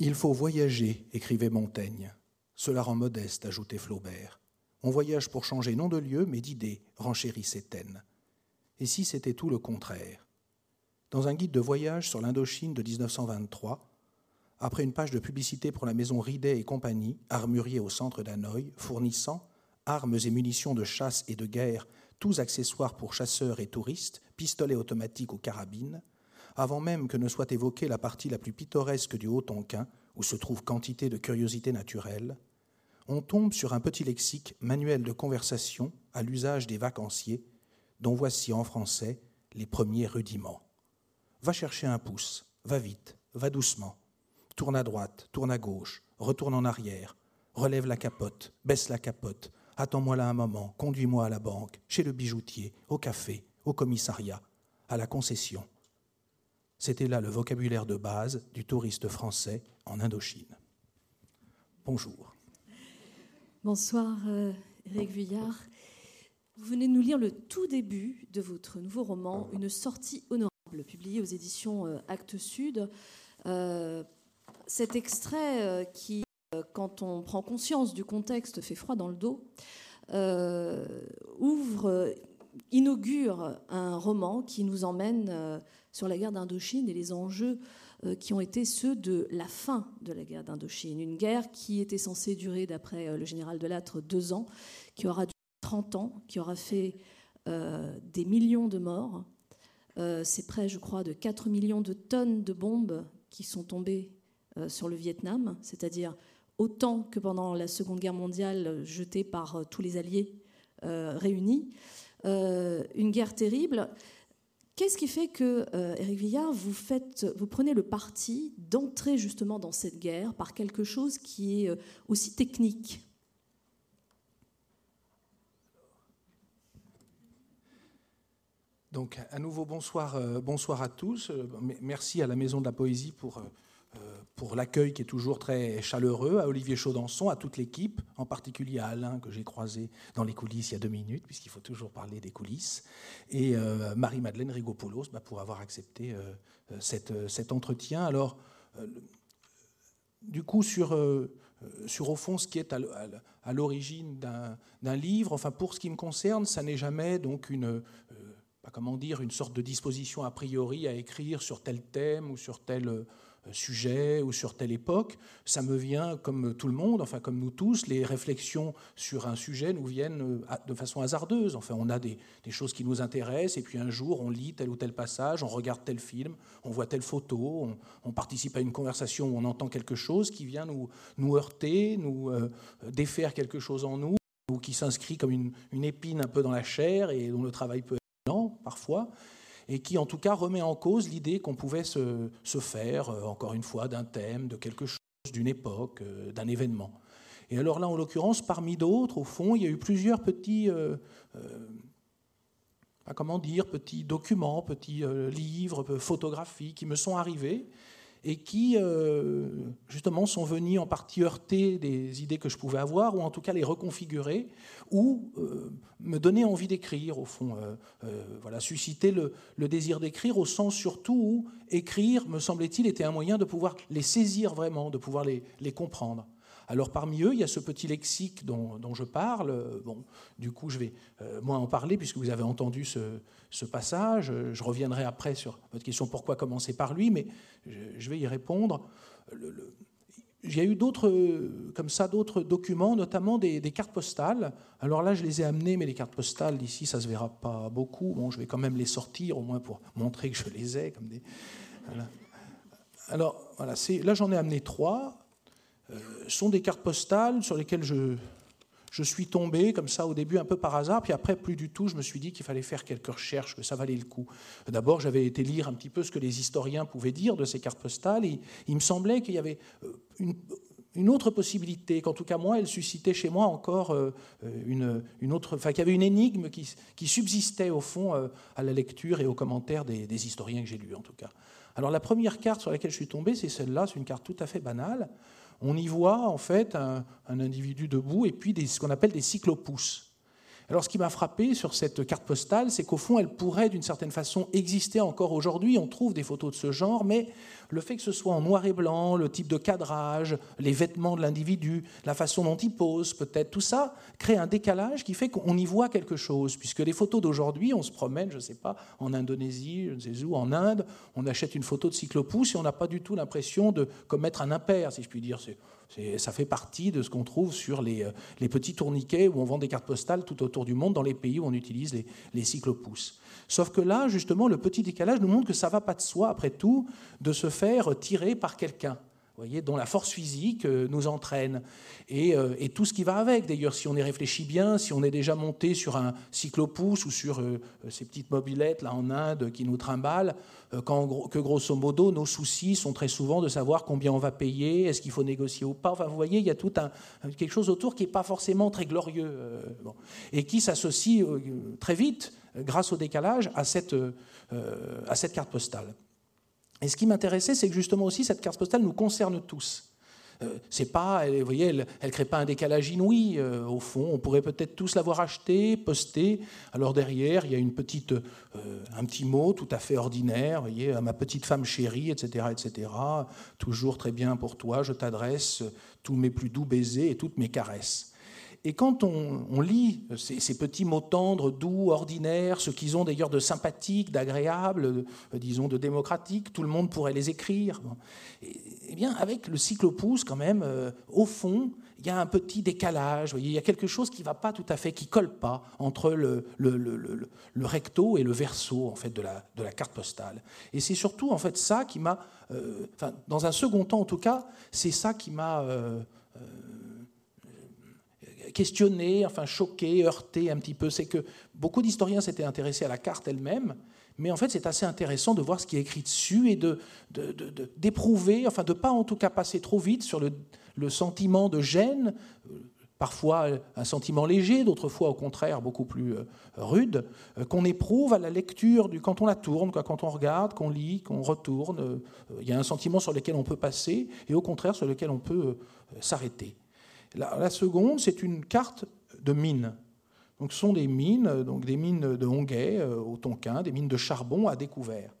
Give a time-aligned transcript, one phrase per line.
[0.00, 2.12] Il faut voyager, écrivait Montaigne.
[2.56, 4.40] Cela rend modeste, ajoutait Flaubert.
[4.82, 8.02] On voyage pour changer non de lieu, mais d'idée, renchérissait Taine.
[8.80, 10.26] Et si c'était tout le contraire?
[11.12, 13.88] Dans un guide de voyage sur l'Indochine de 1923,
[14.58, 18.72] après une page de publicité pour la maison Ridet et compagnie, armurier au centre d'Hanoï,
[18.76, 19.48] fournissant
[19.86, 21.86] armes et munitions de chasse et de guerre,
[22.18, 26.02] tous accessoires pour chasseurs et touristes, pistolets automatiques ou carabines,
[26.56, 30.36] avant même que ne soit évoquée la partie la plus pittoresque du Haut-Tonquin, où se
[30.36, 32.36] trouve quantité de curiosités naturelles,
[33.08, 37.44] on tombe sur un petit lexique manuel de conversation à l'usage des vacanciers,
[38.00, 39.20] dont voici en français
[39.52, 40.62] les premiers rudiments.
[41.42, 43.98] Va chercher un pouce, va vite, va doucement,
[44.56, 47.16] tourne à droite, tourne à gauche, retourne en arrière,
[47.52, 52.02] relève la capote, baisse la capote, attends-moi là un moment, conduis-moi à la banque, chez
[52.02, 54.40] le bijoutier, au café, au commissariat,
[54.88, 55.64] à la concession.
[56.78, 60.56] C'était là le vocabulaire de base du touriste français en Indochine.
[61.84, 62.34] Bonjour.
[63.62, 64.18] Bonsoir,
[64.84, 65.58] Eric euh, Vuillard.
[66.56, 70.84] Vous venez de nous lire le tout début de votre nouveau roman, Une sortie honorable,
[70.86, 72.90] publié aux éditions euh, Actes Sud.
[73.46, 74.04] Euh,
[74.66, 76.24] cet extrait qui,
[76.72, 79.44] quand on prend conscience du contexte, fait froid dans le dos,
[81.38, 82.14] ouvre,
[82.70, 85.62] inaugure un roman qui nous emmène
[85.94, 87.60] sur la guerre d'Indochine et les enjeux
[88.04, 91.00] euh, qui ont été ceux de la fin de la guerre d'Indochine.
[91.00, 94.46] Une guerre qui était censée durer, d'après euh, le général Delattre, deux ans,
[94.96, 96.96] qui aura duré 30 ans, qui aura fait
[97.48, 99.24] euh, des millions de morts.
[100.24, 104.10] C'est près, je crois, de 4 millions de tonnes de bombes qui sont tombées
[104.66, 106.16] sur le Vietnam, c'est-à-dire
[106.58, 110.34] autant que pendant la Seconde Guerre mondiale jetées par tous les alliés
[110.82, 111.70] réunis.
[112.24, 113.88] une guerre terrible
[114.76, 120.00] Qu'est-ce qui fait que, euh, Éric Villard, vous, prenez le parti d'entrer justement dans cette
[120.00, 121.76] guerre par quelque chose qui est euh,
[122.08, 123.00] aussi technique?
[128.90, 130.40] Donc, à nouveau, bonsoir, euh,
[130.80, 131.30] à tous.
[131.80, 133.44] Merci à la Maison de la Poésie pour
[134.36, 138.78] pour l'accueil qui est toujours très chaleureux, à Olivier Chaudançon, à toute l'équipe, en particulier
[138.78, 141.60] à Alain que j'ai croisé dans les coulisses il y a deux minutes, puisqu'il faut
[141.60, 142.84] toujours parler des coulisses,
[143.30, 146.80] et euh, Marie-Madeleine Rigopoulos bah, pour avoir accepté euh,
[147.28, 148.04] cet entretien.
[148.04, 148.36] Alors,
[150.22, 155.80] du coup, sur, au fond ce qui est à l'origine d'un livre, enfin pour ce
[155.80, 157.82] qui me concerne, ça n'est jamais donc une
[158.62, 162.38] pas comment dire, une sorte de disposition a priori à écrire sur tel thème ou
[162.38, 163.04] sur tel
[163.52, 167.50] sujet ou sur telle époque, ça me vient comme tout le monde, enfin comme nous
[167.50, 171.56] tous, les réflexions sur un sujet nous viennent euh, de façon hasardeuse.
[171.56, 172.18] Enfin, on a des,
[172.50, 175.48] choses qui nous intéressent et puis un jour on lit tel ou tel passage, on
[175.48, 179.68] regarde tel film, on voit telle photo, on, participe à une conversation où on entend
[179.68, 182.50] quelque chose qui vient nous, heurter, nous euh,
[182.92, 184.14] défaire quelque chose en nous
[184.52, 187.50] ou qui s'inscrit comme une, une, épine un peu dans la chair et dont le
[187.50, 189.10] travail peut être lent parfois
[189.68, 193.54] et qui en tout cas remet en cause l'idée qu'on pouvait se, faire, euh, encore
[193.54, 194.98] une fois, d'un thème, de quelque chose,
[195.32, 197.00] d'une époque, euh, d'un événement.
[197.50, 200.70] Et alors là, en l'occurrence, parmi d'autres, au fond, il y a eu plusieurs petits,
[200.70, 200.96] euh,
[203.14, 207.68] comment dire, petits documents, petits livres, photographies qui me sont arrivés
[208.24, 209.48] et qui, euh,
[209.88, 213.40] justement, sont venus en partie heurter des idées que je pouvais avoir, ou en tout
[213.40, 214.48] cas les reconfigurer,
[214.90, 215.70] ou euh,
[216.00, 217.56] me donner envie d'écrire, au fond,
[218.04, 219.32] euh, voilà, susciter le,
[219.68, 224.02] désir d'écrire, au sens surtout où écrire, me semblait-il, était un moyen de pouvoir les
[224.02, 226.26] saisir vraiment, de pouvoir les, les comprendre.
[226.68, 229.82] Alors parmi eux, il y a ce petit lexique dont, je parle.
[229.84, 230.04] Bon,
[230.38, 230.92] du coup, je vais
[231.22, 233.20] euh, moi en parler puisque vous avez entendu ce,
[233.70, 234.32] passage.
[234.52, 237.26] Je reviendrai après sur votre question pourquoi commencer par lui, mais
[237.66, 238.88] je, vais y répondre.
[240.42, 241.10] il y a eu d'autres,
[241.74, 244.52] comme ça, d'autres documents, notamment des, cartes postales.
[244.80, 247.68] Alors là, je les ai amenées, mais les cartes postales d'ici, ça se verra pas
[247.70, 248.12] beaucoup.
[248.14, 250.90] Bon, je vais quand même les sortir, au moins pour montrer que je les ai.
[250.90, 251.22] Comme des...
[253.08, 255.23] Alors voilà, là j'en ai amené trois.
[255.90, 255.98] Euh,
[256.28, 258.16] sont des cartes postales sur lesquelles je,
[258.90, 261.68] je suis tombé comme ça au début un peu par hasard, puis après plus du
[261.68, 264.26] tout, je me suis dit qu'il fallait faire quelques recherches, que ça valait le coup.
[264.66, 267.60] D'abord, j'avais été lire un petit peu ce que les historiens pouvaient dire de ces
[267.60, 270.34] cartes postales, et il me semblait qu'il y avait euh, une,
[270.94, 274.14] une autre possibilité, qu'en tout cas moi, elle suscitait chez moi encore euh,
[274.64, 278.62] une, une autre, enfin qu'il y avait une énigme qui, qui subsistait au fond à
[278.62, 281.28] la lecture et aux commentaires des, des historiens que j'ai lus en tout cas.
[281.76, 284.36] Alors la première carte sur laquelle je suis tombé, c'est celle-là, c'est une carte tout
[284.38, 285.10] à fait banale
[285.64, 290.13] on y voit en fait un, individu debout et puis ce qu'on appelle des cyclopousses.
[290.70, 293.82] Alors ce qui m'a frappé sur cette carte postale, c'est qu'au fond, elle pourrait d'une
[293.82, 295.76] certaine façon exister encore aujourd'hui.
[295.78, 297.28] On trouve des photos de ce genre, mais
[297.68, 301.16] le fait que ce soit en noir et blanc, le type de cadrage, les vêtements
[301.16, 305.28] de l'individu, la façon dont il pose, peut-être, tout ça crée un décalage qui fait
[305.28, 306.56] qu'on y voit quelque chose.
[306.56, 310.14] Puisque les photos d'aujourd'hui, on se promène, je ne sais pas, en Indonésie, je ne
[310.14, 313.02] sais où, en Inde, on achète une photo de cyclopousse et on n'a pas du
[313.02, 315.40] tout l'impression de commettre un impair, si je puis dire
[316.18, 319.58] ça fait partie de ce qu'on trouve sur euh, les, petits tourniquets où on vend
[319.58, 322.44] des cartes postales tout autour du monde dans les pays où on utilise les, les
[322.44, 323.20] cyclopousses.
[323.48, 326.00] Sauf que là, justement, le petit décalage nous montre que ça ne va pas de
[326.00, 326.86] soi, après tout,
[327.20, 328.98] de se faire tirer par quelqu'un
[329.36, 331.62] voyez, dont la force physique euh, nous entraîne.
[332.12, 333.46] Euh, et, tout ce qui va avec.
[333.46, 337.10] D'ailleurs, si on y réfléchit bien, si on est déjà monté sur un cyclopousse ou
[337.10, 340.36] sur euh, ces petites mobilettes là en Inde qui nous trimballent,
[340.72, 345.00] que grosso modo, nos soucis sont très souvent de savoir combien on va payer, est-ce
[345.00, 345.92] qu'il faut négocier ou pas.
[345.92, 346.90] Enfin, vous voyez, il y a tout un,
[347.30, 349.60] quelque chose autour qui n'est pas forcément très glorieux
[350.32, 351.24] et qui s'associe
[351.78, 353.94] très vite, grâce au décalage, à cette,
[354.50, 355.94] à cette carte postale.
[356.84, 359.90] Et ce qui m'intéressait, c'est que justement aussi, cette carte postale nous concerne tous.
[360.42, 363.38] Euh, c'est pas, vous voyez, elle ne crée pas un décalage inouï.
[363.38, 366.40] Euh, au fond, on pourrait peut-être tous l'avoir acheté, posté.
[366.72, 370.60] Alors derrière, il y a une petite, euh, un petit mot tout à fait ordinaire,
[370.60, 372.90] vous voyez, à ma petite femme chérie, etc., etc.
[373.56, 375.62] Toujours très bien pour toi, je t'adresse
[376.02, 378.13] tous mes plus doux baisers et toutes mes caresses.
[378.66, 383.38] Et quand on, lit ces, petits mots tendres, doux, ordinaires, ce qu'ils ont d'ailleurs de
[383.38, 387.82] sympathique, d'agréable, disons de démocratique, tout le monde pourrait les écrire.
[388.42, 392.62] Eh bien, avec le cyclopousse, quand même, euh, au fond, il y a un petit
[392.62, 393.34] décalage.
[393.36, 395.64] il y a quelque chose qui ne va pas tout à fait, qui colle pas
[395.78, 396.46] entre le,
[397.60, 400.42] recto et le verso en fait de la, carte postale.
[400.72, 402.18] Et c'est surtout en fait ça qui m'a,
[402.50, 402.86] euh,
[403.28, 406.02] dans un second temps en tout cas, c'est ça qui m'a euh,
[408.54, 411.24] questionné, enfin choqué, heurté un petit peu, c'est que
[411.54, 413.74] beaucoup d'historiens s'étaient intéressés à la carte elle-même,
[414.16, 416.78] mais en fait c'est assez intéressant de voir ce qui est écrit dessus et de,
[417.76, 420.32] d'éprouver, enfin de ne pas en tout cas passer trop vite sur le,
[420.88, 422.14] sentiment de gêne,
[422.50, 422.60] euh,
[422.98, 426.24] parfois un sentiment léger, d'autres fois au contraire beaucoup plus euh,
[426.56, 427.04] rude,
[427.38, 430.70] euh, qu'on éprouve à la lecture, du, quand on la tourne, quand on regarde, qu'on
[430.70, 432.00] lit, qu'on retourne.
[432.40, 435.10] Il y a un sentiment sur lequel on peut passer et au contraire sur lequel
[435.10, 435.58] on peut
[436.00, 436.56] s'arrêter.
[437.14, 438.84] La, seconde, c'est une carte
[439.20, 439.74] de mines.
[440.40, 443.88] Donc, ce sont des mines, donc des mines de Honguet euh, au Tonkin, des mines
[443.88, 445.14] de charbon à découvert.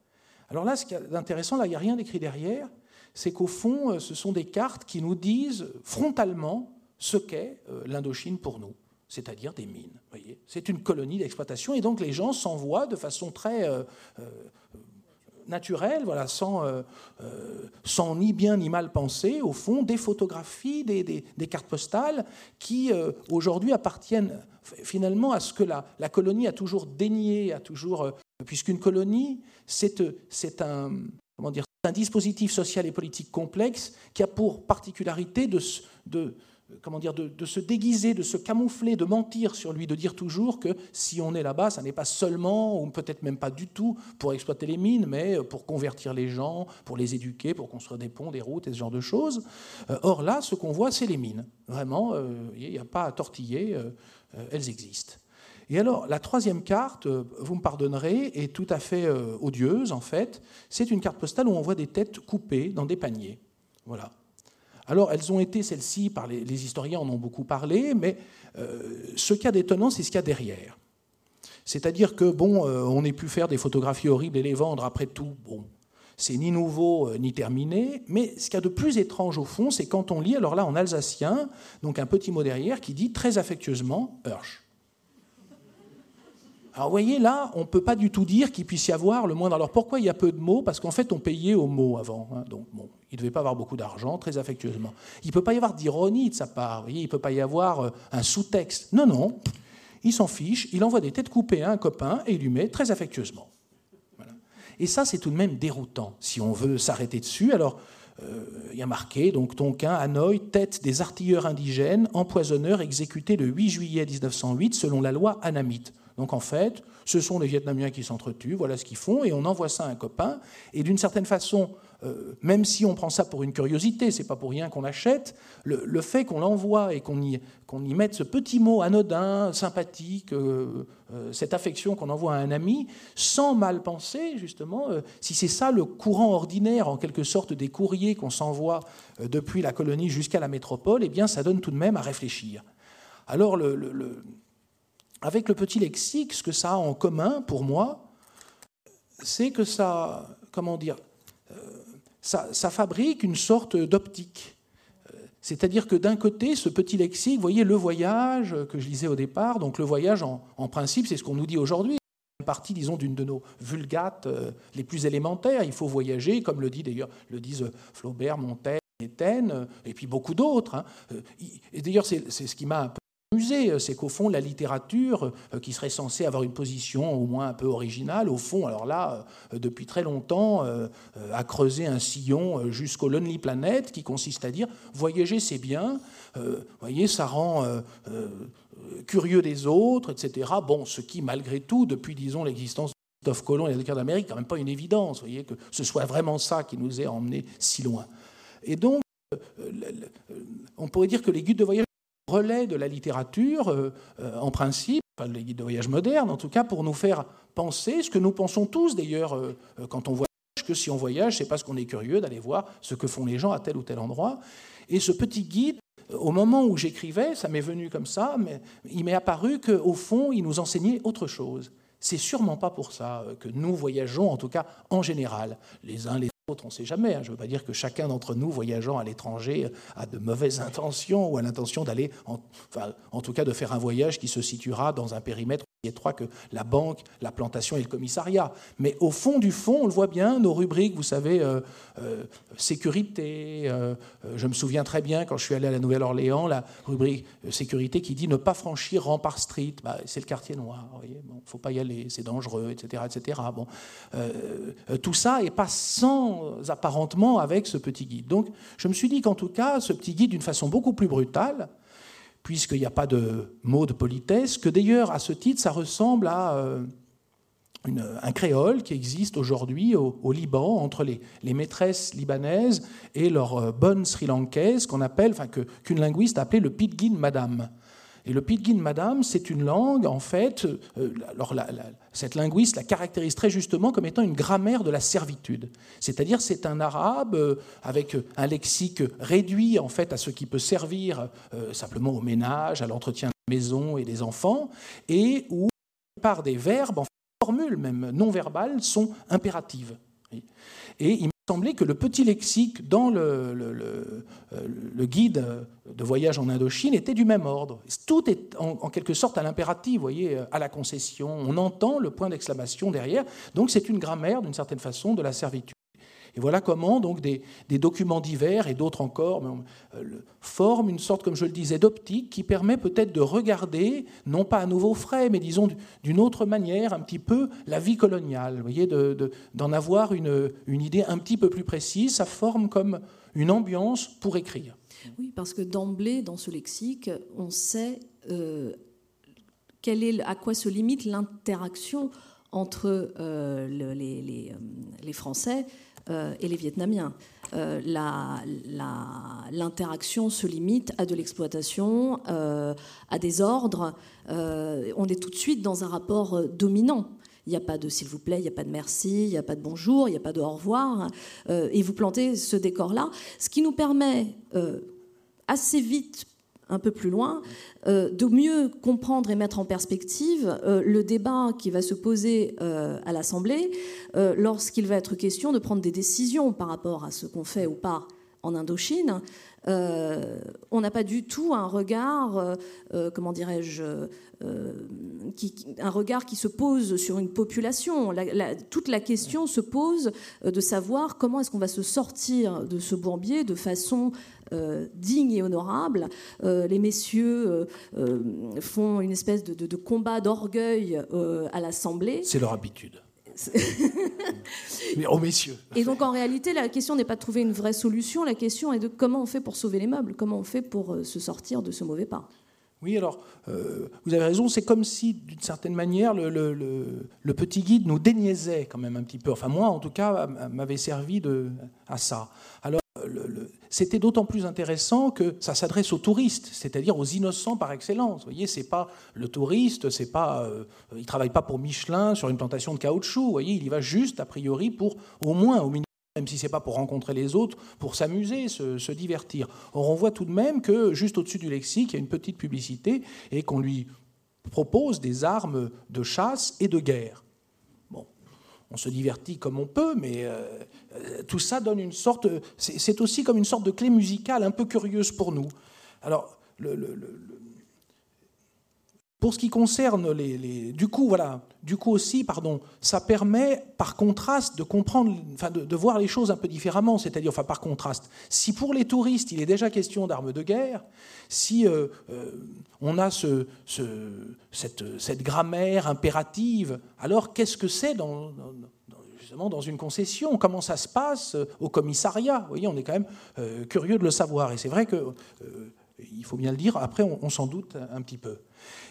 [0.48, 2.68] Alors là, ce qui est intéressant, là, il n'y a rien d'écrit derrière,
[3.14, 7.82] c'est qu'au fond, euh, ce sont des cartes qui nous disent frontalement ce qu'est euh,
[7.86, 8.74] l'Indochine pour nous,
[9.08, 10.00] c'est-à-dire des mines.
[10.48, 13.68] C'est une colonie d'exploitation et donc les gens s'envoient de façon très
[15.48, 16.82] naturel, voilà, sans, euh,
[17.22, 22.24] euh, sans ni bien ni mal penser, au fond, des photographies, des, cartes postales
[22.58, 28.12] qui euh, aujourd'hui appartiennent finalement à ce que la, colonie a toujours dénié, a toujours,
[28.46, 30.00] puisqu'une colonie, c'est
[30.62, 30.90] un,
[31.92, 36.34] dispositif social et politique complexe qui a pour particularité de
[36.80, 40.60] comment dire, de, se déguiser, de se camoufler, de mentir sur lui, de dire toujours
[40.60, 43.98] que si on est là-bas, ça n'est pas seulement, ou peut-être même pas du tout,
[44.18, 48.08] pour exploiter les mines, mais pour convertir les gens, pour les éduquer, pour construire des
[48.08, 49.44] ponts, des routes et ce genre de choses.
[49.90, 51.46] Euh, or là, ce qu'on voit, c'est les mines.
[51.68, 53.90] Vraiment, euh, il n'y a pas à tortiller, euh,
[54.50, 55.14] elles existent.
[55.70, 60.42] Et alors, la troisième carte, vous me pardonnerez, est tout à fait odieuse, en fait.
[60.68, 63.38] C'est une carte postale où on voit des têtes coupées dans des paniers.
[63.86, 64.10] Voilà.
[64.86, 68.18] Alors, elles ont été, celles-ci, par les, historiens en ont beaucoup parlé, mais
[68.58, 70.78] euh, ce qu'il y a d'étonnant, c'est ce qu'il y a derrière.
[71.64, 75.06] C'est-à-dire que, bon, euh, on ait pu faire des photographies horribles et les vendre, après
[75.06, 75.64] tout, bon,
[76.16, 79.44] c'est ni nouveau euh, ni terminé, mais ce qu'il y a de plus étrange au
[79.44, 81.48] fond, c'est quand on lit, alors là en alsacien,
[81.82, 84.63] donc un petit mot derrière qui dit très affectueusement Hirsch.
[86.74, 89.28] Alors vous voyez, là, on ne peut pas du tout dire qu'il puisse y avoir
[89.28, 89.54] le moindre.
[89.54, 90.60] Alors pourquoi il y a peu de mots?
[90.62, 92.28] Parce qu'en fait, on payait au mot avant.
[92.34, 92.44] Hein.
[92.50, 94.92] donc bon, il ne devait pas avoir beaucoup d'argent, très affectueusement.
[95.22, 96.82] Il ne peut pas y avoir d'ironie de sa part.
[96.82, 98.92] Voyez, il ne peut pas y avoir euh, un sous-texte.
[98.92, 99.38] Non, non.
[100.02, 102.68] Il s'en fiche, il envoie des têtes coupées à un copain et il lui met
[102.68, 103.48] très affectueusement.
[104.80, 107.52] Et ça, c'est tout de même déroutant, si on veut s'arrêter dessus.
[107.52, 107.78] Alors,
[108.24, 113.46] euh, il y a marqué, donc Tonkin, Hanoï, tête des artilleurs indigènes, empoisonneurs exécutés le
[113.46, 115.92] 8 juillet 1908 selon la loi anamite.
[116.16, 119.44] Donc en fait, ce sont les Vietnamiens qui s'entretuent, voilà ce qu'ils font, et on
[119.44, 120.40] envoie ça à un copain.
[120.72, 121.70] Et d'une certaine façon,
[122.04, 125.34] euh, même si on prend ça pour une curiosité, c'est pas pour rien qu'on achète,
[125.64, 130.32] le, fait qu'on l'envoie et qu'on y, qu'on y, mette ce petit mot anodin, sympathique,
[130.32, 134.86] euh, euh, cette affection qu'on envoie à un ami, sans mal penser, justement,
[135.20, 138.80] si c'est ça le courant ordinaire, en quelque sorte, des courriers qu'on s'envoie
[139.20, 142.62] depuis la colonie jusqu'à la métropole, eh bien ça donne tout de même à réfléchir.
[143.26, 143.74] Alors le
[145.20, 148.12] avec le petit lexique, ce que ça a en commun pour moi,
[149.22, 150.96] c'est que ça, comment dire,
[151.50, 151.56] euh,
[152.20, 154.56] ça, fabrique une sorte d'optique.
[155.12, 159.08] Euh, c'est-à-dire que d'un côté, ce petit lexique, vous voyez, le voyage que je lisais
[159.08, 161.98] au départ, donc le voyage, en, en principe, c'est ce qu'on nous dit aujourd'hui
[162.44, 165.62] partie, disons, d'une de nos vulgates euh, les plus élémentaires.
[165.64, 170.34] Il faut voyager, comme le dit d'ailleurs, le disent Flaubert, Montaigne, Étienne, et puis beaucoup
[170.34, 170.76] d'autres.
[170.76, 170.84] Hein.
[171.72, 172.98] Et d'ailleurs, c'est ce qui m'a un peu
[173.52, 177.48] euh, c'est qu'au fond, la littérature, euh, qui serait censée avoir une position au moins
[177.48, 180.64] un peu originale, au fond, alors là, euh, depuis très longtemps,
[181.32, 186.00] a creusé un sillon jusqu'au Lonely Planet, qui consiste à dire voyager, c'est bien,
[186.80, 187.64] voyez, ça rend
[189.06, 190.50] curieux des autres, etc.
[190.66, 194.28] Bon, ce qui, malgré tout, depuis, disons, l'existence de Christophe Colomb et les découvertes d'Amérique,
[194.28, 197.06] quand même pas une évidence, vous voyez, que ce soit vraiment ça qui nous ait
[197.06, 198.06] emmenés si loin.
[198.62, 199.02] Et donc,
[200.76, 201.84] on pourrait dire que les guides de voyage
[202.28, 206.36] relais de la littérature, euh, euh, en principe, enfin, les guides de voyage modernes, en
[206.36, 209.56] tout cas, pour nous faire penser ce que nous pensons tous d'ailleurs euh,
[209.88, 210.28] quand on voyage,
[210.66, 213.38] que si on voyage, c'est parce qu'on est curieux d'aller voir ce que font les
[213.38, 214.40] gens à tel ou tel endroit.
[214.88, 215.76] Et ce petit guide,
[216.10, 220.32] au moment où j'écrivais, ça m'est venu comme ça, mais il m'est apparu qu'au fond,
[220.32, 221.70] il nous enseignait autre chose.
[222.00, 226.18] C'est sûrement pas pour ça que nous voyageons, en tout cas en général, les uns
[226.18, 227.14] les on ne sait jamais.
[227.14, 227.20] Hein.
[227.22, 230.60] Je ne veux pas dire que chacun d'entre nous, voyageant à l'étranger, a de mauvaises
[230.60, 234.42] intentions ou a l'intention d'aller, enfin, en tout cas de faire un voyage qui se
[234.42, 238.52] situera dans un périmètre étroit que la banque, la plantation et le commissariat.
[238.78, 241.60] Mais au fond du fond, on le voit bien, nos rubriques, vous savez, euh,
[242.00, 242.24] euh,
[242.56, 243.62] sécurité.
[243.66, 243.94] Euh,
[244.36, 248.00] je me souviens très bien quand je suis allé à la Nouvelle-Orléans, la rubrique sécurité
[248.00, 249.74] qui dit ne pas franchir Rempart Street.
[249.82, 253.02] Bah, c'est le quartier noir, il ne faut pas y aller, c'est dangereux, etc.
[253.06, 253.40] etc.
[253.54, 253.66] Bon,
[255.02, 258.26] tout ça n'est pas sans apparentement avec ce petit guide.
[258.26, 261.08] Donc je me suis dit qu'en tout cas, ce petit guide, d'une façon beaucoup plus
[261.08, 261.68] brutale,
[262.44, 266.28] puisqu'il n'y a pas de mot de politesse, que d'ailleurs, à ce titre, ça ressemble
[266.28, 266.84] à euh,
[268.22, 274.04] un créole qui existe aujourd'hui au, Liban entre les, maîtresses libanaises et leurs euh, bonnes
[274.04, 277.70] sri-lankaises, qu'on appelle, enfin, qu'une linguiste appelait le Pidgin Madame.
[278.26, 280.64] Et le Pidgin Madame, c'est une langue, en fait,
[280.96, 281.54] euh, alors
[282.12, 285.70] cette linguiste la caractérise très justement comme étant une grammaire de la servitude.
[286.00, 290.58] C'est-à-dire, c'est un arabe euh, avec un lexique réduit, en fait, à ce qui peut
[290.58, 294.70] servir euh, simplement au ménage, à l'entretien de la maison et des enfants,
[295.08, 295.68] et où,
[296.22, 297.06] par des verbes, en
[297.44, 299.96] formules même non verbales, sont impératives.
[300.98, 305.44] Et semblait que le petit lexique dans le, le, guide
[305.86, 307.80] de voyage en Indochine était du même ordre.
[308.06, 311.28] Tout est en, en quelque sorte à l'impératif, voyez, à la concession.
[311.28, 313.24] On entend le point d'exclamation derrière.
[313.54, 315.74] Donc c'est une grammaire, d'une certaine façon, de la servitude.
[316.36, 317.42] Et voilà comment donc des,
[317.78, 319.42] documents divers et d'autres encore
[319.94, 320.02] euh,
[320.40, 324.58] forment une sorte, comme je le disais, d'optique qui permet peut-être de regarder, non pas
[324.58, 325.68] à nouveau frais, mais disons
[326.02, 328.86] d'une autre manière, un petit peu la vie coloniale, vous voyez,
[329.54, 332.16] d'en avoir une, idée un petit peu plus précise.
[332.16, 333.00] Ça forme comme
[333.34, 334.76] une ambiance pour écrire.
[335.18, 338.00] Oui, parce que d'emblée, dans ce lexique, on sait
[338.30, 338.72] euh,
[340.24, 342.10] à quoi se limite l'interaction
[342.52, 345.66] entre euh, les, Français
[346.08, 347.14] et les Vietnamiens.
[347.54, 347.80] Euh,
[349.52, 352.74] l'interaction se limite à de l'exploitation, euh,
[353.10, 353.94] à des ordres.
[354.28, 357.08] on est tout de suite dans un rapport dominant.
[357.46, 359.28] Il n'y a pas de s'il vous plaît, il n'y a pas de merci, il
[359.28, 361.08] n'y a pas de bonjour, il n'y a pas de au revoir.
[361.48, 364.34] et vous plantez ce décor-là, ce qui nous permet
[365.46, 366.24] assez vite
[366.74, 367.42] un peu plus loin,
[367.86, 372.56] euh, de mieux comprendre et mettre en perspective euh, le débat qui va se poser
[372.60, 373.70] euh, à l'Assemblée
[374.36, 377.74] lorsqu'il va être question de prendre des décisions par rapport à ce qu'on fait ou
[377.74, 378.06] pas
[378.44, 379.20] en Indochine.
[379.66, 382.56] on n'a pas du tout un regard,
[383.14, 383.82] comment dirais-je,
[384.42, 388.14] un regard qui se pose sur une population.
[388.70, 390.12] toute la question se pose
[390.44, 394.12] de savoir comment est-ce qu'on va se sortir de ce bourbier de façon
[394.52, 396.08] euh, digne et honorable.
[396.42, 401.00] Euh, les messieurs euh, font une espèce de, combat d'orgueil
[401.52, 402.20] à l'Assemblée.
[402.22, 403.03] C'est leur habitude.
[404.96, 405.56] Mais aux messieurs.
[405.74, 408.72] Et donc en réalité, la question n'est pas de trouver une vraie solution, la question
[408.72, 411.62] est de comment on fait pour sauver les meubles, comment on fait pour se sortir
[411.62, 412.28] de ce mauvais pas.
[412.82, 417.86] Oui, alors, vous avez raison, c'est comme si, d'une certaine manière, le, le, petit guide
[417.86, 419.32] nous déniaisait quand même un petit peu.
[419.32, 421.50] Enfin, moi, en tout cas, m'avait servi de,
[421.88, 422.28] à ça.
[422.62, 422.82] Alors,
[423.74, 428.20] c'était d'autant plus intéressant que ça s'adresse aux touristes, c'est-à-dire aux innocents par excellence.
[428.20, 430.62] Vous voyez, c'est pas le touriste, c'est pas, euh,
[430.96, 433.24] il travaille pas pour Michelin sur une plantation de caoutchouc.
[433.24, 436.38] Vous voyez, il y va juste a priori pour au moins, au minimum, même si
[436.38, 439.48] c'est pas pour rencontrer les autres, pour s'amuser, se, se, divertir.
[439.72, 442.06] Or, on voit tout de même que juste au-dessus du lexique, il y a une
[442.06, 443.02] petite publicité
[443.32, 443.88] et qu'on lui
[444.52, 447.23] propose des armes de chasse et de guerre.
[448.74, 450.26] On se divertit comme on peut, mais
[451.28, 452.26] tout ça donne une sorte.
[452.58, 455.46] C'est aussi comme une sorte de clé musicale un peu curieuse pour nous.
[456.02, 456.98] Alors, le,
[459.24, 463.96] pour ce qui concerne les, du coup, voilà, du coup aussi, pardon, ça permet par
[463.96, 466.98] contraste de comprendre, enfin de, voir les choses un peu différemment.
[466.98, 470.84] C'est-à-dire, enfin par contraste, si pour les touristes il est déjà question d'armes de guerre,
[471.30, 472.32] si euh, euh,
[472.82, 473.46] on a ce,
[474.52, 478.30] cette, grammaire impérative, alors qu'est-ce que c'est dans,
[479.18, 480.36] justement dans une concession?
[480.36, 482.40] Comment ça se passe au commissariat?
[482.40, 484.52] Vous voyez, on est quand même euh, curieux de le savoir.
[484.52, 485.14] Et c'est vrai que
[486.12, 486.76] il faut bien le dire.
[486.76, 488.36] Après, on s'en doute un petit peu.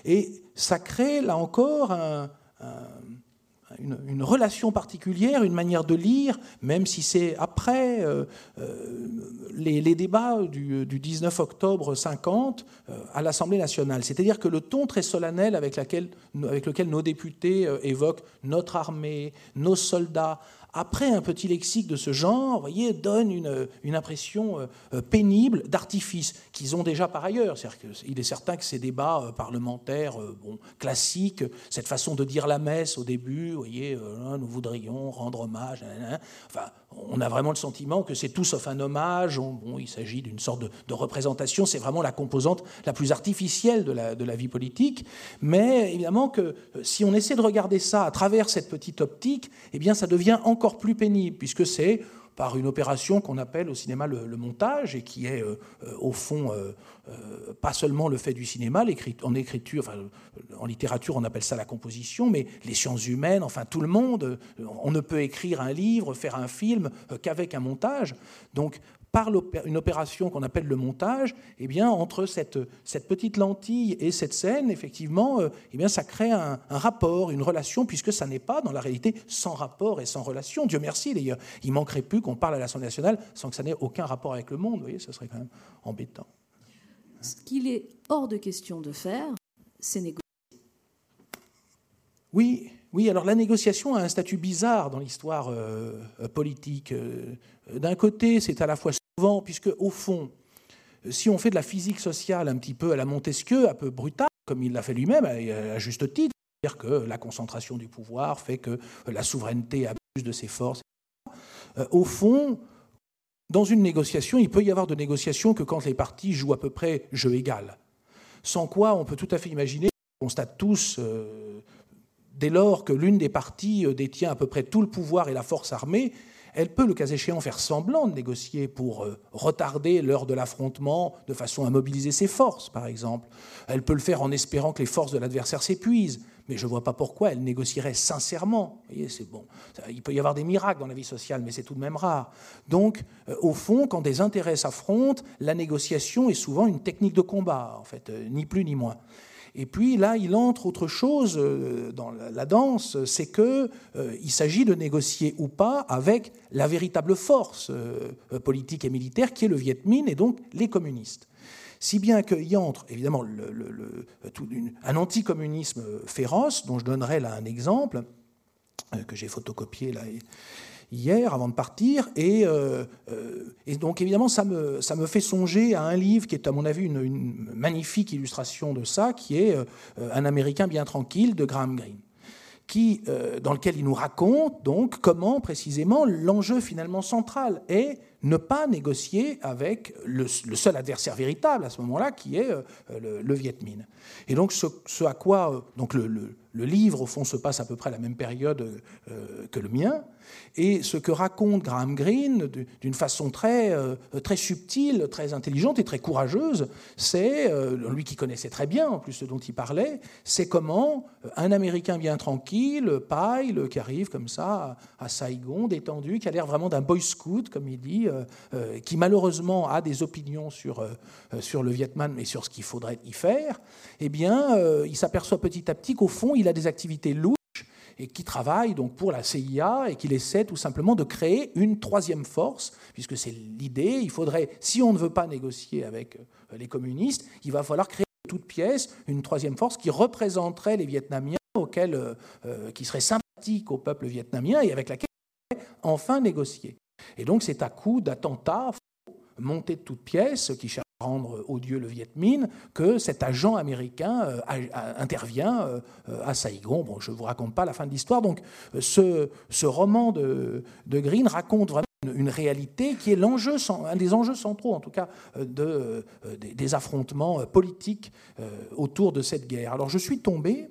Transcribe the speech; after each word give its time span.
Et 0.05 0.43
ça 0.55 0.79
crée, 0.79 1.21
là 1.21 1.37
encore, 1.37 1.91
une, 3.79 4.23
relation 4.23 4.71
particulière, 4.71 5.43
une 5.43 5.53
manière 5.53 5.83
de 5.83 5.95
lire, 5.95 6.39
même 6.61 6.85
si 6.85 7.01
c'est 7.01 7.35
après 7.37 8.03
euh, 8.03 8.25
euh, 8.59 9.07
les, 9.53 9.95
débats 9.95 10.39
du, 10.43 10.85
19 10.85 11.39
octobre 11.39 11.95
50 11.95 12.65
euh, 12.89 12.99
à 13.13 13.21
l'Assemblée 13.21 13.57
nationale. 13.57 14.03
C'est-à-dire 14.03 14.39
que 14.39 14.47
le 14.47 14.61
ton 14.61 14.87
très 14.87 15.01
solennel 15.01 15.55
avec, 15.55 15.77
avec 15.77 16.65
lequel 16.65 16.89
nos 16.89 17.01
députés 17.01 17.67
évoquent 17.83 18.23
notre 18.43 18.75
armée, 18.75 19.33
nos 19.55 19.75
soldats, 19.75 20.39
après 20.73 21.09
un 21.09 21.21
petit 21.21 21.47
lexique 21.47 21.87
de 21.87 21.95
ce 21.95 22.11
genre, 22.11 22.59
voyez, 22.59 22.93
donne 22.93 23.31
une, 23.31 23.95
impression 23.95 24.67
euh, 24.93 25.01
pénible 25.01 25.63
d'artifice 25.67 26.33
qu'ils 26.51 26.75
ont 26.75 26.83
déjà 26.83 27.07
par 27.07 27.23
ailleurs. 27.23 27.55
il 28.07 28.19
est 28.19 28.23
certain 28.23 28.57
que 28.57 28.63
ces 28.63 28.79
débats 28.79 29.21
euh, 29.21 29.31
parlementaires 29.31 30.19
euh, 30.19 30.37
bon, 30.43 30.57
classiques, 30.79 31.43
cette 31.69 31.87
façon 31.87 32.15
de 32.15 32.23
dire 32.23 32.47
la 32.47 32.57
messe 32.57 32.97
au 32.97 33.03
début, 33.03 33.53
voyez, 33.53 33.93
hein, 33.95 34.37
nous 34.39 34.47
voudrions 34.47 35.11
rendre 35.11 35.41
hommage, 35.41 35.85
enfin, 36.47 36.71
on 37.09 37.21
a 37.21 37.29
vraiment 37.29 37.49
le 37.49 37.55
sentiment 37.55 38.03
que 38.03 38.13
c'est 38.13 38.29
tout 38.29 38.43
sauf 38.43 38.67
un 38.67 38.79
hommage. 38.79 39.37
bon, 39.37 39.77
il 39.79 39.87
s'agit 39.87 40.21
d'une 40.21 40.39
sorte 40.39 40.61
de, 40.61 40.93
représentation. 40.93 41.65
C'est 41.65 41.79
vraiment 41.79 42.01
la 42.01 42.11
composante 42.11 42.63
la 42.85 42.93
plus 42.93 43.11
artificielle 43.11 43.83
de 43.83 43.91
la, 43.91 44.15
de 44.15 44.23
la, 44.23 44.35
vie 44.35 44.47
politique. 44.47 45.05
Mais 45.41 45.93
évidemment 45.93 46.29
que 46.29 46.41
euh, 46.41 46.83
si 46.83 47.03
on 47.03 47.13
essaie 47.13 47.35
de 47.35 47.41
regarder 47.41 47.79
ça 47.79 48.05
à 48.05 48.11
travers 48.11 48.49
cette 48.49 48.69
petite 48.69 49.01
optique, 49.01 49.51
eh 49.73 49.79
bien, 49.79 49.93
ça 49.93 50.07
devient 50.07 50.39
encore 50.43 50.77
plus 50.77 50.95
pénible, 50.95 51.37
puisque 51.37 51.65
c'est 51.65 52.01
par 52.35 52.57
une 52.57 52.67
opération 52.67 53.21
qu'on 53.21 53.37
appelle 53.37 53.69
au 53.69 53.75
cinéma 53.75 54.07
le, 54.07 54.37
montage 54.37 54.95
et 54.95 55.03
qui 55.03 55.27
est 55.27 55.41
euh, 55.41 55.59
euh, 55.83 55.95
au 55.99 56.11
fond 56.11 56.51
euh, 56.51 56.73
pas 57.61 57.73
seulement 57.73 58.07
le 58.07 58.17
fait 58.17 58.33
du 58.33 58.45
cinéma, 58.45 58.85
en 59.23 59.35
écriture, 59.35 59.91
en 60.57 60.65
littérature 60.65 61.15
on 61.15 61.23
appelle 61.23 61.43
ça 61.43 61.55
la 61.55 61.65
composition, 61.65 62.29
mais 62.29 62.47
les 62.65 62.73
sciences 62.73 63.07
humaines, 63.07 63.43
enfin 63.43 63.65
tout 63.65 63.81
le 63.81 63.87
monde, 63.87 64.39
on 64.59 64.91
ne 64.91 64.99
peut 65.01 65.21
écrire 65.21 65.61
un 65.61 65.73
livre, 65.73 66.13
faire 66.13 66.35
un 66.35 66.47
film 66.47 66.89
qu'avec 67.21 67.53
un 67.53 67.59
montage. 67.59 68.15
Donc 68.53 68.79
par 69.13 69.29
une 69.65 69.77
opération 69.77 70.31
qu'on 70.31 70.41
appelle 70.41 70.65
le 70.65 70.75
montage, 70.75 71.35
eh 71.59 71.67
bien, 71.67 71.87
entre 71.87 72.25
cette, 72.25 72.57
cette, 72.83 73.07
petite 73.07 73.37
lentille 73.37 73.95
et 73.99 74.11
cette 74.11 74.33
scène, 74.33 74.71
effectivement, 74.71 75.39
euh, 75.39 75.49
eh 75.71 75.77
bien, 75.77 75.87
ça 75.87 76.03
crée 76.03 76.31
un, 76.31 76.59
rapport, 76.67 77.29
une 77.29 77.43
relation, 77.43 77.85
puisque 77.85 78.11
ça 78.11 78.25
n'est 78.25 78.39
pas, 78.39 78.61
dans 78.61 78.71
la 78.71 78.81
réalité, 78.81 79.13
sans 79.27 79.53
rapport 79.53 80.01
et 80.01 80.07
sans 80.07 80.23
relation. 80.23 80.65
Dieu 80.65 80.79
merci, 80.79 81.13
d'ailleurs. 81.13 81.37
Il 81.61 81.73
manquerait 81.73 82.01
plus 82.01 82.21
qu'on 82.21 82.35
parle 82.35 82.55
à 82.55 82.57
l'Assemblée 82.57 82.87
nationale 82.87 83.19
sans 83.35 83.51
que 83.51 83.55
ça 83.55 83.61
n'ait 83.61 83.75
aucun 83.79 84.07
rapport 84.07 84.33
avec 84.33 84.49
le 84.49 84.57
monde. 84.57 84.77
Vous 84.77 84.85
voyez, 84.85 84.97
ce 84.97 85.11
serait 85.11 85.27
quand 85.27 85.37
même 85.37 85.49
embêtant. 85.83 86.25
Ce 87.21 87.35
qu'il 87.35 87.67
est 87.67 87.85
hors 88.09 88.27
de 88.27 88.37
question 88.37 88.81
de 88.81 88.91
faire, 88.91 89.27
c'est 89.79 90.01
négocier. 90.01 90.23
Oui, 92.33 92.67
oui, 92.93 93.11
alors 93.11 93.25
la 93.25 93.35
négociation 93.35 93.93
a 93.93 94.01
un 94.01 94.07
statut 94.07 94.37
bizarre 94.37 94.89
dans 94.89 94.97
l'histoire 94.97 95.49
euh, 95.49 96.01
politique. 96.33 96.93
Euh, 96.93 97.35
d'un 97.71 97.93
côté, 97.93 98.39
c'est 98.39 98.59
à 98.59 98.65
la 98.65 98.75
fois 98.75 98.91
souvent, 99.17 99.41
puisque 99.41 99.69
au 99.77 99.89
fond, 99.89 100.31
si 101.09 101.29
on 101.29 101.37
fait 101.37 101.49
de 101.49 101.55
la 101.55 101.63
physique 101.63 101.99
sociale 101.99 102.47
un 102.47 102.57
petit 102.57 102.73
peu 102.73 102.91
à 102.91 102.95
la 102.95 103.05
Montesquieu, 103.05 103.69
un 103.69 103.73
peu 103.73 103.89
brutale, 103.89 104.27
comme 104.45 104.63
il 104.63 104.73
l'a 104.73 104.81
fait 104.81 104.93
lui-même, 104.93 105.25
à 105.25 105.79
juste 105.79 106.13
titre, 106.13 106.33
c'est-à-dire 106.63 106.77
que 106.77 107.07
la 107.07 107.17
concentration 107.17 107.77
du 107.77 107.87
pouvoir 107.87 108.39
fait 108.39 108.57
que 108.57 108.79
la 109.07 109.23
souveraineté 109.23 109.87
abuse 109.87 110.23
de 110.23 110.31
ses 110.31 110.47
forces, 110.47 110.81
euh, 111.77 111.85
au 111.91 112.03
fond, 112.03 112.59
dans 113.49 113.65
une 113.65 113.81
négociation, 113.81 114.37
il 114.39 114.49
peut 114.49 114.63
y 114.63 114.71
avoir 114.71 114.87
de 114.87 114.95
négociations 114.95 115.53
que 115.53 115.63
quand 115.63 115.85
les 115.85 115.93
partis 115.93 116.33
jouent 116.33 116.53
à 116.53 116.59
peu 116.59 116.69
près 116.69 117.07
jeu 117.11 117.35
égal. 117.35 117.77
Sans 118.43 118.67
quoi, 118.67 118.95
on 118.95 119.05
peut 119.05 119.15
tout 119.15 119.27
à 119.31 119.37
fait 119.37 119.49
imaginer, 119.49 119.89
on 120.21 120.25
constate 120.25 120.57
tous, 120.57 120.97
euh, 120.99 121.59
dès 122.33 122.49
lors 122.49 122.83
que 122.83 122.93
l'une 122.93 123.17
des 123.17 123.29
parties 123.29 123.85
euh, 123.85 123.93
détient 123.93 124.31
à 124.31 124.35
peu 124.35 124.47
près 124.47 124.63
tout 124.63 124.81
le 124.81 124.89
pouvoir 124.89 125.29
et 125.29 125.33
la 125.33 125.43
force 125.43 125.73
armée, 125.73 126.13
elle 126.53 126.69
peut, 126.69 126.85
le 126.85 126.93
cas 126.93 127.07
échéant, 127.07 127.41
faire 127.41 127.59
semblant 127.59 128.07
de 128.07 128.13
négocier 128.13 128.67
pour 128.67 129.03
euh, 129.03 129.19
retarder 129.31 130.01
l'heure 130.01 130.25
de 130.25 130.33
l'affrontement 130.33 131.15
de 131.27 131.33
façon 131.33 131.65
à 131.65 131.69
mobiliser 131.69 132.11
ses 132.11 132.27
forces, 132.27 132.69
par 132.69 132.85
exemple. 132.85 133.27
Elle 133.67 133.81
peut 133.81 133.93
le 133.93 133.99
faire 133.99 134.21
en 134.21 134.31
espérant 134.31 134.73
que 134.73 134.79
les 134.79 134.85
forces 134.85 135.11
de 135.11 135.17
l'adversaire 135.17 135.63
s'épuisent. 135.63 136.21
Mais 136.49 136.57
je 136.57 136.65
ne 136.65 136.69
vois 136.69 136.83
pas 136.83 136.91
pourquoi 136.91 137.31
elle 137.31 137.41
négocierait 137.41 137.93
sincèrement. 137.93 138.81
Vous 138.89 138.95
voyez, 138.95 139.09
c'est 139.09 139.29
bon. 139.29 139.45
Il 139.89 140.01
peut 140.01 140.13
y 140.13 140.19
avoir 140.19 140.33
des 140.33 140.43
miracles 140.43 140.81
dans 140.81 140.87
la 140.87 140.93
vie 140.93 141.05
sociale, 141.05 141.41
mais 141.41 141.51
c'est 141.51 141.63
tout 141.63 141.73
de 141.73 141.79
même 141.79 141.95
rare. 141.95 142.31
Donc, 142.67 143.03
euh, 143.29 143.35
au 143.41 143.53
fond, 143.53 143.87
quand 143.87 144.01
des 144.01 144.19
intérêts 144.19 144.57
s'affrontent, 144.57 145.23
la 145.39 145.55
négociation 145.55 146.29
est 146.29 146.33
souvent 146.33 146.67
une 146.67 146.81
technique 146.81 147.13
de 147.13 147.21
combat, 147.21 147.77
en 147.79 147.85
fait, 147.85 148.09
euh, 148.09 148.27
ni 148.29 148.45
plus 148.45 148.65
ni 148.65 148.75
moins. 148.75 148.97
Et 149.55 149.65
puis 149.67 149.97
là, 149.97 150.17
il 150.17 150.35
entre 150.35 150.65
autre 150.65 150.87
chose 150.87 151.37
euh, 151.37 151.91
dans 151.91 152.11
la 152.11 152.45
danse, 152.45 153.03
c'est 153.05 153.31
qu'il 153.31 153.69
euh, 153.95 154.27
s'agit 154.27 154.65
de 154.65 154.73
négocier 154.73 155.35
ou 155.37 155.47
pas 155.47 155.81
avec 155.81 156.33
la 156.51 156.67
véritable 156.67 157.15
force 157.15 157.69
euh, 157.69 158.39
politique 158.43 158.83
et 158.83 158.89
militaire 158.89 159.31
qui 159.31 159.45
est 159.45 159.47
le 159.47 159.55
Viet 159.55 159.79
Minh 159.85 160.09
et 160.09 160.15
donc 160.15 160.39
les 160.53 160.69
communistes. 160.69 161.27
Si 161.79 161.99
bien 161.99 162.23
qu'il 162.23 162.47
y 162.47 162.55
entre 162.55 162.85
évidemment 162.89 163.25
un 164.83 164.95
anticommunisme 164.95 165.83
féroce, 166.07 166.65
dont 166.65 166.79
je 166.79 166.85
donnerai 166.85 167.19
là 167.19 167.33
un 167.33 167.43
exemple, 167.43 168.03
que 169.05 169.15
j'ai 169.17 169.27
photocopié 169.27 169.91
là 169.91 170.01
hier 170.93 171.33
avant 171.33 171.47
de 171.47 171.53
partir. 171.53 172.07
Euh, 172.17 172.85
euh, 173.11 173.55
et, 173.65 173.75
donc 173.77 174.01
évidemment, 174.01 174.27
ça 174.27 174.45
me, 174.45 174.79
ça 174.81 174.95
me 174.95 175.05
fait 175.05 175.19
songer 175.19 175.75
à 175.75 175.83
un 175.83 175.95
livre 175.95 176.27
qui 176.27 176.35
est 176.35 176.47
à 176.47 176.51
mon 176.51 176.65
avis 176.65 176.85
une, 176.85 177.49
magnifique 177.53 178.13
illustration 178.13 178.73
de 178.73 178.83
ça, 178.83 179.13
qui 179.13 179.39
est 179.39 179.55
euh, 179.55 179.65
Un 180.13 180.25
Américain 180.25 180.67
bien 180.67 180.85
tranquille 180.85 181.35
de 181.35 181.45
Graham 181.45 181.75
Greene. 181.75 181.99
Qui, 182.65 183.01
dans 183.43 183.51
lequel 183.51 183.77
il 183.77 183.83
nous 183.83 183.93
raconte 183.93 184.63
donc 184.63 185.01
comment 185.01 185.41
précisément 185.41 186.05
l'enjeu 186.05 186.61
finalement 186.61 187.01
central 187.01 187.61
est 187.67 187.99
ne 188.23 188.37
pas 188.37 188.67
négocier 188.67 189.37
avec 189.41 189.93
le, 190.05 190.27
seul 190.27 190.77
adversaire 190.77 191.13
véritable 191.13 191.65
à 191.65 191.69
ce 191.69 191.81
moment-là, 191.81 192.11
qui 192.11 192.37
est 192.37 192.49
le, 192.89 193.33
Viet 193.33 193.57
Minh. 193.61 193.85
Et 194.29 194.33
donc 194.33 194.53
ce, 194.53 195.03
à 195.03 195.13
quoi 195.13 195.65
donc 195.75 195.93
le, 195.93 196.35
livre 196.53 197.01
au 197.01 197.05
fond 197.05 197.25
se 197.25 197.35
passe 197.35 197.59
à 197.59 197.65
peu 197.65 197.75
près 197.75 197.89
à 197.89 197.91
la 197.91 197.99
même 197.99 198.15
période 198.15 198.81
que 199.51 199.59
le 199.59 199.69
mien, 199.69 200.01
et 200.55 200.83
ce 200.83 200.97
que 200.97 201.11
raconte 201.11 201.63
Graham 201.63 201.95
Greene, 201.95 202.49
d'une 202.81 202.93
façon 202.93 203.29
très, 203.29 203.71
euh, 203.71 203.95
très 204.23 204.35
subtile, 204.35 205.07
très 205.09 205.33
intelligente 205.33 205.79
et 205.79 205.83
très 205.83 205.99
courageuse, 205.99 206.67
c'est, 206.95 207.51
euh, 207.51 207.89
lui 207.89 208.03
qui 208.03 208.15
connaissait 208.15 208.49
très 208.49 208.67
bien 208.67 208.87
en 208.87 208.99
plus 208.99 209.13
ce 209.13 209.25
dont 209.25 209.39
il 209.39 209.53
parlait, 209.53 209.99
c'est 210.23 210.47
comment 210.47 211.05
un 211.35 211.51
Américain 211.51 211.97
bien 211.97 212.17
tranquille, 212.17 212.99
Pyle, 213.09 213.67
qui 213.69 213.79
arrive 213.79 214.09
comme 214.09 214.27
ça 214.27 214.77
à 214.99 215.09
Saigon, 215.09 215.67
détendu, 215.67 216.19
qui 216.19 216.27
a 216.27 216.31
l'air 216.31 216.45
vraiment 216.45 216.69
d'un 216.69 216.81
boy 216.81 217.01
scout, 217.01 217.49
comme 217.49 217.67
il 217.67 217.79
dit, 217.79 218.07
euh, 218.53 218.79
qui 218.79 218.97
malheureusement 218.97 219.69
a 219.69 219.81
des 219.81 220.03
opinions 220.03 220.49
sur, 220.49 220.85
sur 221.39 221.63
le 221.63 221.71
Vietnam 221.71 222.19
et 222.19 222.25
sur 222.25 222.45
ce 222.45 222.49
qu'il 222.49 222.63
faudrait 222.63 222.99
y 223.05 223.13
faire, 223.13 223.59
eh 223.99 224.09
bien, 224.09 224.57
il 224.85 224.95
s'aperçoit 224.95 225.39
petit 225.39 225.69
à 225.69 225.75
petit 225.75 225.95
qu'au 225.95 226.07
fond, 226.07 226.33
il 226.35 226.47
a 226.47 226.53
des 226.53 226.67
activités 226.67 227.13
louches 227.13 227.35
et 227.97 228.07
qui 228.07 228.23
travaille 228.23 228.73
donc 228.73 228.95
pour 228.95 229.11
la 229.11 229.23
CIA 229.23 229.89
et 229.89 229.95
qui 229.95 230.07
essaie 230.13 230.45
tout 230.45 230.55
simplement 230.55 230.95
de 230.95 231.03
créer 231.03 231.51
une 231.55 231.79
troisième 231.79 232.25
force, 232.25 232.73
puisque 232.93 233.17
c'est 233.17 233.31
l'idée, 233.31 233.99
il 234.01 234.09
faudrait, 234.09 234.49
si 234.59 234.81
on 234.81 234.93
ne 234.93 234.97
veut 234.97 235.09
pas 235.09 235.27
négocier 235.27 235.83
avec 235.83 236.17
euh, 236.17 236.57
les 236.57 236.67
communistes, 236.67 237.27
il 237.43 237.51
va 237.51 237.63
falloir 237.63 237.87
créer 237.87 238.05
de 238.25 238.29
toute 238.29 238.45
pièce 238.45 238.95
une 239.07 239.21
troisième 239.21 239.57
force 239.57 239.77
qui 239.77 239.89
représenterait 239.89 240.77
les 240.77 240.85
Vietnamiens, 240.85 241.37
euh, 241.57 242.15
euh, 242.45 242.71
qui 242.71 242.85
serait 242.85 242.99
sympathique 242.99 243.69
au 243.71 243.77
peuple 243.77 244.07
vietnamien 244.07 244.61
et 244.61 244.71
avec 244.71 244.89
laquelle 244.89 245.07
on 245.51 245.55
pourrait 245.55 245.67
enfin 245.83 246.19
négocier. 246.19 246.77
Et 247.17 247.25
donc 247.25 247.43
c'est 247.43 247.61
à 247.61 247.69
coup 247.69 248.01
d'attentats 248.01 248.71
montés 249.37 249.75
de 249.75 249.81
toutes 249.81 250.01
pièces 250.01 250.51
qui 250.59 250.67
cherchent 250.67 250.82
rendre 251.03 251.43
odieux 251.47 251.79
le 251.79 251.87
Viet 251.87 252.09
Minh, 252.15 252.47
que 252.73 252.97
cet 252.97 253.23
agent 253.23 253.55
américain 253.55 254.23
euh, 254.23 254.67
intervient 254.97 255.61
euh, 255.61 255.79
à 256.23 256.33
Saigon. 256.33 256.83
Bon, 256.83 256.99
je 256.99 257.11
ne 257.11 257.15
vous 257.15 257.23
raconte 257.23 257.53
pas 257.53 257.65
la 257.65 257.73
fin 257.73 257.85
de 257.85 257.91
l'histoire. 257.91 258.21
Donc, 258.21 258.41
ce, 258.79 259.29
ce 259.49 259.65
roman 259.65 260.11
de, 260.11 260.63
de, 260.87 260.99
Green 260.99 261.27
raconte 261.27 261.71
vraiment 261.71 261.85
une, 262.15 262.29
réalité 262.29 262.95
qui 262.95 263.11
est 263.11 263.15
l'enjeu, 263.15 263.55
un 263.69 263.95
des 263.95 264.13
enjeux 264.13 264.35
centraux, 264.35 264.73
en 264.73 264.79
tout 264.79 264.89
cas, 264.89 265.09
de, 265.37 266.05
des, 266.39 266.75
affrontements 266.75 267.45
politiques 267.45 268.11
autour 268.75 269.13
de 269.13 269.21
cette 269.21 269.47
guerre. 269.47 269.73
Alors, 269.73 269.89
je 269.89 269.97
suis 269.97 270.19
tombé 270.19 270.69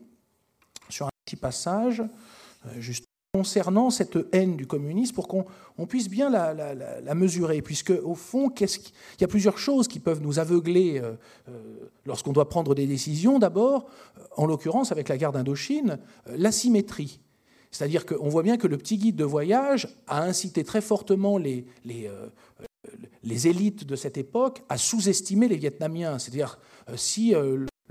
sur 0.88 1.07
un 1.07 1.11
petit 1.25 1.37
passage, 1.37 2.03
juste 2.79 3.07
concernant 3.35 3.88
cette 3.88 4.18
haine 4.33 4.59
du 4.59 4.66
communisme 4.66 5.14
pour 5.14 5.27
qu'on 5.27 5.87
puisse 5.87 6.11
bien 6.11 6.29
la, 6.29 7.14
mesurer, 7.14 7.62
puisque 7.62 7.95
au 8.05 8.14
fond, 8.14 8.51
qu'est-ce 8.51 8.79
il 8.79 9.23
y 9.23 9.25
a 9.25 9.27
plusieurs 9.27 9.57
choses 9.57 9.88
qui 9.88 10.01
peuvent 10.01 10.21
nous 10.21 10.38
aveugler 10.38 10.99
euh, 10.99 11.14
euh, 11.49 11.88
lorsqu'on 12.05 12.35
doit 12.35 12.51
prendre 12.51 12.75
des 12.75 12.87
décisions. 12.87 13.38
D'abord, 13.38 13.87
euh, 14.18 14.23
en 14.37 14.45
l'occurrence 14.45 14.92
avec 14.92 15.09
la 15.09 15.16
guerre 15.16 15.33
d'Indochine, 15.33 15.99
l'asymétrie. 16.27 17.21
C'est-à-dire 17.71 18.05
qu'on 18.05 18.29
voit 18.29 18.42
bien 18.42 18.59
que 18.59 18.66
le 18.66 18.77
petit 18.77 18.99
guide 18.99 19.16
de 19.16 19.25
voyage 19.25 19.88
a 20.09 20.23
incité 20.23 20.62
très 20.62 20.83
fortement 20.83 21.38
les, 21.38 21.64
élites 23.25 23.87
de 23.87 23.97
cette 23.97 24.18
époque 24.18 24.62
à 24.68 24.77
sous-estimer 24.77 25.49
les 25.49 25.57
Vietnamiens. 25.57 26.18
C'est-à-dire, 26.18 26.59
si 26.97 27.35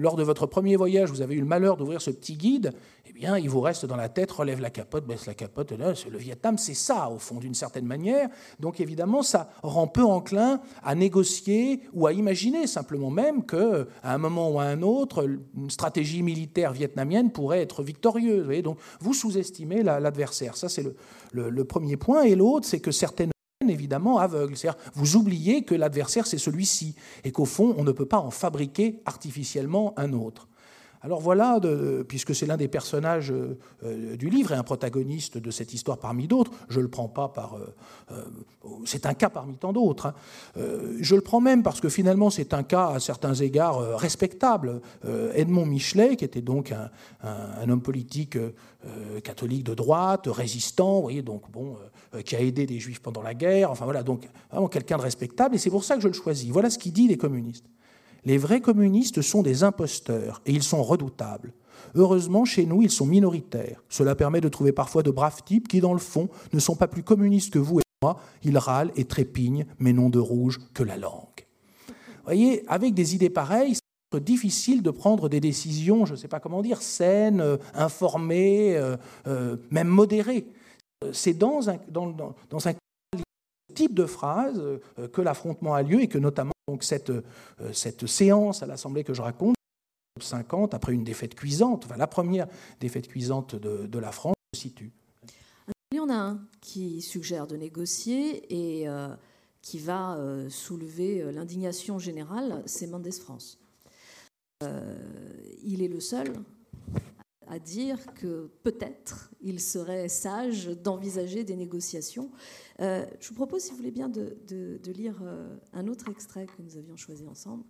lors 0.02 0.16
de 0.16 0.24
votre 0.24 0.48
premier 0.48 0.76
voyage, 0.76 1.10
vous 1.12 1.22
avez 1.22 1.36
eu 1.36 1.40
le 1.40 1.46
malheur 1.46 1.78
d'ouvrir 1.78 2.02
ce 2.02 2.10
petit 2.10 2.36
guide, 2.36 2.74
eh 3.08 3.14
bien, 3.14 3.38
il 3.38 3.50
vous 3.50 3.62
reste 3.62 3.86
dans 3.86 3.96
la 3.96 4.10
tête, 4.10 4.32
relève 4.32 4.60
la 4.60 4.72
capote, 4.72 5.06
baisse 5.06 5.28
la 5.28 5.36
capote. 5.36 5.72
le 5.72 6.18
Vietnam, 6.18 6.58
c'est 6.58 6.74
ça, 6.74 7.10
au 7.10 7.20
fond, 7.20 7.38
d'une 7.38 7.54
certaine 7.54 7.86
manière. 7.86 8.30
Donc, 8.60 8.80
évidemment, 8.80 9.22
ça 9.22 9.52
rend 9.62 9.88
peu 9.88 10.04
enclin 10.04 10.60
à 10.84 10.96
négocier 10.96 11.82
ou 11.94 12.08
à 12.08 12.14
imaginer 12.14 12.66
simplement 12.66 13.12
même 13.12 13.46
qu'à 13.46 13.86
un 14.04 14.18
moment 14.18 14.50
ou 14.50 14.60
à 14.60 14.64
un 14.64 14.82
autre, 14.82 15.28
une 15.56 15.70
stratégie 15.70 16.24
militaire 16.24 16.74
vietnamienne 16.74 17.32
pourrait 17.32 17.62
être 17.62 17.84
victorieuse. 17.84 18.48
Vous 18.48 18.62
Donc, 18.62 18.80
vous 19.00 19.14
sous-estimez 19.14 19.84
l'adversaire. 19.84 20.58
Ça, 20.58 20.68
c'est 20.68 20.86
le 21.34 21.64
premier 21.64 21.98
point. 21.98 22.24
Et 22.24 22.36
l'autre, 22.36 22.68
c'est 22.68 22.80
que 22.80 22.92
certaines 22.92 23.31
évidemment 23.70 24.20
aveugle. 24.20 24.56
C'est-à-dire, 24.58 24.82
vous 24.94 25.16
oubliez 25.16 25.64
que 25.64 25.76
l'adversaire, 25.76 26.28
c'est 26.28 26.38
celui-ci, 26.38 26.96
et 27.24 27.32
qu'au 27.32 27.46
fond, 27.46 27.76
on 27.78 27.84
ne 27.84 27.92
peut 27.92 28.06
pas 28.06 28.20
en 28.20 28.32
fabriquer 28.32 29.02
artificiellement 29.06 29.94
un 29.98 30.14
autre. 30.14 30.48
Alors 31.04 31.20
voilà, 31.20 31.60
puisque 32.08 32.36
c'est 32.36 32.46
l'un 32.46 32.58
des 32.58 32.68
personnages 32.68 33.32
euh, 33.32 33.58
euh, 33.84 34.16
du 34.16 34.30
livre 34.30 34.52
et 34.52 34.56
un 34.56 34.64
protagoniste 34.64 35.40
de 35.40 35.50
cette 35.50 35.74
histoire 35.74 35.98
parmi 35.98 36.28
d'autres, 36.28 36.52
je 36.70 36.78
ne 36.78 36.84
le 36.84 36.90
prends 36.90 37.08
pas 37.08 37.28
par... 37.28 37.56
Euh, 37.56 38.24
c'est 38.86 39.08
un 39.08 39.16
cas 39.16 39.30
parmi 39.30 39.58
tant 39.58 39.74
d'autres. 39.74 40.08
Hein. 40.08 40.14
je 41.00 41.16
le 41.16 41.22
prends 41.22 41.42
même 41.42 41.64
parce 41.64 41.80
que 41.82 41.90
finalement 41.90 42.30
c'est 42.30 42.54
un 42.54 42.64
cas 42.64 42.90
à 42.90 43.00
certains 43.00 43.34
égards 43.34 43.98
respectable. 43.98 44.82
Edmond 45.34 45.66
Michelet, 45.66 46.16
qui 46.16 46.26
était 46.26 46.42
donc 46.42 46.74
un, 47.24 47.70
homme 47.70 47.82
politique 47.82 48.38
catholique 49.24 49.64
de 49.64 49.74
droite, 49.74 50.28
résistant, 50.28 51.02
voyez, 51.02 51.22
donc 51.22 51.50
bon, 51.52 51.78
qui 52.26 52.36
a 52.36 52.42
aidé 52.42 52.66
des 52.66 52.80
juifs 52.80 53.02
pendant 53.02 53.22
la 53.22 53.34
guerre, 53.34 53.72
enfin 53.72 53.86
voilà, 53.86 54.04
donc 54.04 54.28
vraiment 54.52 54.68
quelqu'un 54.68 54.98
de 54.98 55.04
respectable, 55.04 55.56
et 55.56 55.58
c'est 55.58 55.70
pour 55.70 55.84
ça 55.84 55.96
que 55.96 56.02
je 56.02 56.08
le 56.08 56.14
choisis. 56.14 56.50
Voilà 56.50 56.70
ce 56.70 56.78
qu'il 56.78 56.94
dit 56.94 57.08
des 57.08 57.18
communistes. 57.18 57.66
Les 58.26 58.38
vrais 58.38 58.62
communistes 58.62 59.22
sont 59.22 59.42
des 59.42 59.64
imposteurs 59.64 60.42
et 60.46 60.52
ils 60.52 60.64
sont 60.64 60.84
redoutables. 60.84 61.54
Heureusement, 61.96 62.46
chez 62.46 62.66
nous, 62.66 62.82
ils 62.82 62.92
sont 62.92 63.06
minoritaires. 63.06 63.84
Cela 63.90 64.16
permet 64.16 64.42
de 64.42 64.50
trouver 64.50 64.72
parfois 64.72 65.04
de 65.04 65.12
braves 65.12 65.44
types 65.44 65.68
qui, 65.68 65.82
dans 65.82 65.94
le 65.94 66.00
fond, 66.00 66.30
ne 66.54 66.60
sont 66.60 66.76
pas 66.76 66.88
plus 66.88 67.04
communistes 67.04 67.54
que 67.54 67.60
vous 67.60 67.80
et 67.80 67.84
moi. 68.02 68.20
Ils 68.44 68.58
râlent 68.58 68.92
et 68.96 69.06
trépignent, 69.06 69.66
mais 69.80 69.94
n'ont 69.94 70.10
de 70.10 70.20
rouge 70.20 70.60
que 70.74 70.84
la 70.84 70.98
langue. 70.98 71.48
Voyez, 72.24 72.64
avec 72.68 72.94
des 72.94 73.16
idées 73.16 73.30
pareilles, 73.30 73.76
c'est 74.14 74.24
difficile 74.24 74.84
de 74.84 74.92
prendre 74.92 75.30
des 75.30 75.40
décisions, 75.40 76.06
je 76.06 76.12
ne 76.12 76.18
sais 76.18 76.28
pas 76.28 76.40
comment 76.40 76.62
dire, 76.62 76.82
saines, 76.82 77.42
euh, 77.42 77.58
informées, 77.74 78.76
euh, 78.78 78.98
euh, 79.28 79.58
même 79.70 79.88
modérées. 79.88 80.48
C'est 81.14 81.34
dans 81.34 81.70
un, 81.70 81.78
dans, 81.90 82.14
type 83.74 83.94
de 83.94 84.06
phrase 84.06 84.62
que 85.14 85.22
l'affrontement 85.22 85.74
a 85.74 85.82
lieu 85.82 86.02
et 86.02 86.08
que 86.08 86.18
notamment 86.18 86.52
donc 86.72 86.84
cette, 86.84 87.10
euh, 87.10 87.22
cette 87.74 88.08
séance 88.08 88.64
à 88.64 88.66
l'Assemblée 88.66 89.04
que 89.04 89.14
je 89.14 89.22
raconte, 89.22 89.56
50, 90.22 90.74
après 90.74 90.94
une 90.94 91.04
défaite 91.04 91.36
cuisante, 91.36 91.86
enfin 91.86 91.98
la 91.98 92.08
première 92.08 92.48
défaite 92.80 93.08
cuisante 93.08 93.56
de, 93.56 94.00
la 94.00 94.12
France, 94.12 94.36
se 94.54 94.62
situe. 94.62 94.92
Il 95.92 95.98
y 95.98 96.00
en 96.00 96.10
a 96.10 96.16
un 96.16 96.48
qui 96.62 97.02
suggère 97.02 97.48
de 97.48 97.58
négocier 97.58 98.46
et 98.50 98.88
euh, 98.88 99.10
qui 99.62 99.80
va 99.80 100.16
euh, 100.16 100.50
soulever 100.50 101.32
l'indignation 101.32 102.00
générale, 102.00 102.64
c'est 102.66 102.88
Mendes 102.88 103.14
France. 103.14 103.60
il 105.64 105.82
est 105.82 105.88
le 105.88 106.00
seul 106.00 106.32
à 107.48 107.60
dire 107.60 108.00
que 108.14 108.50
peut-être 108.64 109.32
il 109.42 109.60
serait 109.60 110.08
sage 110.10 110.68
d'envisager 110.68 111.44
des 111.44 111.56
négociations. 111.56 112.32
Euh, 112.80 113.06
je 113.20 113.30
vous 113.30 113.36
propose, 113.36 113.64
si 113.64 113.72
vous 113.72 113.78
voulez 113.78 113.92
bien, 113.92 114.10
de, 114.10 114.80
lire 114.92 115.20
euh, 115.22 115.56
un 115.74 115.88
autre 115.88 116.10
extrait 116.10 116.46
que 116.46 116.62
nous 116.62 116.78
avions 116.78 116.98
choisi 116.98 117.28
ensemble. 117.28 117.64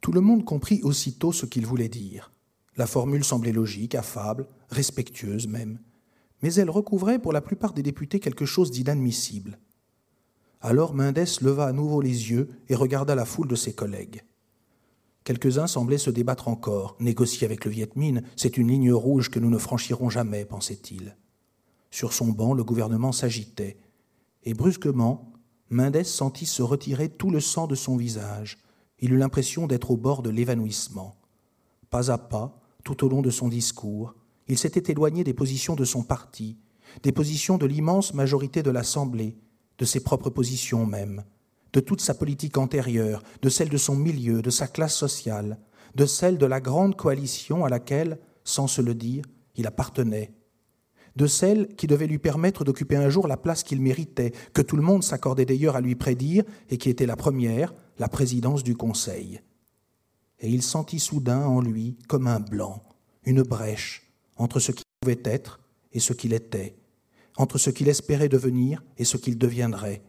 Tout 0.00 0.10
le 0.10 0.20
monde 0.20 0.44
comprit 0.44 0.82
aussitôt 0.82 1.30
ce 1.30 1.46
qu'il 1.46 1.64
voulait 1.64 1.88
dire. 1.88 2.32
La 2.76 2.88
formule 2.88 3.22
semblait 3.22 3.52
logique, 3.52 3.94
affable, 3.94 4.48
respectueuse 4.68 5.46
même 5.46 5.78
mais 6.42 6.54
elle 6.54 6.70
recouvrait 6.70 7.20
pour 7.20 7.32
la 7.32 7.40
plupart 7.40 7.72
des 7.72 7.82
députés 7.82 8.20
quelque 8.20 8.44
chose 8.44 8.70
d'inadmissible. 8.70 9.58
Alors 10.60 10.94
Mendes 10.94 11.26
leva 11.40 11.66
à 11.66 11.72
nouveau 11.72 12.00
les 12.00 12.30
yeux 12.30 12.48
et 12.68 12.74
regarda 12.74 13.14
la 13.14 13.24
foule 13.24 13.48
de 13.48 13.54
ses 13.54 13.72
collègues. 13.72 14.22
Quelques-uns 15.24 15.68
semblaient 15.68 15.98
se 15.98 16.10
débattre 16.10 16.48
encore. 16.48 16.96
Négocier 16.98 17.44
avec 17.44 17.64
le 17.64 17.70
Viet 17.70 17.90
Minh, 17.94 18.22
c'est 18.36 18.56
une 18.56 18.68
ligne 18.68 18.92
rouge 18.92 19.30
que 19.30 19.38
nous 19.38 19.50
ne 19.50 19.58
franchirons 19.58 20.10
jamais, 20.10 20.44
pensait-il. 20.44 21.16
Sur 21.90 22.12
son 22.12 22.28
banc, 22.28 22.54
le 22.54 22.64
gouvernement 22.64 23.12
s'agitait, 23.12 23.76
et 24.44 24.54
brusquement, 24.54 25.32
Mendes 25.70 26.02
sentit 26.04 26.46
se 26.46 26.62
retirer 26.62 27.08
tout 27.08 27.30
le 27.30 27.40
sang 27.40 27.66
de 27.66 27.74
son 27.74 27.96
visage. 27.96 28.58
Il 28.98 29.12
eut 29.12 29.18
l'impression 29.18 29.66
d'être 29.66 29.90
au 29.90 29.96
bord 29.96 30.22
de 30.22 30.30
l'évanouissement. 30.30 31.16
Pas 31.90 32.10
à 32.10 32.18
pas, 32.18 32.60
tout 32.84 33.04
au 33.04 33.08
long 33.08 33.22
de 33.22 33.30
son 33.30 33.48
discours, 33.48 34.14
il 34.52 34.58
s'était 34.58 34.92
éloigné 34.92 35.24
des 35.24 35.32
positions 35.32 35.76
de 35.76 35.86
son 35.86 36.02
parti, 36.02 36.58
des 37.02 37.10
positions 37.10 37.56
de 37.56 37.64
l'immense 37.64 38.12
majorité 38.12 38.62
de 38.62 38.70
l'Assemblée, 38.70 39.38
de 39.78 39.86
ses 39.86 40.00
propres 40.00 40.28
positions 40.28 40.84
même, 40.84 41.24
de 41.72 41.80
toute 41.80 42.02
sa 42.02 42.12
politique 42.12 42.58
antérieure, 42.58 43.22
de 43.40 43.48
celle 43.48 43.70
de 43.70 43.78
son 43.78 43.96
milieu, 43.96 44.42
de 44.42 44.50
sa 44.50 44.66
classe 44.66 44.94
sociale, 44.94 45.58
de 45.94 46.04
celle 46.04 46.36
de 46.36 46.44
la 46.44 46.60
grande 46.60 46.96
coalition 46.96 47.64
à 47.64 47.70
laquelle, 47.70 48.18
sans 48.44 48.66
se 48.66 48.82
le 48.82 48.94
dire, 48.94 49.24
il 49.56 49.66
appartenait, 49.66 50.34
de 51.16 51.26
celle 51.26 51.74
qui 51.74 51.86
devait 51.86 52.06
lui 52.06 52.18
permettre 52.18 52.62
d'occuper 52.62 52.96
un 52.96 53.08
jour 53.08 53.28
la 53.28 53.38
place 53.38 53.62
qu'il 53.62 53.80
méritait, 53.80 54.34
que 54.52 54.60
tout 54.60 54.76
le 54.76 54.82
monde 54.82 55.02
s'accordait 55.02 55.46
d'ailleurs 55.46 55.76
à 55.76 55.80
lui 55.80 55.94
prédire, 55.94 56.44
et 56.68 56.76
qui 56.76 56.90
était 56.90 57.06
la 57.06 57.16
première, 57.16 57.72
la 57.98 58.08
présidence 58.08 58.62
du 58.62 58.76
Conseil. 58.76 59.40
Et 60.40 60.50
il 60.50 60.62
sentit 60.62 61.00
soudain 61.00 61.46
en 61.46 61.62
lui, 61.62 61.96
comme 62.06 62.26
un 62.26 62.40
blanc, 62.40 62.82
une 63.24 63.40
brèche, 63.40 64.11
entre 64.36 64.60
ce 64.60 64.72
qu'il 64.72 64.84
pouvait 65.00 65.20
être 65.24 65.60
et 65.92 66.00
ce 66.00 66.12
qu'il 66.12 66.32
était, 66.32 66.76
entre 67.36 67.58
ce 67.58 67.70
qu'il 67.70 67.88
espérait 67.88 68.28
devenir 68.28 68.82
et 68.98 69.04
ce 69.04 69.16
qu'il 69.16 69.38
deviendrait, 69.38 70.02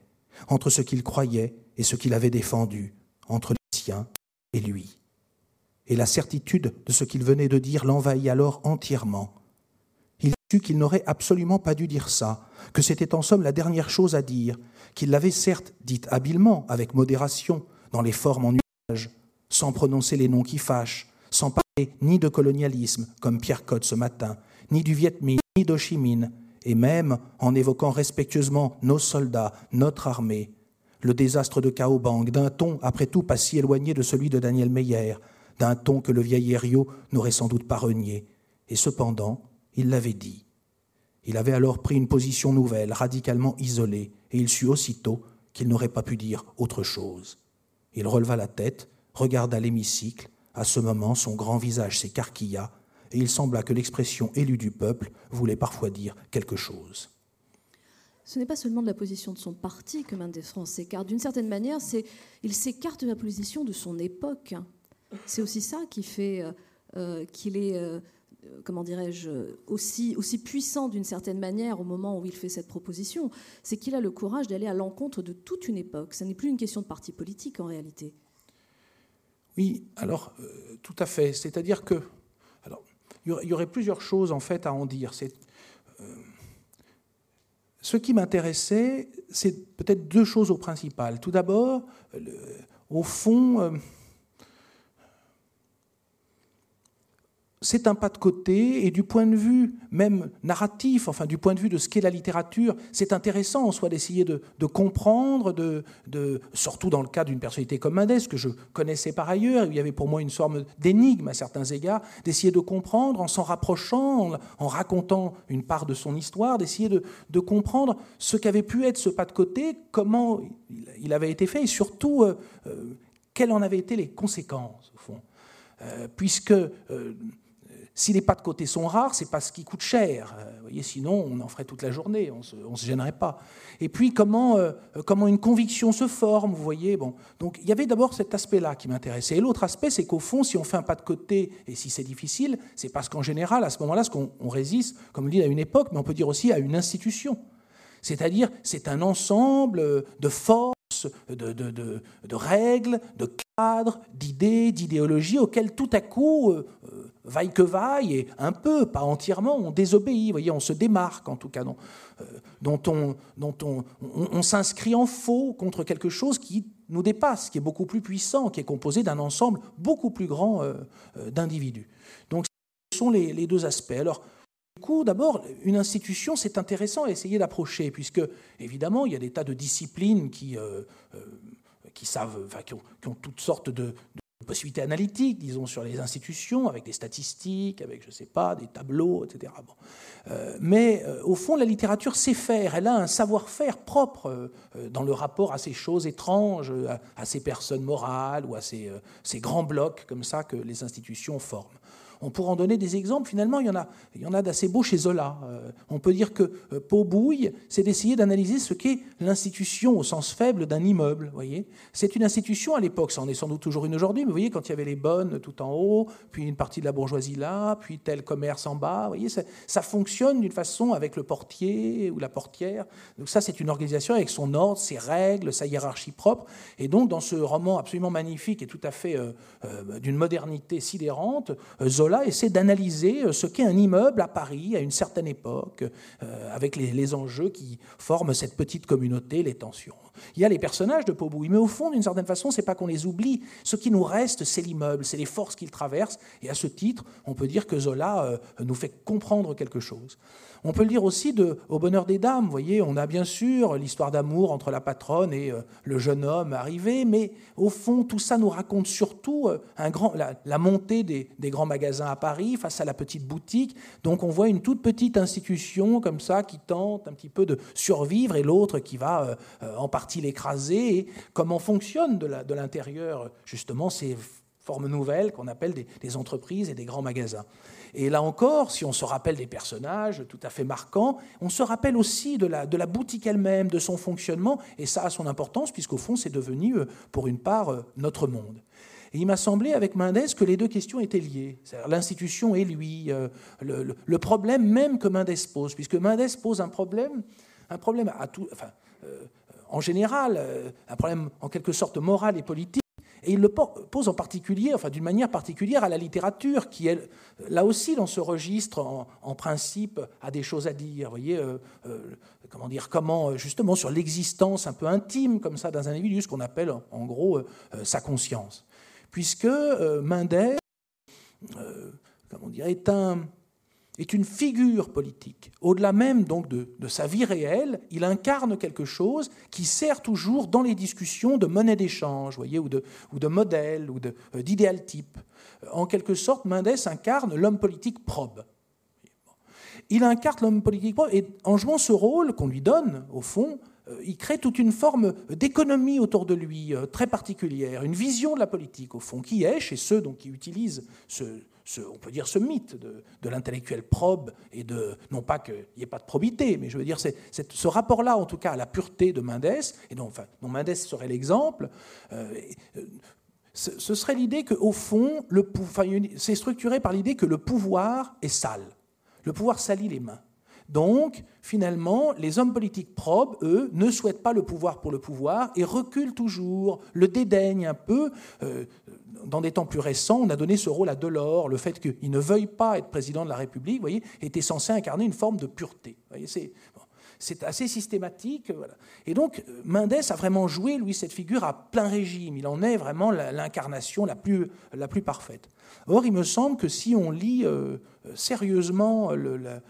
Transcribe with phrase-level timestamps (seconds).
[0.47, 2.93] entre ce qu'il croyait et ce qu'il avait défendu,
[3.27, 4.07] entre les siens
[4.53, 4.99] et lui.
[5.87, 9.33] Et la certitude de ce qu'il venait de dire l'envahit alors entièrement.
[10.21, 13.89] Il sut qu'il n'aurait absolument pas dû dire ça, que c'était en somme la dernière
[13.89, 14.57] chose à dire,
[14.95, 18.53] qu'il l'avait certes dite habilement, avec modération, dans les formes en
[18.89, 19.09] usage,
[19.49, 23.95] sans prononcer les noms qui fâchent, sans parler ni de colonialisme, comme Pierre Cotte ce
[23.95, 24.37] matin,
[24.71, 25.97] ni du Viet Minh, ni d'Ho Chi
[26.65, 30.51] et même en évoquant respectueusement nos soldats, notre armée,
[31.01, 34.39] le désastre de Cao Bang, d'un ton, après tout, pas si éloigné de celui de
[34.39, 35.15] Daniel Meyer,
[35.59, 38.25] d'un ton que le vieil Herriot n'aurait sans doute pas renié.
[38.69, 39.41] Et cependant,
[39.75, 40.45] il l'avait dit.
[41.25, 45.89] Il avait alors pris une position nouvelle, radicalement isolée, et il sut aussitôt qu'il n'aurait
[45.89, 47.39] pas pu dire autre chose.
[47.93, 52.71] Il releva la tête, regarda l'hémicycle, à ce moment, son grand visage s'écarquilla,
[53.11, 57.09] et il sembla que l'expression élue du peuple voulait parfois dire quelque chose.
[58.25, 61.07] Ce n'est pas seulement de la position de son parti que Mendes France s'écarte.
[61.07, 61.79] D'une certaine manière,
[62.41, 64.55] il s'écarte de la position de son époque.
[65.25, 66.51] C'est aussi ça qui fait euh,
[66.95, 67.99] euh, qu'il est, euh,
[68.63, 69.29] comment dirais-je,
[69.67, 73.29] aussi, aussi puissant d'une certaine manière au moment où il fait cette proposition.
[73.61, 76.13] C'est qu'il a le courage d'aller à l'encontre de toute une époque.
[76.13, 78.13] Ce n'est plus une question de parti politique en réalité.
[79.57, 80.33] Oui, alors
[80.81, 81.33] tout à fait.
[81.33, 82.01] C'est-à-dire que,
[82.63, 82.83] alors,
[83.25, 85.13] il y aurait plusieurs choses en fait à en dire.
[85.13, 85.33] C'est
[87.81, 91.19] ce qui m'intéressait, c'est peut-être deux choses au principal.
[91.19, 91.83] Tout d'abord,
[92.89, 93.79] au fond,
[97.63, 101.53] c'est un pas de côté, et du point de vue même narratif, enfin du point
[101.53, 106.41] de vue de ce qu'est la littérature, c'est intéressant en soi d'essayer de, comprendre, de,
[106.53, 109.79] surtout dans le cas d'une personnalité comme Mendes, que je connaissais par ailleurs, il y
[109.79, 114.37] avait pour moi une forme d'énigme à certains égards, d'essayer de comprendre en s'en rapprochant,
[114.59, 119.09] en, racontant une part de son histoire, d'essayer de, comprendre ce qu'avait pu être ce
[119.09, 120.41] pas de côté, comment
[120.99, 122.97] il avait été fait, et surtout euh, euh,
[123.33, 125.21] quelles en avaient été les conséquences, au fond.
[125.81, 126.53] Euh, puisque
[127.95, 130.35] si les pas de côté sont rares, c'est parce qu'ils coûtent cher.
[130.39, 133.37] Euh, voyez, sinon, on en ferait toute la journée, on ne se, gênerait pas.
[133.79, 134.71] Et puis, comment, euh,
[135.05, 136.97] comment une conviction se forme, vous voyez.
[136.97, 137.13] Bon.
[137.39, 139.37] Donc, il y avait d'abord cet aspect-là qui m'intéressait.
[139.37, 141.91] Et l'autre aspect, c'est qu'au fond, si on fait un pas de côté, et si
[141.91, 145.43] c'est difficile, c'est parce qu'en général, à ce moment-là, ce qu'on résiste, comme on dit,
[145.43, 147.37] à une époque, mais on peut dire aussi à une institution.
[148.01, 150.29] C'est-à-dire, c'est un ensemble de
[151.29, 156.65] de, règles, de cadres, d'idées, d'idéologies auxquelles tout à coup euh,
[157.25, 161.35] vaille que vaille, et un peu, pas entièrement, on désobéit, voyez, on se démarque en
[161.35, 161.77] tout cas, dont,
[162.21, 167.57] euh, on, dont on, on, s'inscrit en faux contre quelque chose qui nous dépasse, qui
[167.57, 170.73] est beaucoup plus puissant, qui est composé d'un ensemble beaucoup plus grand euh,
[171.17, 171.87] euh, d'individus.
[172.29, 172.45] Donc
[172.91, 173.91] ce sont les, les, deux aspects.
[173.91, 174.21] Alors,
[175.03, 178.21] d'abord, une institution, c'est intéressant à essayer d'approcher, puisque,
[178.59, 180.57] évidemment, il y a des tas de disciplines qui,
[181.93, 183.93] qui savent, enfin, qui, ont, toutes sortes de,
[184.43, 188.67] possibilités analytiques, disons, sur les institutions, avec des statistiques, avec, je ne sais pas, des
[188.67, 189.51] tableaux, etc.
[190.29, 194.29] Euh, mais euh, au fond, la littérature sait faire, elle a un savoir-faire propre
[194.75, 196.71] euh, dans le rapport à ces choses étranges,
[197.15, 198.91] à, ces personnes morales ou à ces,
[199.23, 201.77] ces, grands blocs comme ça que les institutions forment.
[202.23, 203.29] On pourrait en donner des exemples.
[203.29, 205.37] Finalement, il y en a, il y en a d'assez beaux chez Zola.
[205.43, 210.31] Euh, on peut dire que euh, Pau-Bouille, c'est d'essayer d'analyser ce qu'est l'institution au sens
[210.31, 211.31] faible d'un immeuble.
[211.33, 213.11] Voyez, c'est une institution à l'époque.
[213.11, 214.23] Ça en est sans doute toujours une aujourd'hui.
[214.23, 216.79] Mais vous voyez, quand il y avait les bonnes tout en haut, puis une partie
[216.79, 219.03] de la bourgeoisie là, puis tel commerce en bas.
[219.03, 222.85] Vous voyez, ça, fonctionne d'une façon avec le portier ou la portière.
[223.17, 226.45] Donc ça, c'est une organisation avec son ordre, ses règles, sa hiérarchie propre.
[226.79, 231.51] Et donc, dans ce roman absolument magnifique et tout à fait euh, d'une modernité sidérante,
[231.85, 235.83] Zola essaie d'analyser euh, ce qu'est un immeuble à Paris à une certaine époque,
[236.21, 239.95] euh, avec les, enjeux qui forment cette petite communauté, les tensions.
[240.35, 242.75] Il y a les personnages de Paubouille, mais au fond, d'une certaine façon, c'est pas
[242.75, 243.41] qu'on les oublie.
[243.63, 246.17] Ce qui nous reste, c'est l'immeuble, c'est les forces qu'il traverse.
[246.41, 250.17] Et à ce titre, on peut dire que Zola euh, nous fait comprendre quelque chose.
[250.65, 252.45] On peut le dire aussi de, au bonheur des dames.
[252.45, 256.23] Vous voyez, on a bien sûr l'histoire d'amour entre la patronne et euh, le jeune
[256.23, 259.59] homme arrivé, mais au fond, tout ça nous raconte surtout euh,
[260.45, 263.75] la, montée des, grands magasins à Paris face à la petite boutique.
[264.03, 267.57] Donc on voit une toute petite institution comme ça qui tente un petit peu de
[267.73, 269.37] survivre et l'autre qui va
[269.77, 270.97] en partie l'écraser.
[270.97, 274.17] Et comment fonctionnent de l'intérieur justement ces
[274.63, 277.45] formes nouvelles qu'on appelle des entreprises et des grands magasins.
[277.93, 281.61] Et là encore, si on se rappelle des personnages tout à fait marquants, on se
[281.61, 285.97] rappelle aussi de la, boutique elle-même, de son fonctionnement, et ça a son importance, puisqu'au
[285.97, 288.63] fond, c'est devenu, euh, pour une part, euh, notre monde.
[289.11, 291.59] Et il m'a semblé, avec Mendes, que les deux questions étaient liées.
[291.87, 293.27] L'institution et lui, euh,
[293.61, 297.21] le, problème même que Mendes pose, puisque Mendes pose un problème,
[297.69, 298.71] un problème à tout, enfin,
[299.73, 300.39] en général,
[300.87, 302.83] un problème en quelque sorte moral et politique,
[303.25, 307.09] et il le pose en particulier, enfin d'une manière particulière, à la littérature, qui, est
[307.49, 311.07] là aussi, dans ce registre, en, principe, a des choses à dire.
[311.07, 312.15] Vous voyez, euh, euh,
[312.49, 316.27] comment dire, comment, euh, justement, sur l'existence un peu intime, comme ça, d'un individu, ce
[316.27, 317.41] qu'on appelle, en gros,
[317.83, 318.65] sa conscience.
[319.09, 320.57] Puisque Mendes,
[322.29, 323.25] comment dire, est un
[323.99, 325.51] est une figure politique.
[325.61, 330.63] Au-delà même donc de, sa vie réelle, il incarne quelque chose qui sert toujours dans
[330.63, 333.99] les discussions de monnaie d'échange, voyez, ou de, modèle, ou
[334.35, 335.17] euh, d'idéal type.
[335.71, 338.45] En quelque sorte, Mendes incarne l'homme politique probe.
[339.89, 343.59] Il incarne l'homme politique probe, et en jouant ce rôle qu'on lui donne, au fond,
[344.05, 348.47] il crée toute une forme d'économie autour de lui très particulière, une vision de la
[348.47, 351.25] politique au fond, qui est chez ceux donc, qui utilisent ce,
[351.91, 355.87] on peut dire ce mythe de, l'intellectuel probe et de non pas qu'il n'y ait
[355.87, 358.65] pas de probité, mais je veux dire c'est, ce rapport-là en tout cas à la
[358.65, 361.69] pureté de Mendès et dont, enfin, Mendès serait l'exemple.
[362.11, 362.33] Euh,
[362.77, 362.85] euh,
[363.53, 365.25] ce, serait l'idée qu'au fond,
[366.17, 368.65] c'est structuré par l'idée que le pouvoir est sale.
[369.23, 370.21] Le pouvoir salit les mains.
[370.69, 375.51] Donc, finalement, les hommes politiques probes, eux, ne souhaitent pas le pouvoir pour le pouvoir
[375.55, 378.11] et reculent toujours, le dédaignent un peu.
[378.41, 378.65] Euh,
[379.25, 382.11] dans des temps plus récents, on a donné ce rôle à Delors, le fait qu'il
[382.11, 385.37] ne veuille pas être président de la République, vous voyez, était censé incarner une forme
[385.37, 385.97] de pureté.
[387.23, 388.51] C'est, assez systématique.
[389.05, 392.37] Et donc, Mendès a vraiment joué, lui, cette figure à plein régime.
[392.37, 395.49] Il en est vraiment l'incarnation la plus, la plus parfaite.
[395.87, 397.77] Or, il me semble que si on lit euh,
[398.15, 399.61] sérieusement le,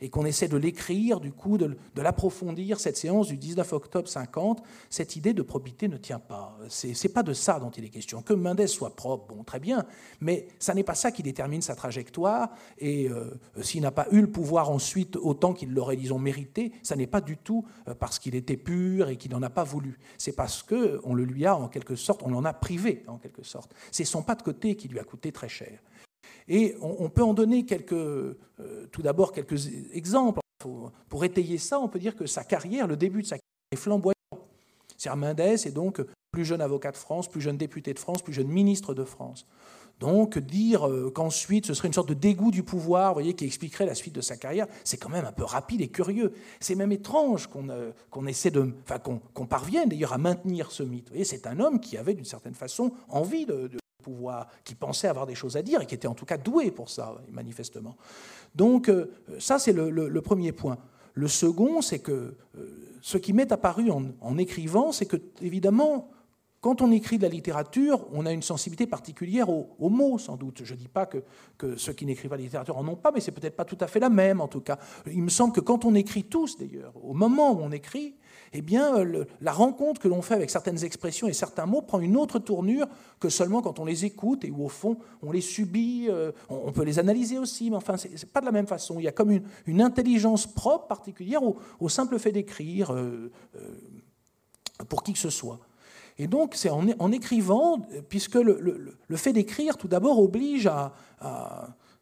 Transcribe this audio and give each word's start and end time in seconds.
et 0.00 0.08
qu'on 0.08 0.24
essaie 0.24 0.48
de 0.48 0.56
l'écrire, 0.56 1.20
du 1.20 1.32
coup, 1.32 1.58
de, 1.58 1.76
l'approfondir, 1.96 2.80
cette 2.80 2.96
séance 2.96 3.28
du 3.28 3.36
19 3.36 3.72
octobre 3.72 4.08
50, 4.08 4.62
cette 4.90 5.16
idée 5.16 5.32
de 5.32 5.42
probité 5.42 5.88
ne 5.88 5.96
tient 5.96 6.18
pas. 6.18 6.56
C'est 6.68 6.92
n'est 7.02 7.12
pas 7.12 7.22
de 7.22 7.32
ça 7.32 7.58
dont 7.58 7.70
il 7.70 7.84
est 7.84 7.88
question. 7.88 8.22
Que 8.22 8.34
Mendès 8.34 8.66
soit 8.66 8.94
propre, 8.94 9.34
bon, 9.34 9.42
très 9.44 9.60
bien, 9.60 9.84
mais 10.20 10.46
ça 10.58 10.74
n'est 10.74 10.84
pas 10.84 10.94
ça 10.94 11.10
qui 11.10 11.22
détermine 11.22 11.62
sa 11.62 11.74
trajectoire, 11.74 12.50
et 12.78 13.08
euh, 13.08 13.30
s'il 13.60 13.82
n'a 13.82 13.90
pas 13.90 14.06
eu 14.10 14.20
le 14.20 14.30
pouvoir 14.30 14.70
ensuite 14.70 15.16
autant 15.16 15.52
qu'il 15.52 15.72
l'aurait, 15.72 15.96
disons, 15.96 16.18
mérité, 16.18 16.71
ça 16.82 16.96
n'est 16.96 17.06
pas 17.06 17.20
du 17.20 17.36
tout 17.36 17.64
euh, 17.88 17.94
parce 17.94 18.18
qu'il 18.18 18.34
était 18.34 18.56
pur 18.56 19.08
et 19.08 19.16
qu'il 19.16 19.30
n'en 19.30 19.42
a 19.42 19.50
pas 19.50 19.64
voulu. 19.64 19.98
C'est 20.18 20.34
parce 20.34 20.62
qu'on 20.62 21.14
le 21.14 21.24
lui 21.24 21.46
a, 21.46 21.56
en 21.56 21.68
quelque 21.68 21.96
sorte, 21.96 22.22
on 22.22 22.30
l'en 22.30 22.44
a 22.44 22.52
privé, 22.52 23.04
en 23.06 23.18
quelque 23.18 23.42
sorte. 23.42 23.74
C'est 23.90 24.04
son 24.04 24.22
pas 24.22 24.34
de 24.34 24.42
côté 24.42 24.76
qui 24.76 24.88
lui 24.88 24.98
a 24.98 25.04
coûté 25.04 25.32
très 25.32 25.48
cher. 25.48 25.78
Et 26.48 26.76
on, 26.80 27.08
peut 27.08 27.22
en 27.22 27.34
donner 27.34 27.64
quelques, 27.64 27.92
euh, 27.92 28.36
tout 28.90 29.02
d'abord 29.02 29.32
quelques 29.32 29.68
exemples. 29.92 30.40
Pour 31.08 31.24
étayer 31.24 31.58
ça, 31.58 31.80
on 31.80 31.88
peut 31.88 31.98
dire 31.98 32.14
que 32.14 32.26
sa 32.26 32.44
carrière, 32.44 32.86
le 32.86 32.96
début 32.96 33.22
de 33.22 33.26
sa 33.26 33.36
carrière 33.36 33.72
est 33.72 33.76
flamboyant. 33.76 34.14
C'est 34.96 35.14
Mendès 35.16 35.54
est 35.66 35.72
donc 35.72 36.00
plus 36.30 36.44
jeune 36.44 36.60
avocat 36.60 36.92
de 36.92 36.96
France, 36.96 37.28
plus 37.28 37.40
jeune 37.40 37.56
député 37.56 37.92
de 37.92 37.98
France, 37.98 38.22
plus 38.22 38.32
jeune 38.32 38.48
ministre 38.48 38.94
de 38.94 39.04
France. 39.04 39.46
Donc 40.02 40.36
dire 40.36 40.88
euh, 40.88 41.12
qu'ensuite 41.14 41.64
ce 41.64 41.74
serait 41.74 41.86
une 41.86 41.94
sorte 41.94 42.08
de 42.08 42.14
dégoût 42.14 42.50
du 42.50 42.64
pouvoir, 42.64 43.10
vous 43.10 43.20
voyez, 43.20 43.34
qui 43.34 43.44
expliquerait 43.44 43.86
la 43.86 43.94
suite 43.94 44.16
de 44.16 44.20
sa 44.20 44.36
carrière, 44.36 44.66
c'est 44.82 44.96
quand 44.96 45.08
même 45.08 45.24
un 45.24 45.30
peu 45.30 45.44
rapide 45.44 45.80
et 45.80 45.86
curieux. 45.86 46.32
C'est 46.58 46.74
même 46.74 46.90
étrange 46.90 47.46
qu'on 47.46 47.68
euh, 47.68 47.92
essaie 48.26 48.50
de, 48.50 48.74
enfin 48.82 48.98
qu'on 48.98 49.46
parvienne 49.46 49.88
d'ailleurs 49.88 50.12
à 50.12 50.18
maintenir 50.18 50.72
ce 50.72 50.82
mythe. 50.82 51.04
Vous 51.04 51.10
voyez, 51.10 51.24
c'est 51.24 51.46
un 51.46 51.60
homme 51.60 51.78
qui 51.78 51.96
avait 51.96 52.14
d'une 52.14 52.24
certaine 52.24 52.54
façon 52.54 52.90
envie 53.08 53.46
de 53.46 53.70
pouvoir, 54.02 54.48
qui 54.64 54.74
pensait 54.74 55.06
avoir 55.06 55.24
des 55.24 55.36
choses 55.36 55.56
à 55.56 55.62
dire 55.62 55.80
et 55.80 55.86
qui 55.86 55.94
était 55.94 56.08
en 56.08 56.14
tout 56.14 56.26
cas 56.26 56.36
doué 56.36 56.72
pour 56.72 56.90
ça, 56.90 57.14
manifestement. 57.30 57.96
Donc 58.56 58.88
euh, 58.88 59.08
ça, 59.38 59.60
c'est 59.60 59.72
le, 59.72 60.20
premier 60.20 60.50
point. 60.50 60.78
Le 61.14 61.28
second, 61.28 61.80
c'est 61.80 62.00
que 62.00 62.34
ce 63.02 63.18
qui 63.18 63.32
m'est 63.32 63.52
apparu 63.52 63.88
en, 63.92 64.38
écrivant, 64.38 64.90
c'est 64.90 65.06
que, 65.06 65.18
évidemment, 65.40 66.10
quand 66.62 66.80
on 66.80 66.92
écrit 66.92 67.18
de 67.18 67.24
la 67.24 67.28
littérature, 67.28 68.06
on 68.12 68.24
a 68.24 68.30
une 68.30 68.40
sensibilité 68.40 68.86
particulière 68.86 69.48
aux, 69.50 69.88
mots, 69.90 70.16
sans 70.16 70.36
doute. 70.36 70.62
Je 70.62 70.74
ne 70.74 70.78
dis 70.78 70.86
pas 70.86 71.06
que, 71.06 71.24
ceux 71.76 71.92
qui 71.92 72.06
n'écrivent 72.06 72.30
pas 72.30 72.36
de 72.36 72.42
littérature 72.42 72.78
en 72.78 72.86
ont 72.86 72.94
pas, 72.94 73.10
mais 73.10 73.20
c'est 73.20 73.32
peut-être 73.32 73.56
pas 73.56 73.64
tout 73.64 73.76
à 73.80 73.88
fait 73.88 73.98
la 73.98 74.08
même, 74.08 74.40
en 74.40 74.46
tout 74.46 74.60
cas. 74.60 74.78
Il 75.06 75.24
me 75.24 75.28
semble 75.28 75.52
que 75.52 75.60
quand 75.60 75.84
on 75.84 75.96
écrit 75.96 76.22
tous, 76.22 76.56
d'ailleurs, 76.56 76.92
au 77.02 77.14
moment 77.14 77.50
où 77.50 77.62
on 77.62 77.72
écrit, 77.72 78.14
eh 78.52 78.62
bien, 78.62 78.96
euh, 78.96 79.24
la 79.40 79.50
rencontre 79.50 80.00
que 80.00 80.06
l'on 80.06 80.22
fait 80.22 80.34
avec 80.34 80.50
certaines 80.50 80.84
expressions 80.84 81.26
et 81.26 81.32
certains 81.32 81.66
mots 81.66 81.82
prend 81.82 81.98
une 81.98 82.16
autre 82.16 82.38
tournure 82.38 82.86
que 83.18 83.28
seulement 83.28 83.60
quand 83.60 83.80
on 83.80 83.84
les 83.84 84.04
écoute 84.04 84.44
et 84.44 84.52
où, 84.52 84.64
au 84.64 84.68
fond, 84.68 84.98
on 85.20 85.32
les 85.32 85.40
subit. 85.40 86.06
Euh, 86.10 86.30
on 86.48 86.70
peut 86.70 86.84
les 86.84 87.00
analyser 87.00 87.38
aussi, 87.38 87.70
mais 87.70 87.76
enfin, 87.76 87.96
ce 87.96 88.06
n'est 88.06 88.30
pas 88.32 88.40
de 88.40 88.46
la 88.46 88.52
même 88.52 88.68
façon. 88.68 89.00
Il 89.00 89.02
y 89.02 89.08
a 89.08 89.12
comme 89.12 89.36
une, 89.66 89.82
intelligence 89.82 90.46
propre, 90.46 90.86
particulière, 90.86 91.40
au, 91.42 91.88
simple 91.88 92.20
fait 92.20 92.30
d'écrire 92.30 92.92
euh, 92.92 93.32
pour 94.88 95.02
qui 95.02 95.12
que 95.12 95.18
ce 95.18 95.30
soit. 95.30 95.58
Et 96.18 96.26
donc, 96.26 96.54
c'est 96.54 96.70
en, 96.70 97.12
écrivant, 97.12 97.80
puisque 98.08 98.34
le, 98.34 98.96
fait 99.16 99.32
d'écrire, 99.32 99.76
tout 99.76 99.88
d'abord, 99.88 100.18
oblige 100.18 100.66
à, 100.66 100.92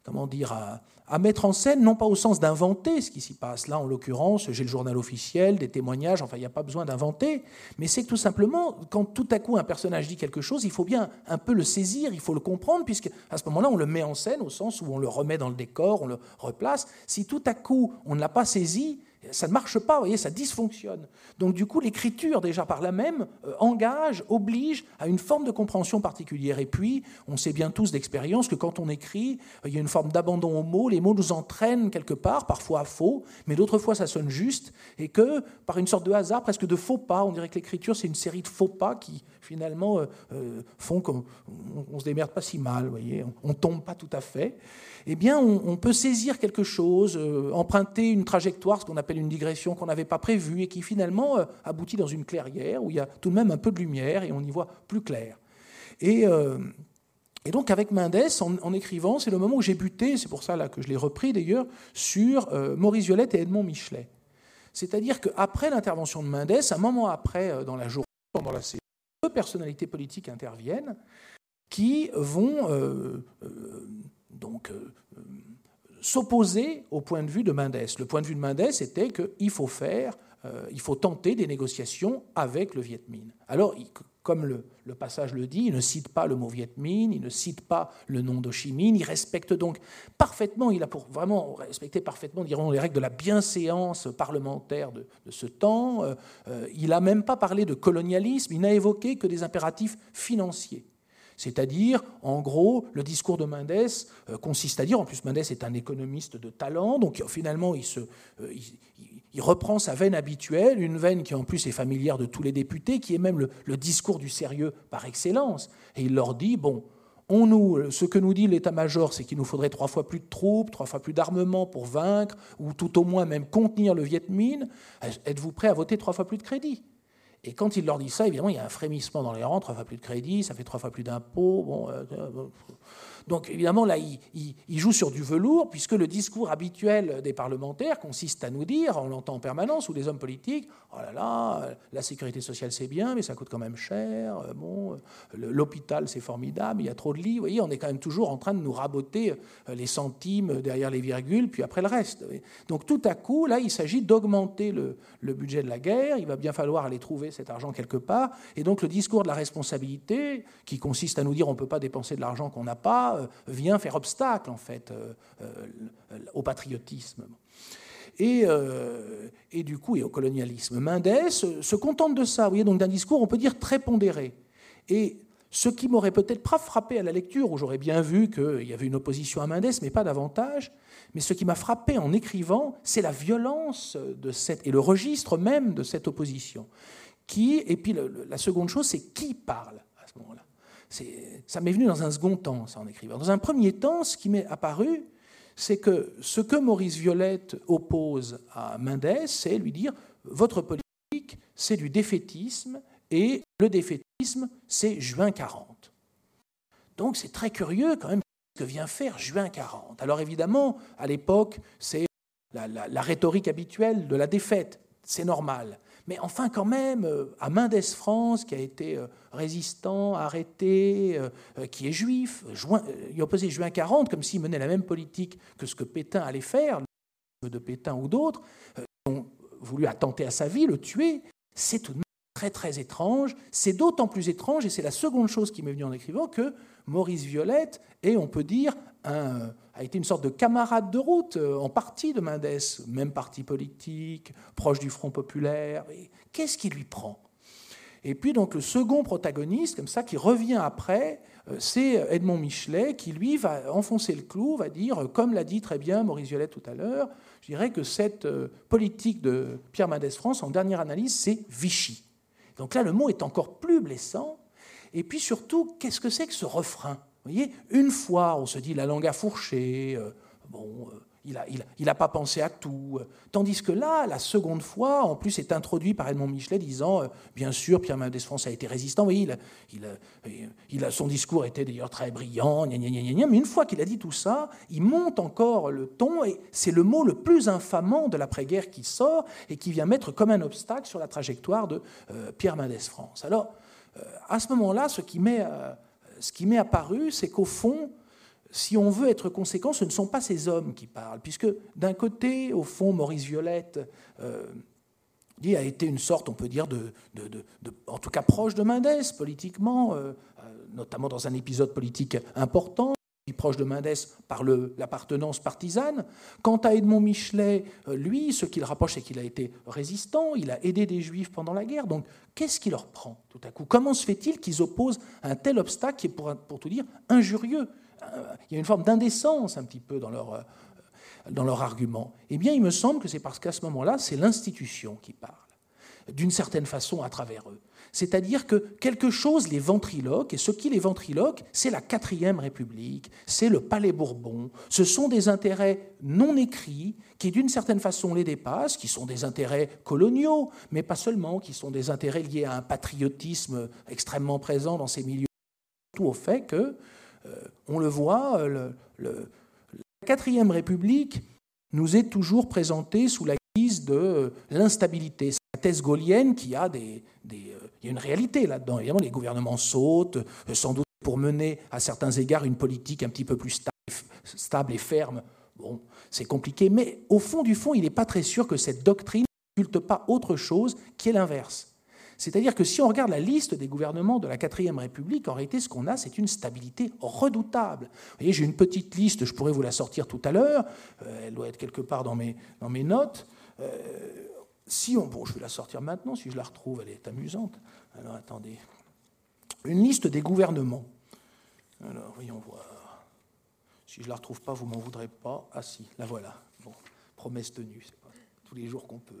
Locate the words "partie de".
241.69-242.21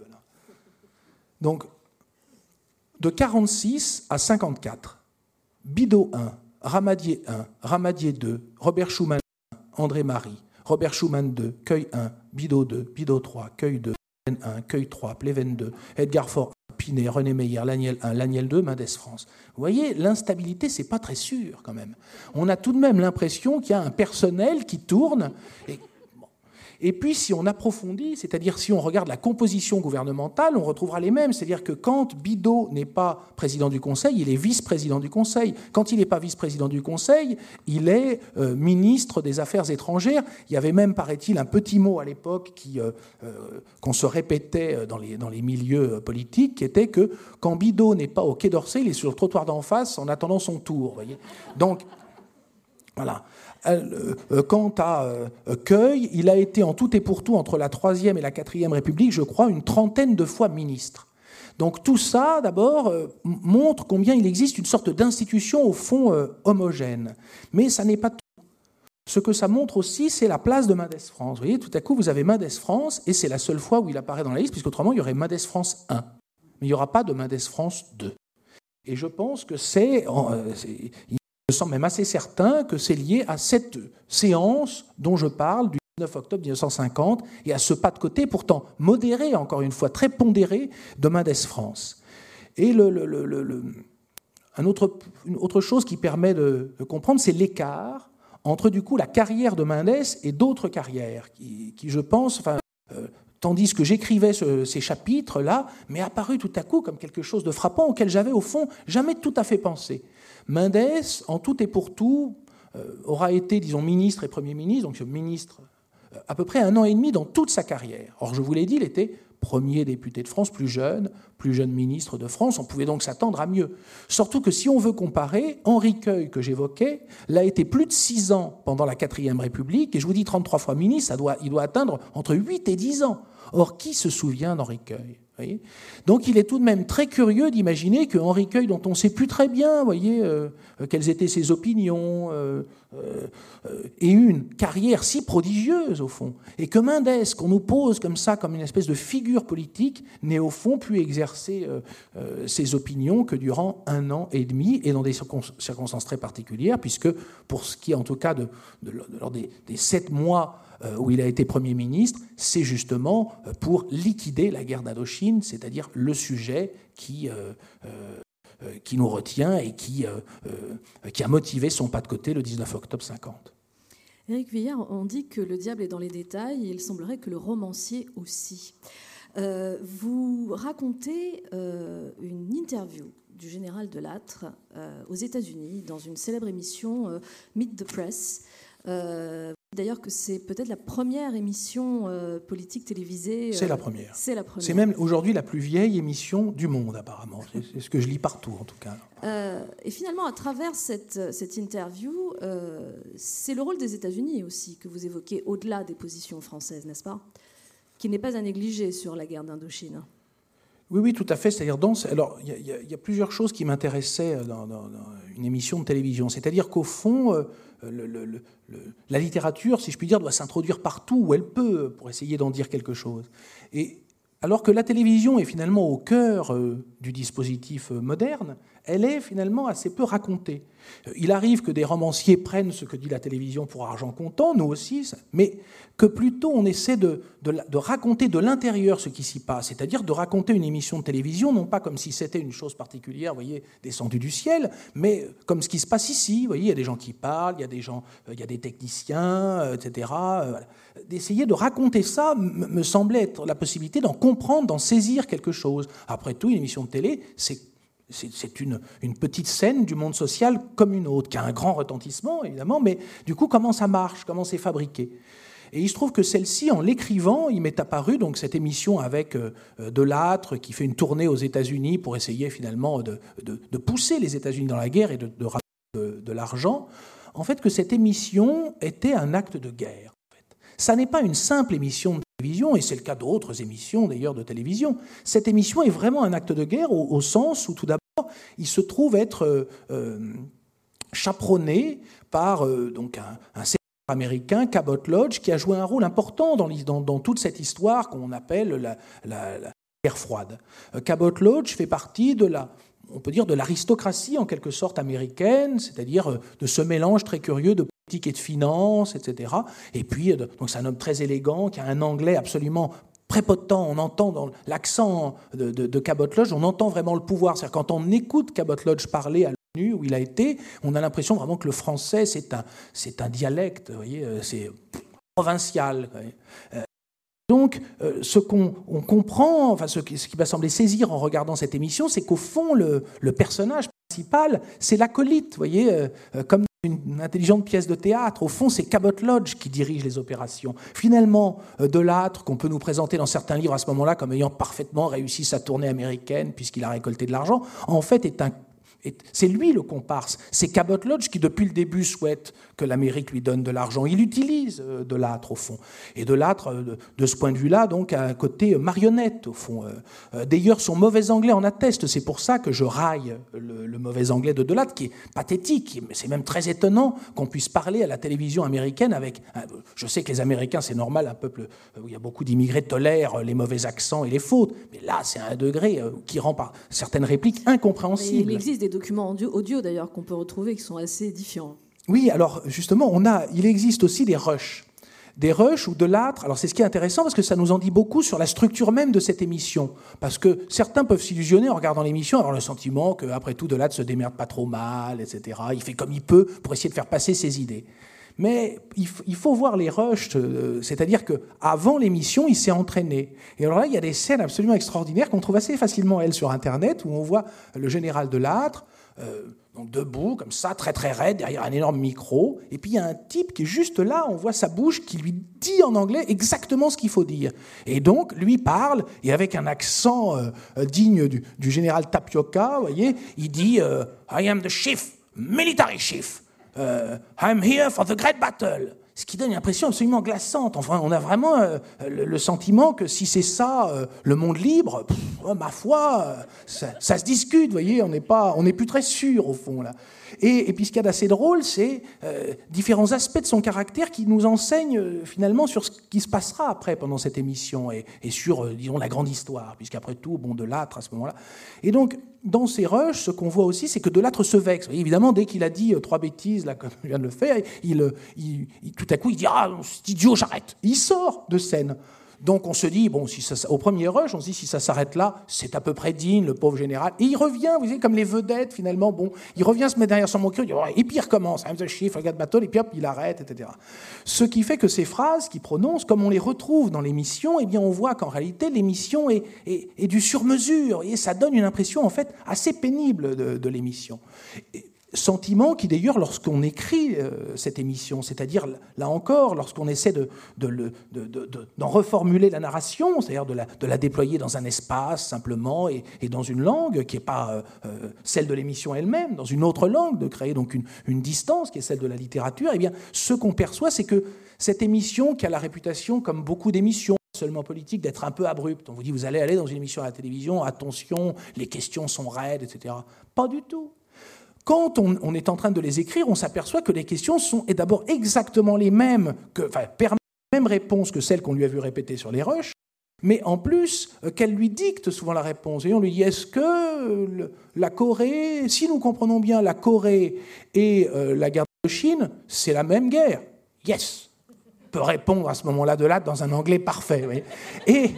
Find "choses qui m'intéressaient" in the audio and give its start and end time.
213.31-214.35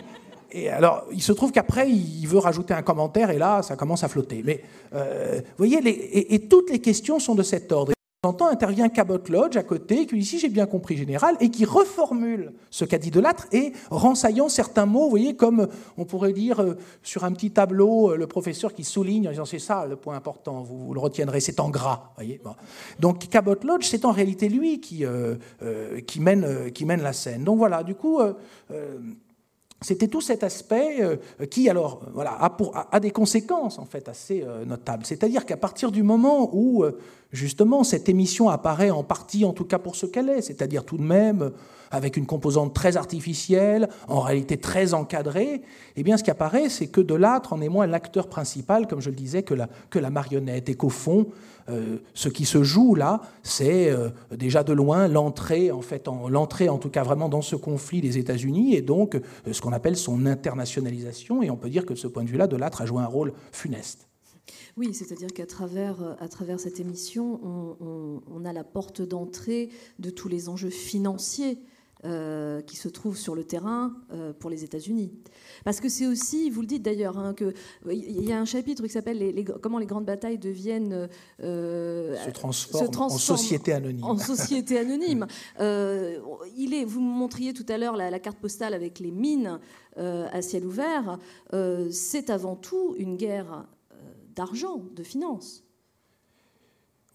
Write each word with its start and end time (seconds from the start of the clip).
et 0.54 0.70
alors, 0.70 1.06
il 1.12 1.22
se 1.22 1.32
trouve 1.32 1.52
qu'après, 1.52 1.90
il 1.90 2.28
veut 2.28 2.38
rajouter 2.38 2.76
un 2.76 2.84
commentaire, 2.84 3.32
et 3.32 3.40
là, 3.40 3.64
ça 3.64 3.76
commence 3.76 4.04
à 4.04 4.08
flotter. 4.08 4.44
Mais, 4.46 4.62
euh, 4.94 5.40
vous 5.58 5.66
voyez, 5.66 6.34
et, 6.34 6.48
toutes 6.48 6.70
les 6.70 6.80
questions 6.80 7.18
sont 7.20 7.34
de 7.34 7.42
cet 7.42 7.72
ordre. 7.72 7.92
Et 7.92 7.94
de 7.94 8.22
temps 8.22 8.30
en 8.30 8.34
temps, 8.34 8.48
intervient 8.50 8.88
Cabot 8.90 9.18
Lodge 9.30 9.58
à 9.58 9.64
côté, 9.64 10.06
qui 10.06 10.16
dit 10.16 10.24
si 10.24 10.38
j'ai 10.38 10.50
bien 10.50 10.68
compris, 10.68 10.96
général, 10.96 11.38
et 11.40 11.50
qui 11.50 11.66
reformule 11.66 12.54
ce 12.70 12.86
qu'a 12.86 13.00
dit 13.00 13.10
Delattre, 13.10 13.48
et 13.52 13.74
rensaillant 13.90 14.48
certains 14.48 14.86
mots, 14.86 15.06
vous 15.06 15.10
voyez, 15.10 15.36
comme 15.36 15.68
on 15.98 16.06
pourrait 16.06 16.34
dire 16.34 16.62
euh, 16.62 16.78
sur 17.02 17.24
un 17.24 17.32
petit 17.32 17.50
tableau, 17.50 18.12
euh, 18.12 18.16
le 18.16 18.28
professeur 18.28 18.76
qui 18.76 18.84
souligne 18.84 19.28
en 19.28 19.32
disant 19.32 19.46
c'est 19.46 19.58
ça 19.58 19.88
le 19.88 19.96
point 19.96 20.16
important, 20.16 20.62
vous, 20.62 20.94
le 20.94 21.00
retiendrez, 21.00 21.40
c'est 21.40 21.60
en 21.62 21.72
gras. 21.72 22.12
Voyez 22.16 22.40
Donc, 23.00 23.28
Cabot 23.28 23.56
Lodge, 23.64 23.86
c'est 23.86 24.06
en 24.06 24.12
réalité 24.12 24.50
lui 24.50 24.80
qui, 24.80 25.04
mène 26.20 27.02
la 27.02 27.14
scène. 27.14 27.44
Donc 27.44 27.58
voilà, 27.58 27.82
du 27.82 27.96
coup 27.96 28.20
c'était 29.84 30.08
tout 30.08 30.22
cet 30.22 30.44
aspect 30.44 31.02
euh, 31.02 31.18
qui, 31.50 31.70
alors, 31.70 32.02
a, 32.92 33.00
des 33.00 33.12
conséquences 33.12 33.80
assez 34.08 34.44
euh, 34.44 34.66
notables. 34.66 35.06
C'est-à-dire 35.06 35.46
qu'à 35.46 35.58
partir 35.58 35.92
du 35.92 36.04
moment 36.04 36.50
où, 36.54 36.84
euh, 36.84 36.98
justement, 37.32 37.84
cette 37.84 38.10
émission 38.10 38.50
apparaît 38.50 38.90
en 38.90 39.04
partie, 39.04 39.46
en 39.46 39.54
tout 39.54 39.66
cas 39.66 39.80
pour 39.80 39.96
ce 39.96 40.06
qu'elle 40.06 40.30
est, 40.30 40.42
c'est-à-dire 40.42 40.84
tout 40.86 40.98
de 40.98 41.04
même 41.04 41.52
avec 41.94 42.18
une 42.18 42.26
composante 42.26 42.74
très 42.74 42.98
artificielle, 42.98 43.88
en 44.08 44.20
réalité 44.20 44.58
très 44.58 44.94
encadrée, 44.94 45.62
eh 45.96 46.04
bien, 46.04 46.18
ce 46.18 46.24
qui 46.24 46.32
apparaît, 46.32 46.68
c'est 46.68 46.88
que 46.88 47.00
de 47.00 47.14
en 47.24 47.62
est 47.62 47.70
moins 47.70 47.88
l'acteur 47.88 48.28
principal, 48.28 48.88
comme 48.88 49.00
je 49.00 49.10
le 49.10 49.16
disais, 49.16 49.44
que 49.44 49.54
la, 49.54 50.10
marionnette, 50.10 50.68
et 50.68 50.76
qu'au 50.76 50.90
fond, 50.90 51.28
euh, 51.70 52.00
ce 52.14 52.28
qui 52.28 52.46
se 52.46 52.64
joue 52.64 52.96
là, 52.96 53.22
c'est 53.44 53.90
euh, 53.90 54.10
déjà 54.36 54.64
de 54.64 54.74
loin 54.74 55.08
l'entrée, 55.08 55.72
en 55.72 55.82
fait, 55.82 56.08
en, 56.08 56.28
l'entrée 56.28 56.68
en 56.68 56.78
tout 56.78 56.90
cas 56.90 57.04
vraiment 57.04 57.30
dans 57.30 57.42
ce 57.42 57.56
conflit 57.56 58.02
des 58.02 58.18
États-Unis 58.18 58.76
et 58.76 58.82
donc 58.82 59.16
euh, 59.16 59.54
ce 59.54 59.62
qu'on 59.62 59.72
appelle 59.72 59.96
son 59.96 60.26
internationalisation. 60.26 61.42
Et 61.42 61.50
on 61.50 61.56
peut 61.56 61.70
dire 61.70 61.86
que 61.86 61.94
de 61.94 61.98
ce 61.98 62.08
point 62.08 62.24
de 62.24 62.30
vue-là, 62.30 62.48
Delattre 62.48 62.82
a 62.82 62.86
joué 62.86 63.02
un 63.02 63.08
rôle 63.08 63.32
funeste. 63.54 64.10
Oui, 64.76 64.94
c'est-à-dire 64.94 65.32
qu'à 65.34 65.46
travers 65.46 65.96
cette 66.58 66.80
émission, 66.82 67.40
on, 67.80 68.44
a 68.44 68.52
la 68.52 68.66
porte 68.66 69.02
d'entrée 69.02 69.70
de 70.00 70.10
tous 70.10 70.28
les 70.28 70.50
enjeux 70.50 70.72
financiers 70.72 71.60
euh, 72.06 72.62
qui 72.62 72.76
se 72.76 72.90
trouve 72.90 73.18
sur 73.18 73.34
le 73.34 73.44
terrain 73.44 73.96
euh, 74.12 74.34
pour 74.34 74.50
les 74.50 74.64
États-Unis. 74.64 75.12
Parce 75.64 75.80
que 75.80 75.88
c'est 75.88 76.06
aussi, 76.06 76.50
vous 76.50 76.62
le 76.62 76.68
dites 76.68 76.84
d'ailleurs, 76.84 77.18
hein, 77.18 77.34
qu'il 77.34 77.54
y 78.26 78.32
a 78.32 78.40
un 78.40 78.46
chapitre 78.46 78.84
qui 78.84 78.90
s'appelle 78.90 79.20
les, 79.20 79.44
Comment 79.44 79.80
les 79.80 79.86
grandes 79.86 80.06
batailles 80.06 80.38
deviennent. 80.38 81.08
se, 81.40 82.32
transforment 82.32 83.14
en 83.14 83.18
société 83.18 83.74
anonyme. 83.74 84.04
En 84.04 84.18
société 84.18 84.78
anonyme. 84.78 85.28
il 85.60 86.74
est, 86.74 86.84
vous 86.84 87.02
me 87.02 87.14
montriez 87.14 87.54
tout 87.54 87.66
à 87.70 87.78
l'heure 87.78 87.96
la, 87.96 88.20
carte 88.20 88.38
postale 88.38 88.74
avec 88.74 89.00
les 89.00 89.12
mines 89.12 89.60
à 89.96 90.42
ciel 90.42 90.66
ouvert. 90.66 91.20
c'est 91.92 92.30
avant 92.30 92.56
tout 92.56 92.96
une 92.98 93.16
guerre 93.16 93.66
d'argent, 94.36 94.84
de 94.94 95.04
finances. 95.04 95.63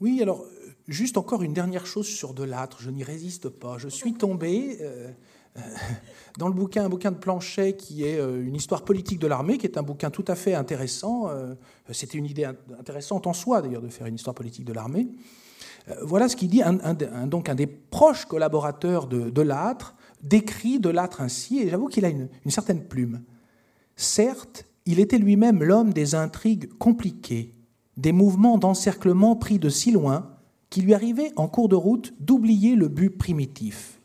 Oui, 0.00 0.20
alors 0.22 0.44
Juste 0.88 1.18
encore 1.18 1.42
une 1.42 1.52
dernière 1.52 1.84
chose 1.84 2.06
sur 2.06 2.32
de 2.32 2.42
l'âtre, 2.42 2.78
je 2.80 2.88
n'y 2.88 3.04
résiste 3.04 3.50
pas. 3.50 3.76
Je 3.76 3.88
suis 3.88 4.14
tombé 4.14 4.78
euh, 4.80 5.10
euh, 5.58 5.60
dans 6.38 6.48
le 6.48 6.54
bouquin, 6.54 6.86
un 6.86 6.88
bouquin 6.88 7.12
de 7.12 7.18
Planchet 7.18 7.76
qui 7.76 8.04
est 8.04 8.18
euh, 8.18 8.42
une 8.42 8.56
histoire 8.56 8.86
politique 8.86 9.18
de 9.18 9.26
l'armée, 9.26 9.58
qui 9.58 9.66
est 9.66 9.76
un 9.76 9.82
bouquin 9.82 10.08
tout 10.08 10.24
à 10.26 10.34
fait 10.34 10.54
intéressant. 10.54 11.28
C'était 11.92 12.16
une 12.16 12.24
idée 12.24 12.46
intéressante 12.46 13.26
en 13.26 13.34
soi 13.34 13.60
d'ailleurs 13.60 13.82
de 13.82 13.88
faire 13.88 14.06
une 14.06 14.14
histoire 14.14 14.34
politique 14.34 14.64
de 14.64 14.72
l'armée. 14.72 15.08
Voilà 16.02 16.28
ce 16.28 16.36
qu'il 16.36 16.48
dit, 16.48 16.62
un, 16.62 16.94
donc 17.26 17.50
un 17.50 17.54
des 17.54 17.66
proches 17.66 18.24
collaborateurs 18.24 19.06
de, 19.06 19.28
de 19.28 19.42
l'âtre 19.42 19.94
décrit 20.22 20.80
de 20.80 20.88
l'âtre 20.88 21.20
ainsi, 21.20 21.60
et 21.60 21.68
j'avoue 21.68 21.88
qu'il 21.88 22.04
a 22.04 22.08
une, 22.08 22.28
une 22.44 22.50
certaine 22.50 22.84
plume. 22.86 23.22
Certes, 23.96 24.64
il 24.86 25.00
était 25.00 25.18
lui-même 25.18 25.62
l'homme 25.62 25.92
des 25.92 26.14
intrigues 26.14 26.68
compliquées, 26.78 27.54
des 27.98 28.12
mouvements 28.12 28.56
d'encerclement 28.56 29.36
pris 29.36 29.58
de 29.58 29.68
si 29.68 29.90
loin 29.90 30.30
qu'il 30.70 30.84
lui 30.84 30.94
arrivait 30.94 31.32
en 31.36 31.48
cours 31.48 31.68
de 31.68 31.76
route 31.76 32.14
d'oublier 32.20 32.76
le 32.76 32.88
but 32.88 33.10
primitif. 33.10 34.00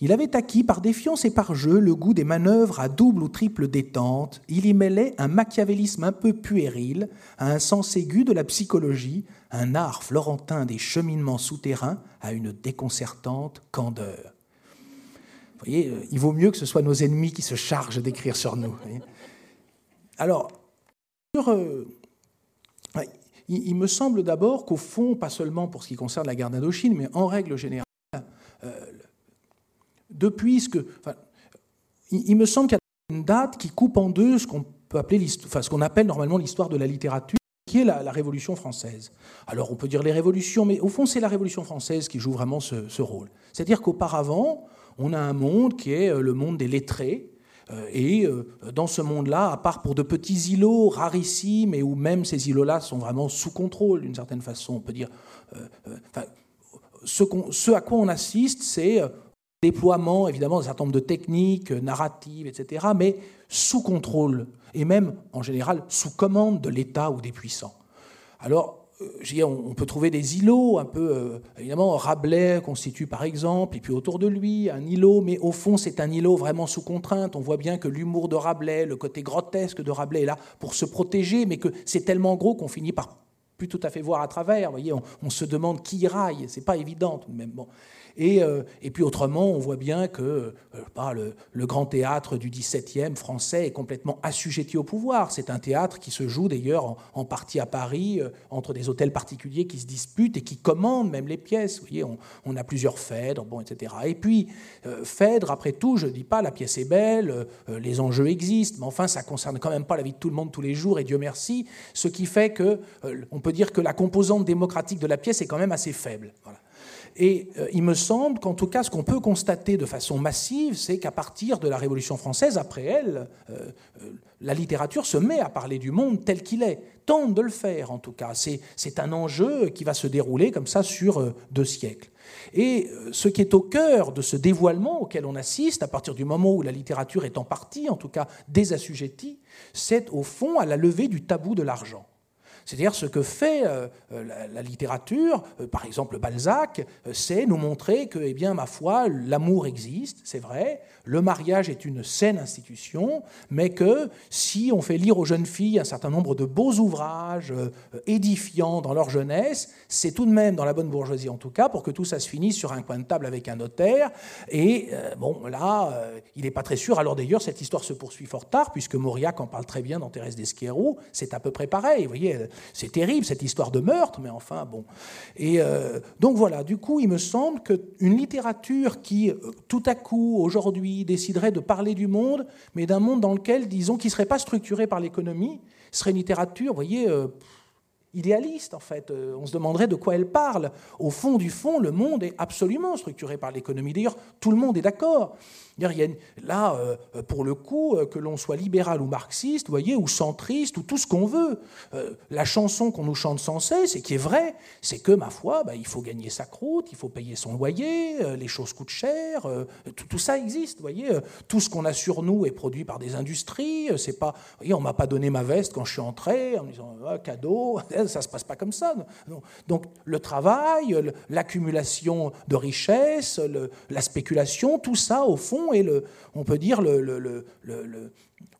Il 0.00 0.12
avait 0.12 0.36
acquis 0.36 0.62
par 0.62 0.80
défiance 0.80 1.24
et 1.24 1.32
par 1.32 1.56
jeu 1.56 1.80
le 1.80 1.94
goût 1.96 2.14
des 2.14 2.22
manœuvres 2.22 2.78
à 2.78 2.88
double 2.88 3.24
ou 3.24 3.28
triple 3.28 3.66
détente. 3.66 4.42
Il 4.48 4.64
y 4.66 4.74
mêlait 4.74 5.14
un 5.18 5.26
machiavélisme 5.26 6.04
un 6.04 6.12
peu 6.12 6.32
puéril, 6.32 7.08
à 7.36 7.50
un 7.50 7.58
sens 7.58 7.96
aigu 7.96 8.22
de 8.24 8.32
la 8.32 8.44
psychologie, 8.44 9.24
un 9.50 9.74
art 9.74 10.04
florentin 10.04 10.66
des 10.66 10.78
cheminements 10.78 11.38
souterrains 11.38 12.00
à 12.20 12.32
une 12.32 12.52
déconcertante 12.52 13.62
candeur. 13.72 14.34
Vous 15.58 15.64
voyez, 15.64 15.88
euh, 15.88 16.06
il 16.12 16.20
vaut 16.20 16.32
mieux 16.32 16.52
que 16.52 16.58
ce 16.58 16.66
soit 16.66 16.82
nos 16.82 16.94
ennemis 16.94 17.32
qui 17.32 17.42
se 17.42 17.56
chargent 17.56 18.00
d'écrire 18.00 18.36
sur 18.36 18.54
nous. 18.54 18.76
Alors, 20.18 20.52
sur, 21.34 21.48
il, 23.48 23.74
me 23.74 23.86
semble 23.86 24.22
d'abord 24.22 24.66
qu'au 24.66 24.76
fond, 24.76 25.14
pas 25.14 25.30
seulement 25.30 25.68
pour 25.68 25.82
ce 25.82 25.88
qui 25.88 25.96
concerne 25.96 26.26
la 26.26 26.34
guerre 26.34 26.50
d'Indochine, 26.50 26.94
mais 26.94 27.08
en 27.14 27.26
règle 27.26 27.56
générale, 27.56 27.84
euh, 28.64 28.70
depuis 30.10 30.60
ce 30.60 30.68
que. 30.68 30.86
il, 32.10 32.36
me 32.36 32.46
semble 32.46 32.68
qu'il 32.68 32.76
y 32.76 33.14
a 33.14 33.16
une 33.16 33.24
date 33.24 33.56
qui 33.56 33.70
coupe 33.70 33.96
en 33.96 34.10
deux 34.10 34.38
ce 34.38 34.46
qu'on 34.46 34.64
peut 34.88 35.02
enfin, 35.44 35.62
ce 35.62 35.70
qu'on 35.70 35.80
appelle 35.80 36.06
normalement 36.06 36.38
l'histoire 36.38 36.68
de 36.68 36.76
la 36.76 36.86
littérature, 36.86 37.38
qui 37.66 37.80
est 37.80 37.84
la, 37.84 38.10
Révolution 38.10 38.56
française. 38.56 39.12
Alors 39.46 39.70
on 39.70 39.76
peut 39.76 39.88
dire 39.88 40.02
les 40.02 40.12
révolutions, 40.12 40.64
mais 40.64 40.80
au 40.80 40.88
fond 40.88 41.06
c'est 41.06 41.20
la 41.20 41.28
Révolution 41.28 41.64
française 41.64 42.08
qui 42.08 42.18
joue 42.18 42.32
vraiment 42.32 42.60
ce, 42.60 43.02
rôle. 43.02 43.30
C'est-à-dire 43.52 43.80
qu'auparavant, 43.80 44.66
on 44.98 45.12
a 45.12 45.18
un 45.18 45.32
monde 45.32 45.76
qui 45.76 45.92
est 45.92 46.08
euh, 46.08 46.20
le 46.20 46.34
monde 46.34 46.56
des 46.58 46.68
lettrés, 46.68 47.30
et 47.92 48.26
euh, 48.26 48.46
dans 48.72 48.86
ce 48.86 49.02
monde-là, 49.02 49.50
à 49.52 49.56
part 49.56 49.82
pour 49.82 49.94
de 49.94 50.02
petits 50.02 50.52
îlots 50.52 50.88
rarissimes, 50.88 51.74
et 51.74 51.82
où 51.82 51.94
même 51.94 52.24
ces 52.24 52.48
îlots-là 52.48 52.80
sont 52.80 52.98
vraiment 52.98 53.28
sous 53.28 53.50
contrôle 53.50 54.02
d'une 54.02 54.14
certaine 54.14 54.40
façon, 54.40 54.74
on 54.74 54.80
peut 54.80 54.92
dire. 54.92 55.08
Euh, 55.56 55.92
ce, 57.04 57.70
à 57.72 57.80
quoi 57.80 57.98
on 57.98 58.08
assiste, 58.08 58.62
c'est 58.62 59.00
déploiement 59.62 60.28
évidemment 60.28 60.58
d'un 60.58 60.66
certain 60.66 60.84
nombre 60.84 60.94
de 60.94 61.00
techniques 61.00 61.70
narratives, 61.70 62.46
etc., 62.46 62.86
mais 62.96 63.16
sous 63.48 63.82
contrôle, 63.82 64.46
et 64.74 64.84
même 64.84 65.14
en 65.32 65.42
général 65.42 65.84
sous 65.88 66.10
commande 66.10 66.60
de 66.60 66.68
l'État 66.68 67.10
ou 67.10 67.20
des 67.20 67.32
puissants. 67.32 67.74
Alors, 68.40 68.78
euh, 68.78 68.87
on 69.44 69.74
peut 69.74 69.86
trouver 69.86 70.10
des 70.10 70.38
îlots, 70.38 70.78
un 70.78 70.84
peu, 70.84 71.10
euh, 71.14 71.38
évidemment, 71.58 71.96
Rabelais 71.96 72.60
constitue 72.64 73.06
par 73.06 73.22
exemple, 73.22 73.76
et 73.76 73.80
puis 73.80 73.92
autour 73.92 74.18
de 74.18 74.26
lui, 74.26 74.70
un 74.70 74.84
îlot, 74.84 75.20
mais 75.20 75.38
au 75.38 75.52
fond, 75.52 75.76
c'est 75.76 76.00
un 76.00 76.10
îlot 76.10 76.36
vraiment 76.36 76.66
sous 76.66 76.82
contrainte. 76.82 77.36
On 77.36 77.40
voit 77.40 77.56
bien 77.56 77.78
que 77.78 77.88
l'humour 77.88 78.28
de 78.28 78.34
Rabelais, 78.34 78.86
le 78.86 78.96
côté 78.96 79.22
grotesque 79.22 79.82
de 79.82 79.90
Rabelais 79.90 80.22
est 80.22 80.26
là 80.26 80.36
pour 80.58 80.74
se 80.74 80.84
protéger, 80.84 81.46
mais 81.46 81.58
que 81.58 81.68
c'est 81.84 82.04
tellement 82.04 82.34
gros 82.36 82.54
qu'on 82.54 82.68
finit 82.68 82.92
par 82.92 83.18
plus 83.56 83.68
tout 83.68 83.80
à 83.82 83.90
fait 83.90 84.00
voir 84.00 84.22
à 84.22 84.28
travers. 84.28 84.70
Vous 84.70 84.76
voyez, 84.76 84.92
on, 84.92 85.30
se 85.30 85.44
demande 85.44 85.82
qui 85.82 86.06
raille, 86.06 86.44
c'est 86.48 86.64
pas 86.64 86.76
évident 86.76 87.18
tout 87.18 87.30
de 87.30 87.36
même. 87.36 87.52
Euh, 88.20 88.62
et, 88.82 88.90
puis 88.90 89.02
autrement, 89.02 89.50
on 89.50 89.58
voit 89.58 89.76
bien 89.76 90.08
que 90.08 90.54
euh, 90.74 91.32
le, 91.52 91.66
grand 91.66 91.86
théâtre 91.86 92.36
du 92.36 92.50
XVIIe 92.50 93.14
français 93.14 93.66
est 93.66 93.72
complètement 93.72 94.18
assujetti 94.22 94.76
au 94.76 94.84
pouvoir. 94.84 95.30
C'est 95.30 95.50
un 95.50 95.58
théâtre 95.58 95.98
qui 95.98 96.10
se 96.10 96.26
joue 96.26 96.48
d'ailleurs 96.48 96.96
en, 97.14 97.24
partie 97.24 97.60
à 97.60 97.66
Paris, 97.66 98.20
euh, 98.20 98.30
entre 98.50 98.72
des 98.72 98.88
hôtels 98.88 99.12
particuliers 99.12 99.66
qui 99.66 99.78
se 99.78 99.86
disputent 99.86 100.36
et 100.36 100.42
qui 100.42 100.56
commandent 100.56 101.10
même 101.10 101.28
les 101.28 101.36
pièces. 101.36 101.80
Vous 101.80 101.86
voyez, 101.86 102.04
on, 102.04 102.56
a 102.56 102.64
plusieurs 102.64 102.98
Phèdres, 102.98 103.44
bon, 103.44 103.60
etc. 103.60 103.94
Et 104.06 104.14
puis, 104.14 104.48
Phèdre, 105.04 105.50
après 105.50 105.72
tout, 105.72 105.96
je 105.96 106.06
ne 106.06 106.10
dis 106.10 106.24
pas 106.24 106.42
la 106.42 106.50
pièce 106.50 106.76
est 106.78 106.84
belle, 106.84 107.46
les 107.68 108.00
enjeux 108.00 108.26
existent, 108.26 108.78
mais 108.80 108.86
enfin, 108.86 109.06
ça 109.06 109.20
ne 109.20 109.26
concerne 109.26 109.58
quand 109.60 109.70
même 109.70 109.84
pas 109.84 109.96
la 109.96 110.02
vie 110.02 110.12
de 110.12 110.18
tout 110.18 110.28
le 110.28 110.34
monde 110.34 110.50
tous 110.50 110.60
les 110.60 110.74
jours, 110.74 110.98
et 110.98 111.04
Dieu 111.04 111.18
merci, 111.18 111.66
ce 111.94 112.08
qui 112.08 112.26
fait 112.26 112.50
que 112.50 112.80
on 113.30 113.40
peut 113.40 113.52
dire 113.52 113.72
que 113.72 113.80
la 113.80 113.92
composante 113.92 114.44
démocratique 114.44 114.98
de 114.98 115.06
la 115.06 115.18
pièce 115.18 115.40
est 115.40 115.46
quand 115.46 115.58
même 115.58 115.72
assez 115.72 115.92
faible. 115.92 116.32
Voilà. 116.42 116.58
Et 117.16 117.48
euh, 117.58 117.68
il 117.72 117.82
me 117.82 117.94
semble 117.94 118.38
qu'en 118.38 118.54
tout 118.54 118.66
cas, 118.66 118.82
ce 118.82 118.90
qu'on 118.90 119.02
peut 119.02 119.20
constater 119.20 119.76
de 119.76 119.86
façon 119.86 120.18
massive, 120.18 120.76
c'est 120.76 120.98
qu'à 120.98 121.10
partir 121.10 121.58
de 121.58 121.68
la 121.68 121.76
Révolution 121.76 122.16
française, 122.16 122.58
après 122.58 122.84
elle, 122.84 123.28
euh, 123.50 123.70
euh, 124.02 124.10
la 124.40 124.54
littérature 124.54 125.06
se 125.06 125.18
met 125.18 125.40
à 125.40 125.48
parler 125.48 125.78
du 125.78 125.90
monde 125.90 126.24
tel 126.24 126.42
qu'il 126.42 126.62
est, 126.62 126.80
tente 127.06 127.34
de 127.34 127.42
le 127.42 127.50
faire 127.50 127.90
en 127.90 127.98
tout 127.98 128.12
cas. 128.12 128.32
C'est 128.34 128.98
un 128.98 129.12
enjeu 129.12 129.70
qui 129.70 129.84
va 129.84 129.94
se 129.94 130.06
dérouler 130.06 130.50
comme 130.50 130.66
ça 130.66 130.82
sur 130.82 131.34
deux 131.50 131.64
siècles. 131.64 132.10
Et 132.52 132.88
ce 133.10 133.28
qui 133.28 133.40
est 133.40 133.54
au 133.54 133.60
cœur 133.60 134.12
de 134.12 134.20
ce 134.20 134.36
dévoilement 134.36 135.00
auquel 135.00 135.24
on 135.24 135.34
assiste, 135.34 135.82
à 135.82 135.88
partir 135.88 136.14
du 136.14 136.26
moment 136.26 136.54
où 136.54 136.60
la 136.60 136.70
littérature 136.70 137.24
est 137.24 137.38
en 137.38 137.44
partie, 137.44 137.88
en 137.88 137.96
tout 137.96 138.10
cas 138.10 138.28
désassujettie, 138.48 139.40
c'est 139.72 140.10
au 140.10 140.22
fond 140.22 140.58
à 140.58 140.66
la 140.66 140.76
levée 140.76 141.08
du 141.08 141.22
tabou 141.22 141.54
de 141.54 141.62
l'argent. 141.62 142.06
C'est-à-dire 142.68 142.94
ce 142.94 143.06
que 143.06 143.22
fait 143.22 143.66
euh, 143.66 143.88
euh, 144.12 144.24
la, 144.52 144.60
littérature, 144.60 145.42
euh, 145.58 145.66
par 145.66 145.86
exemple 145.86 146.18
Balzac, 146.18 146.86
c'est 147.14 147.46
nous 147.46 147.56
montrer 147.56 148.08
que, 148.08 148.18
eh 148.18 148.34
bien, 148.34 148.52
ma 148.52 148.66
foi, 148.66 149.08
l'amour 149.08 149.66
existe, 149.66 150.18
c'est 150.24 150.38
vrai, 150.38 150.82
le 151.04 151.22
mariage 151.22 151.70
est 151.70 151.86
une 151.86 152.04
saine 152.04 152.38
institution, 152.38 153.22
mais 153.48 153.70
que 153.70 154.10
si 154.28 154.70
on 154.70 154.82
fait 154.82 154.98
lire 154.98 155.16
aux 155.16 155.24
jeunes 155.24 155.46
filles 155.46 155.78
un 155.78 155.84
certain 155.84 156.10
nombre 156.10 156.34
de 156.34 156.44
beaux 156.44 156.74
ouvrages 156.74 157.54
édifiants 158.06 158.82
dans 158.82 158.92
leur 158.92 159.08
jeunesse, 159.08 159.72
c'est 159.88 160.12
tout 160.12 160.26
de 160.26 160.30
même 160.30 160.54
dans 160.54 160.66
la 160.66 160.74
bonne 160.74 160.90
bourgeoisie 160.90 161.30
en 161.30 161.38
tout 161.38 161.48
cas, 161.48 161.70
pour 161.70 161.82
que 161.82 161.90
tout 161.90 162.04
ça 162.04 162.20
se 162.20 162.28
finisse 162.28 162.56
sur 162.56 162.74
un 162.74 162.82
coin 162.82 162.98
de 162.98 163.04
table 163.04 163.24
avec 163.24 163.48
un 163.48 163.56
notaire. 163.56 164.10
Et 164.50 164.90
bon, 165.16 165.46
là, 165.46 166.02
il 166.36 166.42
n'est 166.42 166.50
pas 166.50 166.62
très 166.62 166.76
sûr. 166.76 166.98
Alors 166.98 167.16
d'ailleurs, 167.16 167.40
cette 167.40 167.62
histoire 167.62 167.82
se 167.82 167.94
poursuit 167.94 168.26
fort 168.26 168.50
tard, 168.50 168.72
puisque 168.72 168.94
Mauriac 168.94 169.40
en 169.40 169.46
parle 169.46 169.64
très 169.64 169.80
bien 169.80 169.98
dans 169.98 170.10
Thérèse 170.10 170.36
d'Esquerou. 170.36 170.98
C'est 171.12 171.32
à 171.32 171.40
peu 171.40 171.50
près 171.50 171.66
pareil. 171.66 172.02
Vous 172.02 172.10
voyez, 172.10 172.48
c'est 172.72 172.92
terrible 172.92 173.24
cette 173.24 173.42
histoire 173.42 173.70
de 173.70 173.80
meurtre, 173.80 174.20
mais 174.20 174.30
enfin 174.30 174.64
bon. 174.64 174.84
Et 175.36 175.60
euh, 175.60 176.00
donc 176.20 176.36
voilà, 176.36 176.64
du 176.64 176.76
coup, 176.76 177.00
il 177.00 177.08
me 177.08 177.18
semble 177.18 177.60
qu'une 177.60 178.16
littérature 178.16 179.02
qui, 179.02 179.30
euh, 179.30 179.36
tout 179.68 179.82
à 179.86 179.94
coup, 179.94 180.38
aujourd'hui, 180.40 181.04
déciderait 181.04 181.52
de 181.52 181.60
parler 181.60 181.94
du 181.94 182.06
monde, 182.06 182.46
mais 182.74 182.86
d'un 182.86 183.00
monde 183.00 183.20
dans 183.20 183.34
lequel, 183.34 183.68
disons, 183.68 183.96
qui 183.96 184.08
ne 184.08 184.12
serait 184.12 184.26
pas 184.26 184.38
structuré 184.38 184.86
par 184.86 185.00
l'économie, 185.00 185.60
serait 185.90 186.10
une 186.10 186.16
littérature, 186.16 186.68
vous 186.68 186.74
voyez, 186.74 187.08
euh, 187.08 187.28
idéaliste 188.18 188.74
en 188.74 188.80
fait. 188.80 189.10
On 189.10 189.46
se 189.46 189.52
demanderait 189.52 189.86
de 189.86 189.94
quoi 189.94 190.14
elle 190.14 190.28
parle. 190.30 190.70
Au 190.98 191.10
fond 191.10 191.38
du 191.38 191.50
fond, 191.50 191.78
le 191.78 191.90
monde 191.90 192.22
est 192.22 192.34
absolument 192.38 192.96
structuré 192.96 193.36
par 193.36 193.52
l'économie. 193.52 193.92
D'ailleurs, 193.92 194.16
tout 194.40 194.50
le 194.50 194.56
monde 194.56 194.76
est 194.76 194.82
d'accord. 194.82 195.36
Là, 196.42 196.74
euh, 196.74 197.22
pour 197.22 197.44
le 197.44 197.54
coup, 197.54 197.96
euh, 197.96 198.06
que 198.06 198.18
l'on 198.18 198.36
soit 198.36 198.56
libéral 198.56 199.00
ou 199.00 199.06
marxiste, 199.06 199.68
voyez, 199.68 199.94
ou 199.94 200.08
centriste, 200.08 200.76
ou 200.76 200.82
tout 200.82 200.98
ce 200.98 201.06
qu'on 201.06 201.26
veut, 201.26 201.60
euh, 201.94 202.14
la 202.30 202.44
chanson 202.44 202.90
qu'on 202.90 203.04
nous 203.04 203.14
chante 203.14 203.38
sans 203.38 203.60
cesse, 203.60 203.94
et 203.94 204.02
qui 204.02 204.14
est 204.14 204.18
vraie, 204.18 204.56
c'est 204.82 204.98
que, 204.98 205.12
ma 205.12 205.30
foi, 205.30 205.62
bah, 205.62 205.76
il 205.76 205.86
faut 205.86 206.02
gagner 206.02 206.30
sa 206.30 206.44
croûte, 206.44 206.88
il 206.90 206.96
faut 206.96 207.08
payer 207.08 207.36
son 207.36 207.56
loyer, 207.56 208.36
les 208.36 208.48
choses 208.48 208.72
coûtent 208.72 208.88
cher, 208.88 209.46
tout, 210.08 210.18
ça 210.18 210.38
existe, 210.38 210.80
voyez. 210.80 211.08
Tout 211.46 211.60
ce 211.60 211.70
qu'on 211.70 211.84
a 211.84 211.92
sur 211.92 212.22
nous 212.22 212.46
est 212.46 212.50
produit 212.50 212.84
par 212.84 212.98
des 212.98 213.14
industries, 213.14 213.88
c'est 213.96 214.18
pas, 214.18 214.34
voyez, 214.58 214.74
on 214.74 214.80
m'a 214.80 214.94
pas 214.94 215.06
donné 215.06 215.30
ma 215.30 215.42
veste 215.42 215.72
quand 215.72 215.84
je 215.84 215.92
suis 215.92 216.00
entré, 216.00 216.58
en 216.58 216.64
me 216.64 216.70
disant, 216.70 216.96
ah, 217.06 217.18
cadeau, 217.18 217.80
ça 218.08 218.18
ne 218.18 218.24
se 218.24 218.28
passe 218.28 218.44
pas 218.44 218.56
comme 218.56 218.72
ça. 218.72 218.94
Donc 219.66 219.84
le 220.04 220.20
travail, 220.20 221.12
l'accumulation 221.28 222.32
de 222.48 222.56
richesses, 222.56 223.40
la 223.90 224.00
spéculation, 224.00 224.78
tout 224.78 224.96
ça, 224.96 225.24
au 225.24 225.36
fond, 225.36 225.72
est, 225.72 225.82
le, 225.82 226.04
on 226.34 226.44
peut 226.44 226.58
dire, 226.58 226.80
le, 226.80 227.00
le 227.00 228.12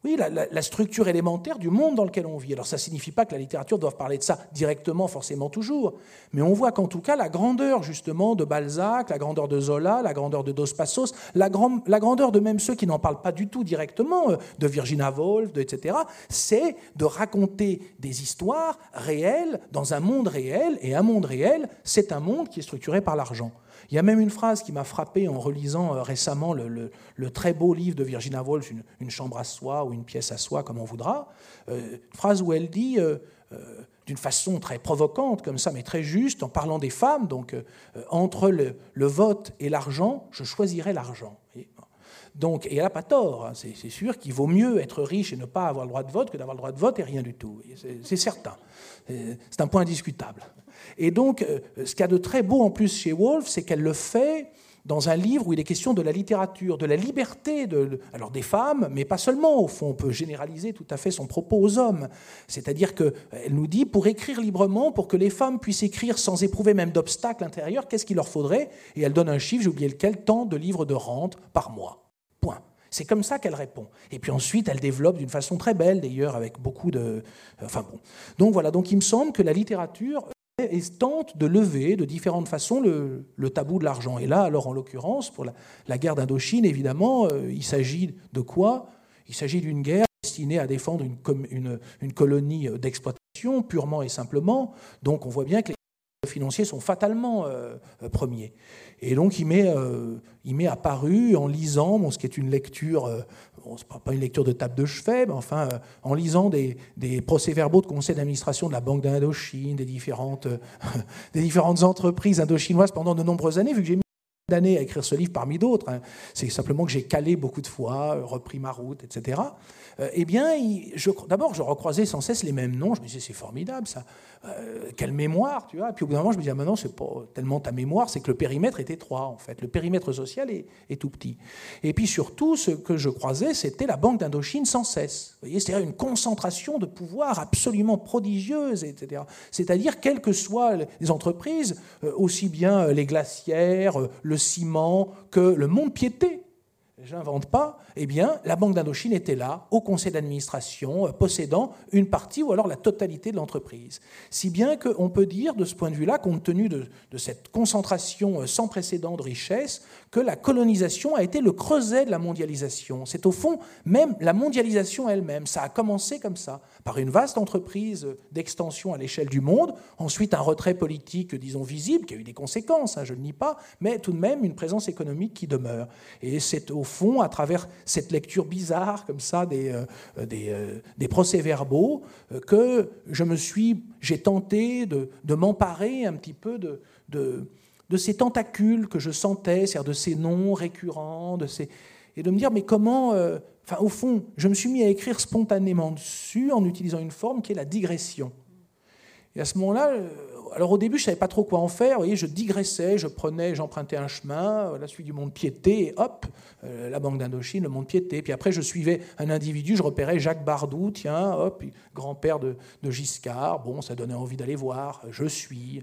oui, 0.04 0.16
la, 0.16 0.62
structure 0.62 1.08
élémentaire 1.08 1.58
du 1.58 1.70
monde 1.70 1.96
dans 1.96 2.04
lequel 2.04 2.24
on 2.24 2.36
vit. 2.36 2.52
Alors 2.52 2.66
ça 2.66 2.76
ne 2.76 2.80
signifie 2.80 3.10
pas 3.10 3.26
que 3.26 3.32
la 3.32 3.38
littérature 3.38 3.80
doive 3.80 3.96
parler 3.96 4.16
de 4.16 4.22
ça 4.22 4.38
directement, 4.52 5.08
forcément 5.08 5.50
toujours, 5.50 5.94
mais 6.32 6.40
on 6.40 6.52
voit 6.52 6.70
qu'en 6.70 6.86
tout 6.86 7.00
cas 7.00 7.16
la 7.16 7.28
grandeur 7.28 7.82
justement 7.82 8.36
de 8.36 8.44
Balzac, 8.44 9.10
la 9.10 9.18
grandeur 9.18 9.48
de 9.48 9.58
Zola, 9.58 10.00
la 10.02 10.12
grandeur 10.12 10.44
de 10.44 10.52
Dos 10.52 10.72
Passos, 10.76 11.12
la, 11.34 11.48
grandeur 11.50 12.30
de 12.30 12.38
même 12.38 12.60
ceux 12.60 12.76
qui 12.76 12.86
n'en 12.86 13.00
parlent 13.00 13.20
pas 13.20 13.32
du 13.32 13.48
tout 13.48 13.64
directement, 13.64 14.30
euh, 14.30 14.36
de 14.58 14.66
Virginia 14.68 15.10
Woolf, 15.10 15.56
etc., 15.56 15.96
c'est 16.28 16.76
de 16.94 17.04
raconter 17.04 17.80
des 17.98 18.22
histoires 18.22 18.78
réelles 18.92 19.60
dans 19.72 19.94
un 19.94 20.00
monde 20.00 20.28
réel, 20.28 20.78
et 20.80 20.94
un 20.94 21.02
monde 21.02 21.24
réel, 21.24 21.68
c'est 21.82 22.12
un 22.12 22.20
monde 22.20 22.48
qui 22.48 22.60
est 22.60 22.62
structuré 22.62 23.00
par 23.00 23.16
l'argent. 23.16 23.50
Il 23.90 23.94
y 23.94 23.98
a 23.98 24.02
même 24.02 24.20
une 24.20 24.30
phrase 24.30 24.62
qui 24.62 24.72
m'a 24.72 24.84
frappé 24.84 25.28
en 25.28 25.38
relisant 25.38 25.94
euh, 25.94 26.02
récemment 26.02 26.52
le, 26.52 26.90
très 27.32 27.52
beau 27.52 27.74
livre 27.74 27.96
de 27.96 28.04
Virginia 28.04 28.42
Woolf, 28.42 28.70
une, 29.00 29.10
chambre 29.10 29.38
à 29.38 29.44
soi 29.44 29.84
ou 29.84 29.92
une 29.92 30.04
pièce 30.04 30.32
à 30.32 30.38
soi, 30.38 30.62
comme 30.62 30.78
on 30.78 30.84
voudra. 30.84 31.28
Euh, 31.68 31.92
une 31.92 32.16
phrase 32.16 32.42
où 32.42 32.52
elle 32.52 32.68
dit, 32.68 32.98
euh, 32.98 33.18
d'une 34.06 34.16
façon 34.16 34.60
très 34.60 34.78
provocante 34.78 35.42
comme 35.42 35.58
ça, 35.58 35.70
mais 35.72 35.82
très 35.82 36.02
juste, 36.02 36.42
en 36.42 36.48
parlant 36.48 36.78
des 36.78 36.90
femmes, 36.90 37.26
donc 37.26 37.56
entre 38.10 38.50
le, 38.50 39.06
vote 39.06 39.52
et 39.58 39.68
l'argent, 39.68 40.28
je 40.30 40.44
choisirais 40.44 40.92
l'argent. 40.92 41.38
Donc, 42.34 42.66
et 42.66 42.76
elle 42.76 42.82
n'a 42.82 42.90
pas 42.90 43.02
tort, 43.02 43.46
hein, 43.46 43.52
c'est 43.54 43.90
sûr 43.90 44.16
qu'il 44.18 44.32
vaut 44.32 44.46
mieux 44.46 44.78
être 44.80 45.02
riche 45.02 45.32
et 45.32 45.36
ne 45.36 45.46
pas 45.46 45.66
avoir 45.66 45.86
le 45.86 45.88
droit 45.88 46.02
de 46.02 46.12
vote 46.12 46.30
que 46.30 46.36
d'avoir 46.36 46.54
le 46.54 46.58
droit 46.58 46.72
de 46.72 46.78
vote 46.78 46.98
et 46.98 47.02
rien 47.02 47.22
du 47.22 47.34
tout. 47.34 47.60
C'est 48.02 48.16
certain. 48.16 48.56
C'est 49.08 49.60
un 49.60 49.66
point 49.66 49.82
indiscutable. 49.82 50.42
Et 50.96 51.10
donc, 51.10 51.42
euh, 51.42 51.60
ce 51.84 51.92
qu'il 51.92 52.00
y 52.00 52.04
a 52.04 52.08
de 52.08 52.18
très 52.18 52.42
beau 52.42 52.62
en 52.62 52.70
plus 52.70 52.94
chez 52.94 53.12
Woolf, 53.12 53.46
c'est 53.46 53.62
qu'elle 53.62 53.82
le 53.82 53.92
fait 53.92 54.50
dans 54.88 55.10
un 55.10 55.16
livre 55.16 55.46
où 55.46 55.52
il 55.52 55.60
est 55.60 55.64
question 55.64 55.92
de 55.92 56.00
la 56.00 56.12
littérature, 56.12 56.78
de 56.78 56.86
la 56.86 56.96
liberté 56.96 57.66
alors 58.14 58.30
des 58.30 58.42
femmes, 58.42 58.88
mais 58.90 59.04
pas 59.04 59.18
seulement, 59.18 59.62
au 59.62 59.68
fond, 59.68 59.90
on 59.90 59.94
peut 59.94 60.10
généraliser 60.10 60.72
tout 60.72 60.86
à 60.90 60.96
fait 60.96 61.10
son 61.10 61.26
propos 61.26 61.58
aux 61.58 61.78
hommes. 61.78 62.08
C'est-à-dire 62.48 62.94
qu'elle 62.94 63.52
nous 63.52 63.66
dit, 63.66 63.84
pour 63.84 64.06
écrire 64.06 64.40
librement, 64.40 64.90
pour 64.90 65.06
que 65.06 65.18
les 65.18 65.30
femmes 65.30 65.60
puissent 65.60 65.82
écrire 65.82 66.18
sans 66.18 66.42
éprouver 66.42 66.72
même 66.72 66.90
d'obstacles 66.90 67.44
intérieurs, 67.44 67.86
qu'est-ce 67.86 68.06
qu'il 68.06 68.16
leur 68.16 68.28
faudrait? 68.28 68.70
Et 68.96 69.02
elle 69.02 69.12
donne 69.12 69.28
un 69.28 69.38
chiffre, 69.38 69.62
j'ai 69.62 69.68
oublié 69.68 69.88
lequel, 69.88 70.24
tant 70.24 70.46
de 70.46 70.56
livres 70.56 70.86
de 70.86 70.94
rente 70.94 71.36
par 71.52 71.70
mois. 71.70 72.10
Point. 72.40 72.62
C'est 72.90 73.04
comme 73.04 73.22
ça 73.22 73.38
qu'elle 73.38 73.54
répond. 73.54 73.88
Et 74.10 74.18
puis 74.18 74.30
ensuite, 74.30 74.68
elle 74.68 74.80
développe 74.80 75.18
d'une 75.18 75.28
façon 75.28 75.58
très 75.58 75.74
belle, 75.74 76.00
d'ailleurs, 76.00 76.34
avec 76.34 76.58
beaucoup 76.58 76.90
de... 76.90 77.22
Enfin 77.62 77.82
bon. 77.82 77.98
Donc 78.38 78.54
voilà, 78.54 78.70
donc 78.70 78.90
il 78.90 78.96
me 78.96 79.02
semble 79.02 79.32
que 79.32 79.42
la 79.42 79.52
littérature 79.52 80.26
et 80.58 80.80
tente 80.98 81.36
de 81.36 81.46
lever 81.46 81.96
de 81.96 82.04
différentes 82.04 82.48
façons 82.48 82.80
le, 82.80 83.50
tabou 83.50 83.78
de 83.78 83.84
l'argent. 83.84 84.18
Et 84.18 84.26
là, 84.26 84.42
alors 84.42 84.66
en 84.66 84.72
l'occurrence, 84.72 85.30
pour 85.30 85.44
la, 85.44 85.98
guerre 85.98 86.16
d'Indochine, 86.16 86.64
évidemment, 86.64 87.26
euh, 87.26 87.50
il 87.50 87.62
s'agit 87.62 88.14
de 88.32 88.40
quoi? 88.40 88.90
Il 89.28 89.34
s'agit 89.34 89.60
d'une 89.60 89.82
guerre 89.82 90.06
destinée 90.22 90.58
à 90.58 90.66
défendre 90.66 91.04
une, 91.50 91.78
colonie 92.12 92.68
d'exploitation 92.78 93.62
purement 93.62 94.02
et 94.02 94.08
simplement. 94.08 94.72
Donc 95.02 95.26
on 95.26 95.28
voit 95.28 95.44
bien 95.44 95.62
que 95.62 95.68
les 95.68 96.28
financiers 96.28 96.64
sont 96.64 96.80
fatalement 96.80 97.46
euh, 97.46 97.76
euh, 98.02 98.08
premiers. 98.08 98.52
Et 99.00 99.14
donc 99.14 99.38
il 99.38 99.46
m'est 99.46 100.66
apparu 100.66 101.36
en 101.36 101.46
lisant, 101.46 102.00
bon, 102.00 102.10
ce 102.10 102.18
qui 102.18 102.26
est 102.26 102.36
une 102.36 102.50
lecture 102.50 103.08
ce 103.76 103.84
n'est 103.84 104.00
pas 104.00 104.12
une 104.12 104.20
lecture 104.20 104.44
de 104.44 104.52
table 104.52 104.74
de 104.74 104.86
chevet, 104.86 105.26
mais 105.26 105.32
enfin, 105.32 105.68
euh, 105.72 105.78
en 106.02 106.14
lisant 106.14 106.50
des, 106.50 106.76
procès-verbaux 107.26 107.82
de 107.82 107.86
conseil 107.86 108.16
d'administration 108.16 108.68
de 108.68 108.72
la 108.72 108.80
Banque 108.80 109.02
d'Indochine, 109.02 109.76
des 109.76 109.84
différentes, 109.84 110.46
euh, 110.46 110.58
des 111.34 111.42
différentes 111.42 111.82
entreprises 111.82 112.40
indochinoises 112.40 112.92
pendant 112.92 113.14
de 113.14 113.22
nombreuses 113.22 113.58
années, 113.58 113.74
vu 113.74 113.82
que 113.82 113.88
j'ai 113.88 113.98
d'années 114.48 114.78
à 114.78 114.80
écrire 114.80 115.04
ce 115.04 115.14
livre 115.14 115.32
parmi 115.32 115.58
d'autres, 115.58 115.88
hein. 115.88 116.00
c'est 116.34 116.48
simplement 116.48 116.84
que 116.84 116.90
j'ai 116.90 117.04
calé 117.04 117.36
beaucoup 117.36 117.60
de 117.60 117.66
fois, 117.66 118.20
repris 118.22 118.58
ma 118.58 118.72
route, 118.72 119.04
etc. 119.04 119.40
Euh, 120.00 120.08
eh 120.12 120.24
bien, 120.24 120.52
d'abord, 121.28 121.54
je 121.54 121.62
recroisais 121.62 122.06
sans 122.06 122.20
cesse 122.20 122.42
les 122.44 122.52
mêmes 122.52 122.76
noms. 122.76 122.94
Je 122.94 123.00
me 123.00 123.06
disais, 123.06 123.20
c'est 123.20 123.32
formidable, 123.32 123.86
ça. 123.86 124.04
Euh, 124.44 124.90
quelle 124.96 125.12
mémoire, 125.12 125.66
tu 125.66 125.78
vois. 125.78 125.92
puis 125.92 126.04
au 126.04 126.06
bout 126.06 126.12
d'un 126.12 126.20
moment, 126.20 126.30
je 126.30 126.36
me 126.36 126.42
disais, 126.42 126.52
ah, 126.52 126.54
maintenant, 126.54 126.76
c'est 126.76 126.94
pas 126.94 127.26
tellement 127.34 127.58
ta 127.58 127.72
mémoire, 127.72 128.08
c'est 128.08 128.20
que 128.20 128.28
le 128.28 128.36
périmètre 128.36 128.78
est 128.78 128.90
étroit, 128.90 129.26
en 129.26 129.36
fait. 129.36 129.60
Le 129.60 129.66
périmètre 129.66 130.12
social 130.12 130.48
est, 130.50 130.96
tout 130.96 131.10
petit. 131.10 131.36
Et 131.82 131.92
puis 131.92 132.06
surtout, 132.06 132.56
ce 132.56 132.70
que 132.70 132.96
je 132.96 133.08
croisais, 133.08 133.52
c'était 133.54 133.86
la 133.86 133.96
Banque 133.96 134.20
d'Indochine 134.20 134.64
sans 134.64 134.84
cesse. 134.84 135.30
Vous 135.32 135.48
voyez, 135.48 135.60
c'est-à-dire 135.60 135.86
une 135.86 135.94
concentration 135.94 136.78
de 136.78 136.86
pouvoir 136.86 137.40
absolument 137.40 137.98
prodigieuse, 137.98 138.84
etc. 138.84 139.22
C'est-à-dire, 139.50 139.98
quelles 139.98 140.20
que 140.20 140.32
soient 140.32 140.76
les 141.00 141.10
entreprises, 141.10 141.80
euh, 142.04 142.12
aussi 142.16 142.48
bien 142.48 142.88
les 142.88 143.06
glacières, 143.06 143.96
le 144.22 144.37
ciment, 144.38 145.12
que 145.30 145.40
le 145.40 145.66
monde 145.66 145.92
piété 145.92 146.42
j'invente 147.04 147.46
pas, 147.46 147.78
eh 147.96 148.06
bien, 148.06 148.40
la 148.44 148.56
Banque 148.56 148.74
d'Indochine 148.74 149.12
était 149.12 149.34
là, 149.34 149.66
au 149.70 149.80
conseil 149.80 150.12
d'administration, 150.12 151.06
euh, 151.06 151.12
possédant 151.12 151.72
une 151.92 152.08
partie 152.08 152.42
ou 152.42 152.52
alors 152.52 152.66
la 152.66 152.76
totalité 152.76 153.30
de 153.30 153.36
l'entreprise. 153.36 154.00
Si 154.30 154.50
bien 154.50 154.76
qu'on 154.76 155.08
peut 155.08 155.26
dire, 155.26 155.54
de 155.54 155.64
ce 155.64 155.74
point 155.74 155.90
de 155.90 155.96
vue-là, 155.96 156.18
compte 156.18 156.42
tenu 156.42 156.68
de, 156.68 156.88
cette 157.16 157.48
concentration 157.50 158.40
euh, 158.40 158.46
sans 158.46 158.68
précédent 158.68 159.16
de 159.16 159.22
richesses, 159.22 159.82
que 160.10 160.20
la 160.20 160.36
colonisation 160.36 161.14
a 161.14 161.22
été 161.22 161.40
le 161.40 161.52
creuset 161.52 162.04
de 162.04 162.10
la 162.10 162.18
mondialisation. 162.18 163.04
C'est 163.06 163.26
au 163.26 163.32
fond 163.32 163.58
même 163.84 164.16
la 164.20 164.32
mondialisation 164.32 165.08
elle-même. 165.08 165.46
Ça 165.46 165.62
a 165.62 165.68
commencé 165.68 166.18
comme 166.18 166.36
ça, 166.36 166.60
par 166.84 166.98
une 166.98 167.10
vaste 167.10 167.38
entreprise 167.38 168.06
d'extension 168.32 168.94
à 168.94 168.98
l'échelle 168.98 169.28
du 169.28 169.40
monde, 169.40 169.74
ensuite 169.98 170.34
un 170.34 170.40
retrait 170.40 170.74
politique, 170.74 171.34
disons, 171.34 171.62
visible, 171.62 172.06
qui 172.06 172.14
a 172.14 172.16
eu 172.16 172.24
des 172.24 172.32
conséquences, 172.32 172.96
hein, 172.96 173.04
je 173.04 173.14
ne 173.14 173.20
nie 173.20 173.32
pas, 173.32 173.56
mais 173.80 173.98
tout 173.98 174.12
de 174.12 174.18
même 174.18 174.44
une 174.44 174.54
présence 174.54 174.88
économique 174.88 175.34
qui 175.34 175.46
demeure. 175.46 175.88
Et 176.22 176.40
c'est 176.40 176.70
au 176.70 176.84
fond, 176.84 177.20
à 177.20 177.28
travers 177.28 177.68
cette 177.84 178.12
lecture 178.12 178.44
bizarre 178.44 179.04
comme 179.04 179.20
ça 179.20 179.46
des, 179.46 179.70
euh, 179.70 179.84
euh, 180.18 180.80
des, 180.96 181.08
procès-verbaux, 181.08 182.02
euh, 182.32 182.40
que 182.40 182.90
je 183.10 183.24
me 183.24 183.36
suis, 183.36 183.82
j'ai 184.00 184.18
tenté 184.18 184.86
de, 184.86 185.08
m'emparer 185.34 186.04
un 186.04 186.14
petit 186.14 186.32
peu 186.32 186.58
de, 186.58 186.80
de, 187.08 187.48
de, 187.88 187.96
ces 187.96 188.16
tentacules 188.16 188.88
que 188.88 188.98
je 188.98 189.10
sentais, 189.10 189.66
c'est-à-dire 189.66 189.88
de 189.88 189.92
ces 189.92 190.14
noms 190.14 190.54
récurrents, 190.54 191.36
de 191.36 191.46
ces, 191.46 191.68
et 192.16 192.22
de 192.22 192.30
me 192.30 192.38
dire, 192.38 192.50
mais 192.50 192.62
comment, 192.62 193.10
enfin, 193.10 193.76
au 193.80 193.88
fond, 193.88 194.24
je 194.36 194.48
me 194.48 194.54
suis 194.54 194.68
mis 194.68 194.82
à 194.82 194.88
écrire 194.88 195.20
spontanément 195.20 195.92
dessus 195.92 196.52
en 196.52 196.64
utilisant 196.64 196.98
une 196.98 197.10
forme 197.10 197.42
qui 197.42 197.52
est 197.52 197.54
la 197.54 197.64
digression. 197.64 198.32
Et 199.36 199.40
à 199.40 199.44
ce 199.44 199.56
moment-là, 199.58 199.92
alors 200.54 200.72
au 200.72 200.78
début, 200.78 200.98
je 200.98 201.04
savais 201.04 201.16
pas 201.16 201.28
trop 201.28 201.44
quoi 201.44 201.58
en 201.60 201.68
faire. 201.68 201.92
Vous 201.92 202.04
voyez, 202.04 202.16
je 202.16 202.26
digressais, 202.26 202.98
je 202.98 203.06
prenais, 203.06 203.54
j'empruntais 203.54 203.96
un 203.96 204.08
chemin, 204.08 204.76
la 204.78 204.86
suite 204.86 205.06
du 205.06 205.12
monde 205.12 205.32
piété, 205.32 205.88
et 205.88 205.94
hop, 205.96 206.26
euh, 206.64 206.90
la 206.90 206.98
Banque 207.00 207.18
d'Indochine, 207.18 207.62
le 207.62 207.68
monde 207.68 207.86
piété. 207.86 208.22
Puis 208.22 208.32
après, 208.32 208.52
je 208.52 208.60
suivais 208.60 209.00
un 209.18 209.30
individu, 209.30 209.76
je 209.76 209.82
repérais 209.82 210.18
Jacques 210.18 210.44
Bardou, 210.44 210.90
tiens, 210.90 211.32
hop, 211.32 211.62
grand-père 211.94 212.38
de, 212.38 212.56
Giscard. 212.88 213.62
Bon, 213.62 213.82
ça 213.82 213.94
donnait 213.94 214.14
envie 214.14 214.36
d'aller 214.36 214.56
voir, 214.56 215.02
je 215.10 215.24
suis. 215.24 215.82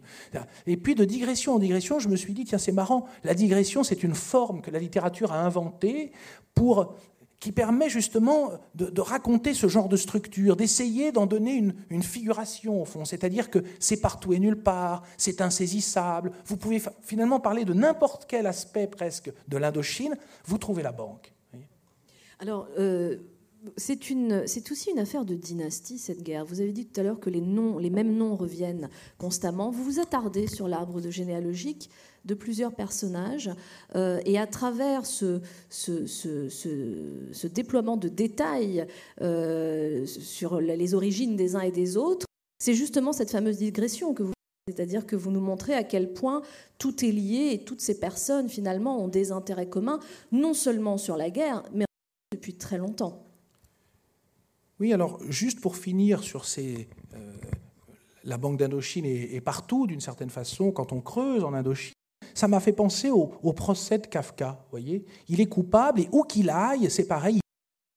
Et 0.67 0.77
puis 0.77 0.95
de 0.95 1.05
digression 1.05 1.55
en 1.55 1.59
digression, 1.59 1.99
je 1.99 2.09
me 2.09 2.15
suis 2.15 2.33
dit, 2.33 2.45
tiens, 2.45 2.57
c'est 2.57 2.71
marrant, 2.71 3.05
la 3.23 3.33
digression, 3.33 3.83
c'est 3.83 4.03
une 4.03 4.15
forme 4.15 4.61
que 4.61 4.71
la 4.71 4.79
littérature 4.79 5.31
a 5.31 5.39
inventée 5.39 6.11
pour 6.53 6.95
qui 7.39 7.51
permet 7.51 7.89
justement 7.89 8.51
de, 8.75 9.01
raconter 9.01 9.53
ce 9.53 9.67
genre 9.67 9.89
de 9.89 9.97
structure, 9.97 10.55
d'essayer 10.55 11.11
d'en 11.11 11.25
donner 11.25 11.53
une, 11.89 12.03
figuration 12.03 12.81
au 12.81 12.85
fond, 12.85 13.05
c'est-à-dire 13.05 13.49
que 13.49 13.59
c'est 13.79 14.01
partout 14.01 14.33
et 14.33 14.39
nulle 14.39 14.61
part, 14.61 15.03
c'est 15.17 15.41
insaisissable. 15.41 16.31
Vous 16.45 16.57
pouvez 16.57 16.81
finalement 17.01 17.39
parler 17.39 17.65
de 17.65 17.73
n'importe 17.73 18.25
quel 18.27 18.47
aspect 18.47 18.87
presque 18.87 19.31
de 19.47 19.57
l'Indochine, 19.57 20.15
vous 20.45 20.57
trouvez 20.57 20.83
la 20.83 20.91
banque. 20.91 21.33
Alors, 22.39 22.67
euh, 22.77 23.17
c'est 23.77 23.99
aussi 24.71 24.91
une 24.91 24.99
affaire 24.99 25.25
de 25.25 25.35
dynastie, 25.35 25.97
cette 25.97 26.21
guerre. 26.21 26.45
Vous 26.45 26.61
avez 26.61 26.71
dit 26.71 26.85
tout 26.85 26.99
à 26.99 27.03
l'heure 27.03 27.19
que 27.19 27.29
les, 27.29 27.41
les 27.41 27.89
mêmes 27.89 28.15
noms 28.15 28.35
reviennent 28.35 28.89
constamment. 29.17 29.71
Vous 29.71 29.83
vous 29.83 29.99
attardez 29.99 30.47
sur 30.47 30.67
l'arbre 30.67 31.01
de 31.01 31.09
généalogique 31.09 31.89
de 32.25 32.33
plusieurs 32.33 32.73
personnages. 32.73 33.51
Euh, 33.95 34.19
et 34.25 34.37
à 34.37 34.47
travers 34.47 35.05
ce, 35.05 35.39
déploiement 37.47 37.97
de 37.97 38.09
détails 38.09 38.85
euh, 39.21 40.05
sur 40.05 40.59
les 40.59 40.93
origines 40.93 41.35
des 41.35 41.55
uns 41.55 41.61
et 41.61 41.71
des 41.71 41.97
autres, 41.97 42.25
c'est 42.59 42.73
justement 42.73 43.13
cette 43.13 43.31
fameuse 43.31 43.57
digression 43.57 44.13
que 44.13 44.23
vous 44.23 44.33
c'est-à-dire 44.67 45.05
que 45.05 45.15
vous 45.15 45.29
nous 45.29 45.41
montrez 45.41 45.75
à 45.75 45.83
quel 45.83 46.11
point 46.11 46.41
tout 46.79 47.05
est 47.05 47.11
lié 47.11 47.51
et 47.53 47.63
toutes 47.63 47.81
ces 47.81 47.99
personnes, 47.99 48.49
finalement, 48.49 48.99
ont 48.99 49.07
des 49.07 49.31
intérêts 49.31 49.69
communs, 49.69 49.99
non 50.31 50.55
seulement 50.55 50.97
sur 50.97 51.17
la 51.17 51.29
guerre, 51.29 51.61
mais 51.71 51.85
depuis 52.33 52.55
très 52.55 52.79
longtemps. 52.79 53.27
Oui, 54.79 54.91
alors 54.91 55.19
juste 55.29 55.61
pour 55.61 55.77
finir 55.77 56.23
sur 56.23 56.45
ces... 56.45 56.87
Euh, 57.13 57.33
la 58.23 58.37
Banque 58.37 58.57
d'Indochine 58.57 59.05
est, 59.05 59.39
partout, 59.39 59.85
d'une 59.85 60.01
certaine 60.01 60.31
façon, 60.31 60.71
quand 60.71 60.91
on 60.91 60.99
creuse 60.99 61.43
en 61.43 61.53
Indochine. 61.53 61.93
Ça 62.35 62.49
m'a 62.49 62.59
fait 62.59 62.73
penser 62.73 63.09
au, 63.09 63.53
procès 63.53 63.97
de 63.97 64.07
Kafka, 64.07 64.59
voyez. 64.69 65.05
Il 65.29 65.39
est 65.39 65.45
coupable 65.45 66.01
et 66.01 66.09
où 66.11 66.23
qu'il 66.23 66.49
aille, 66.49 66.91
c'est 66.91 67.07
pareil, 67.07 67.39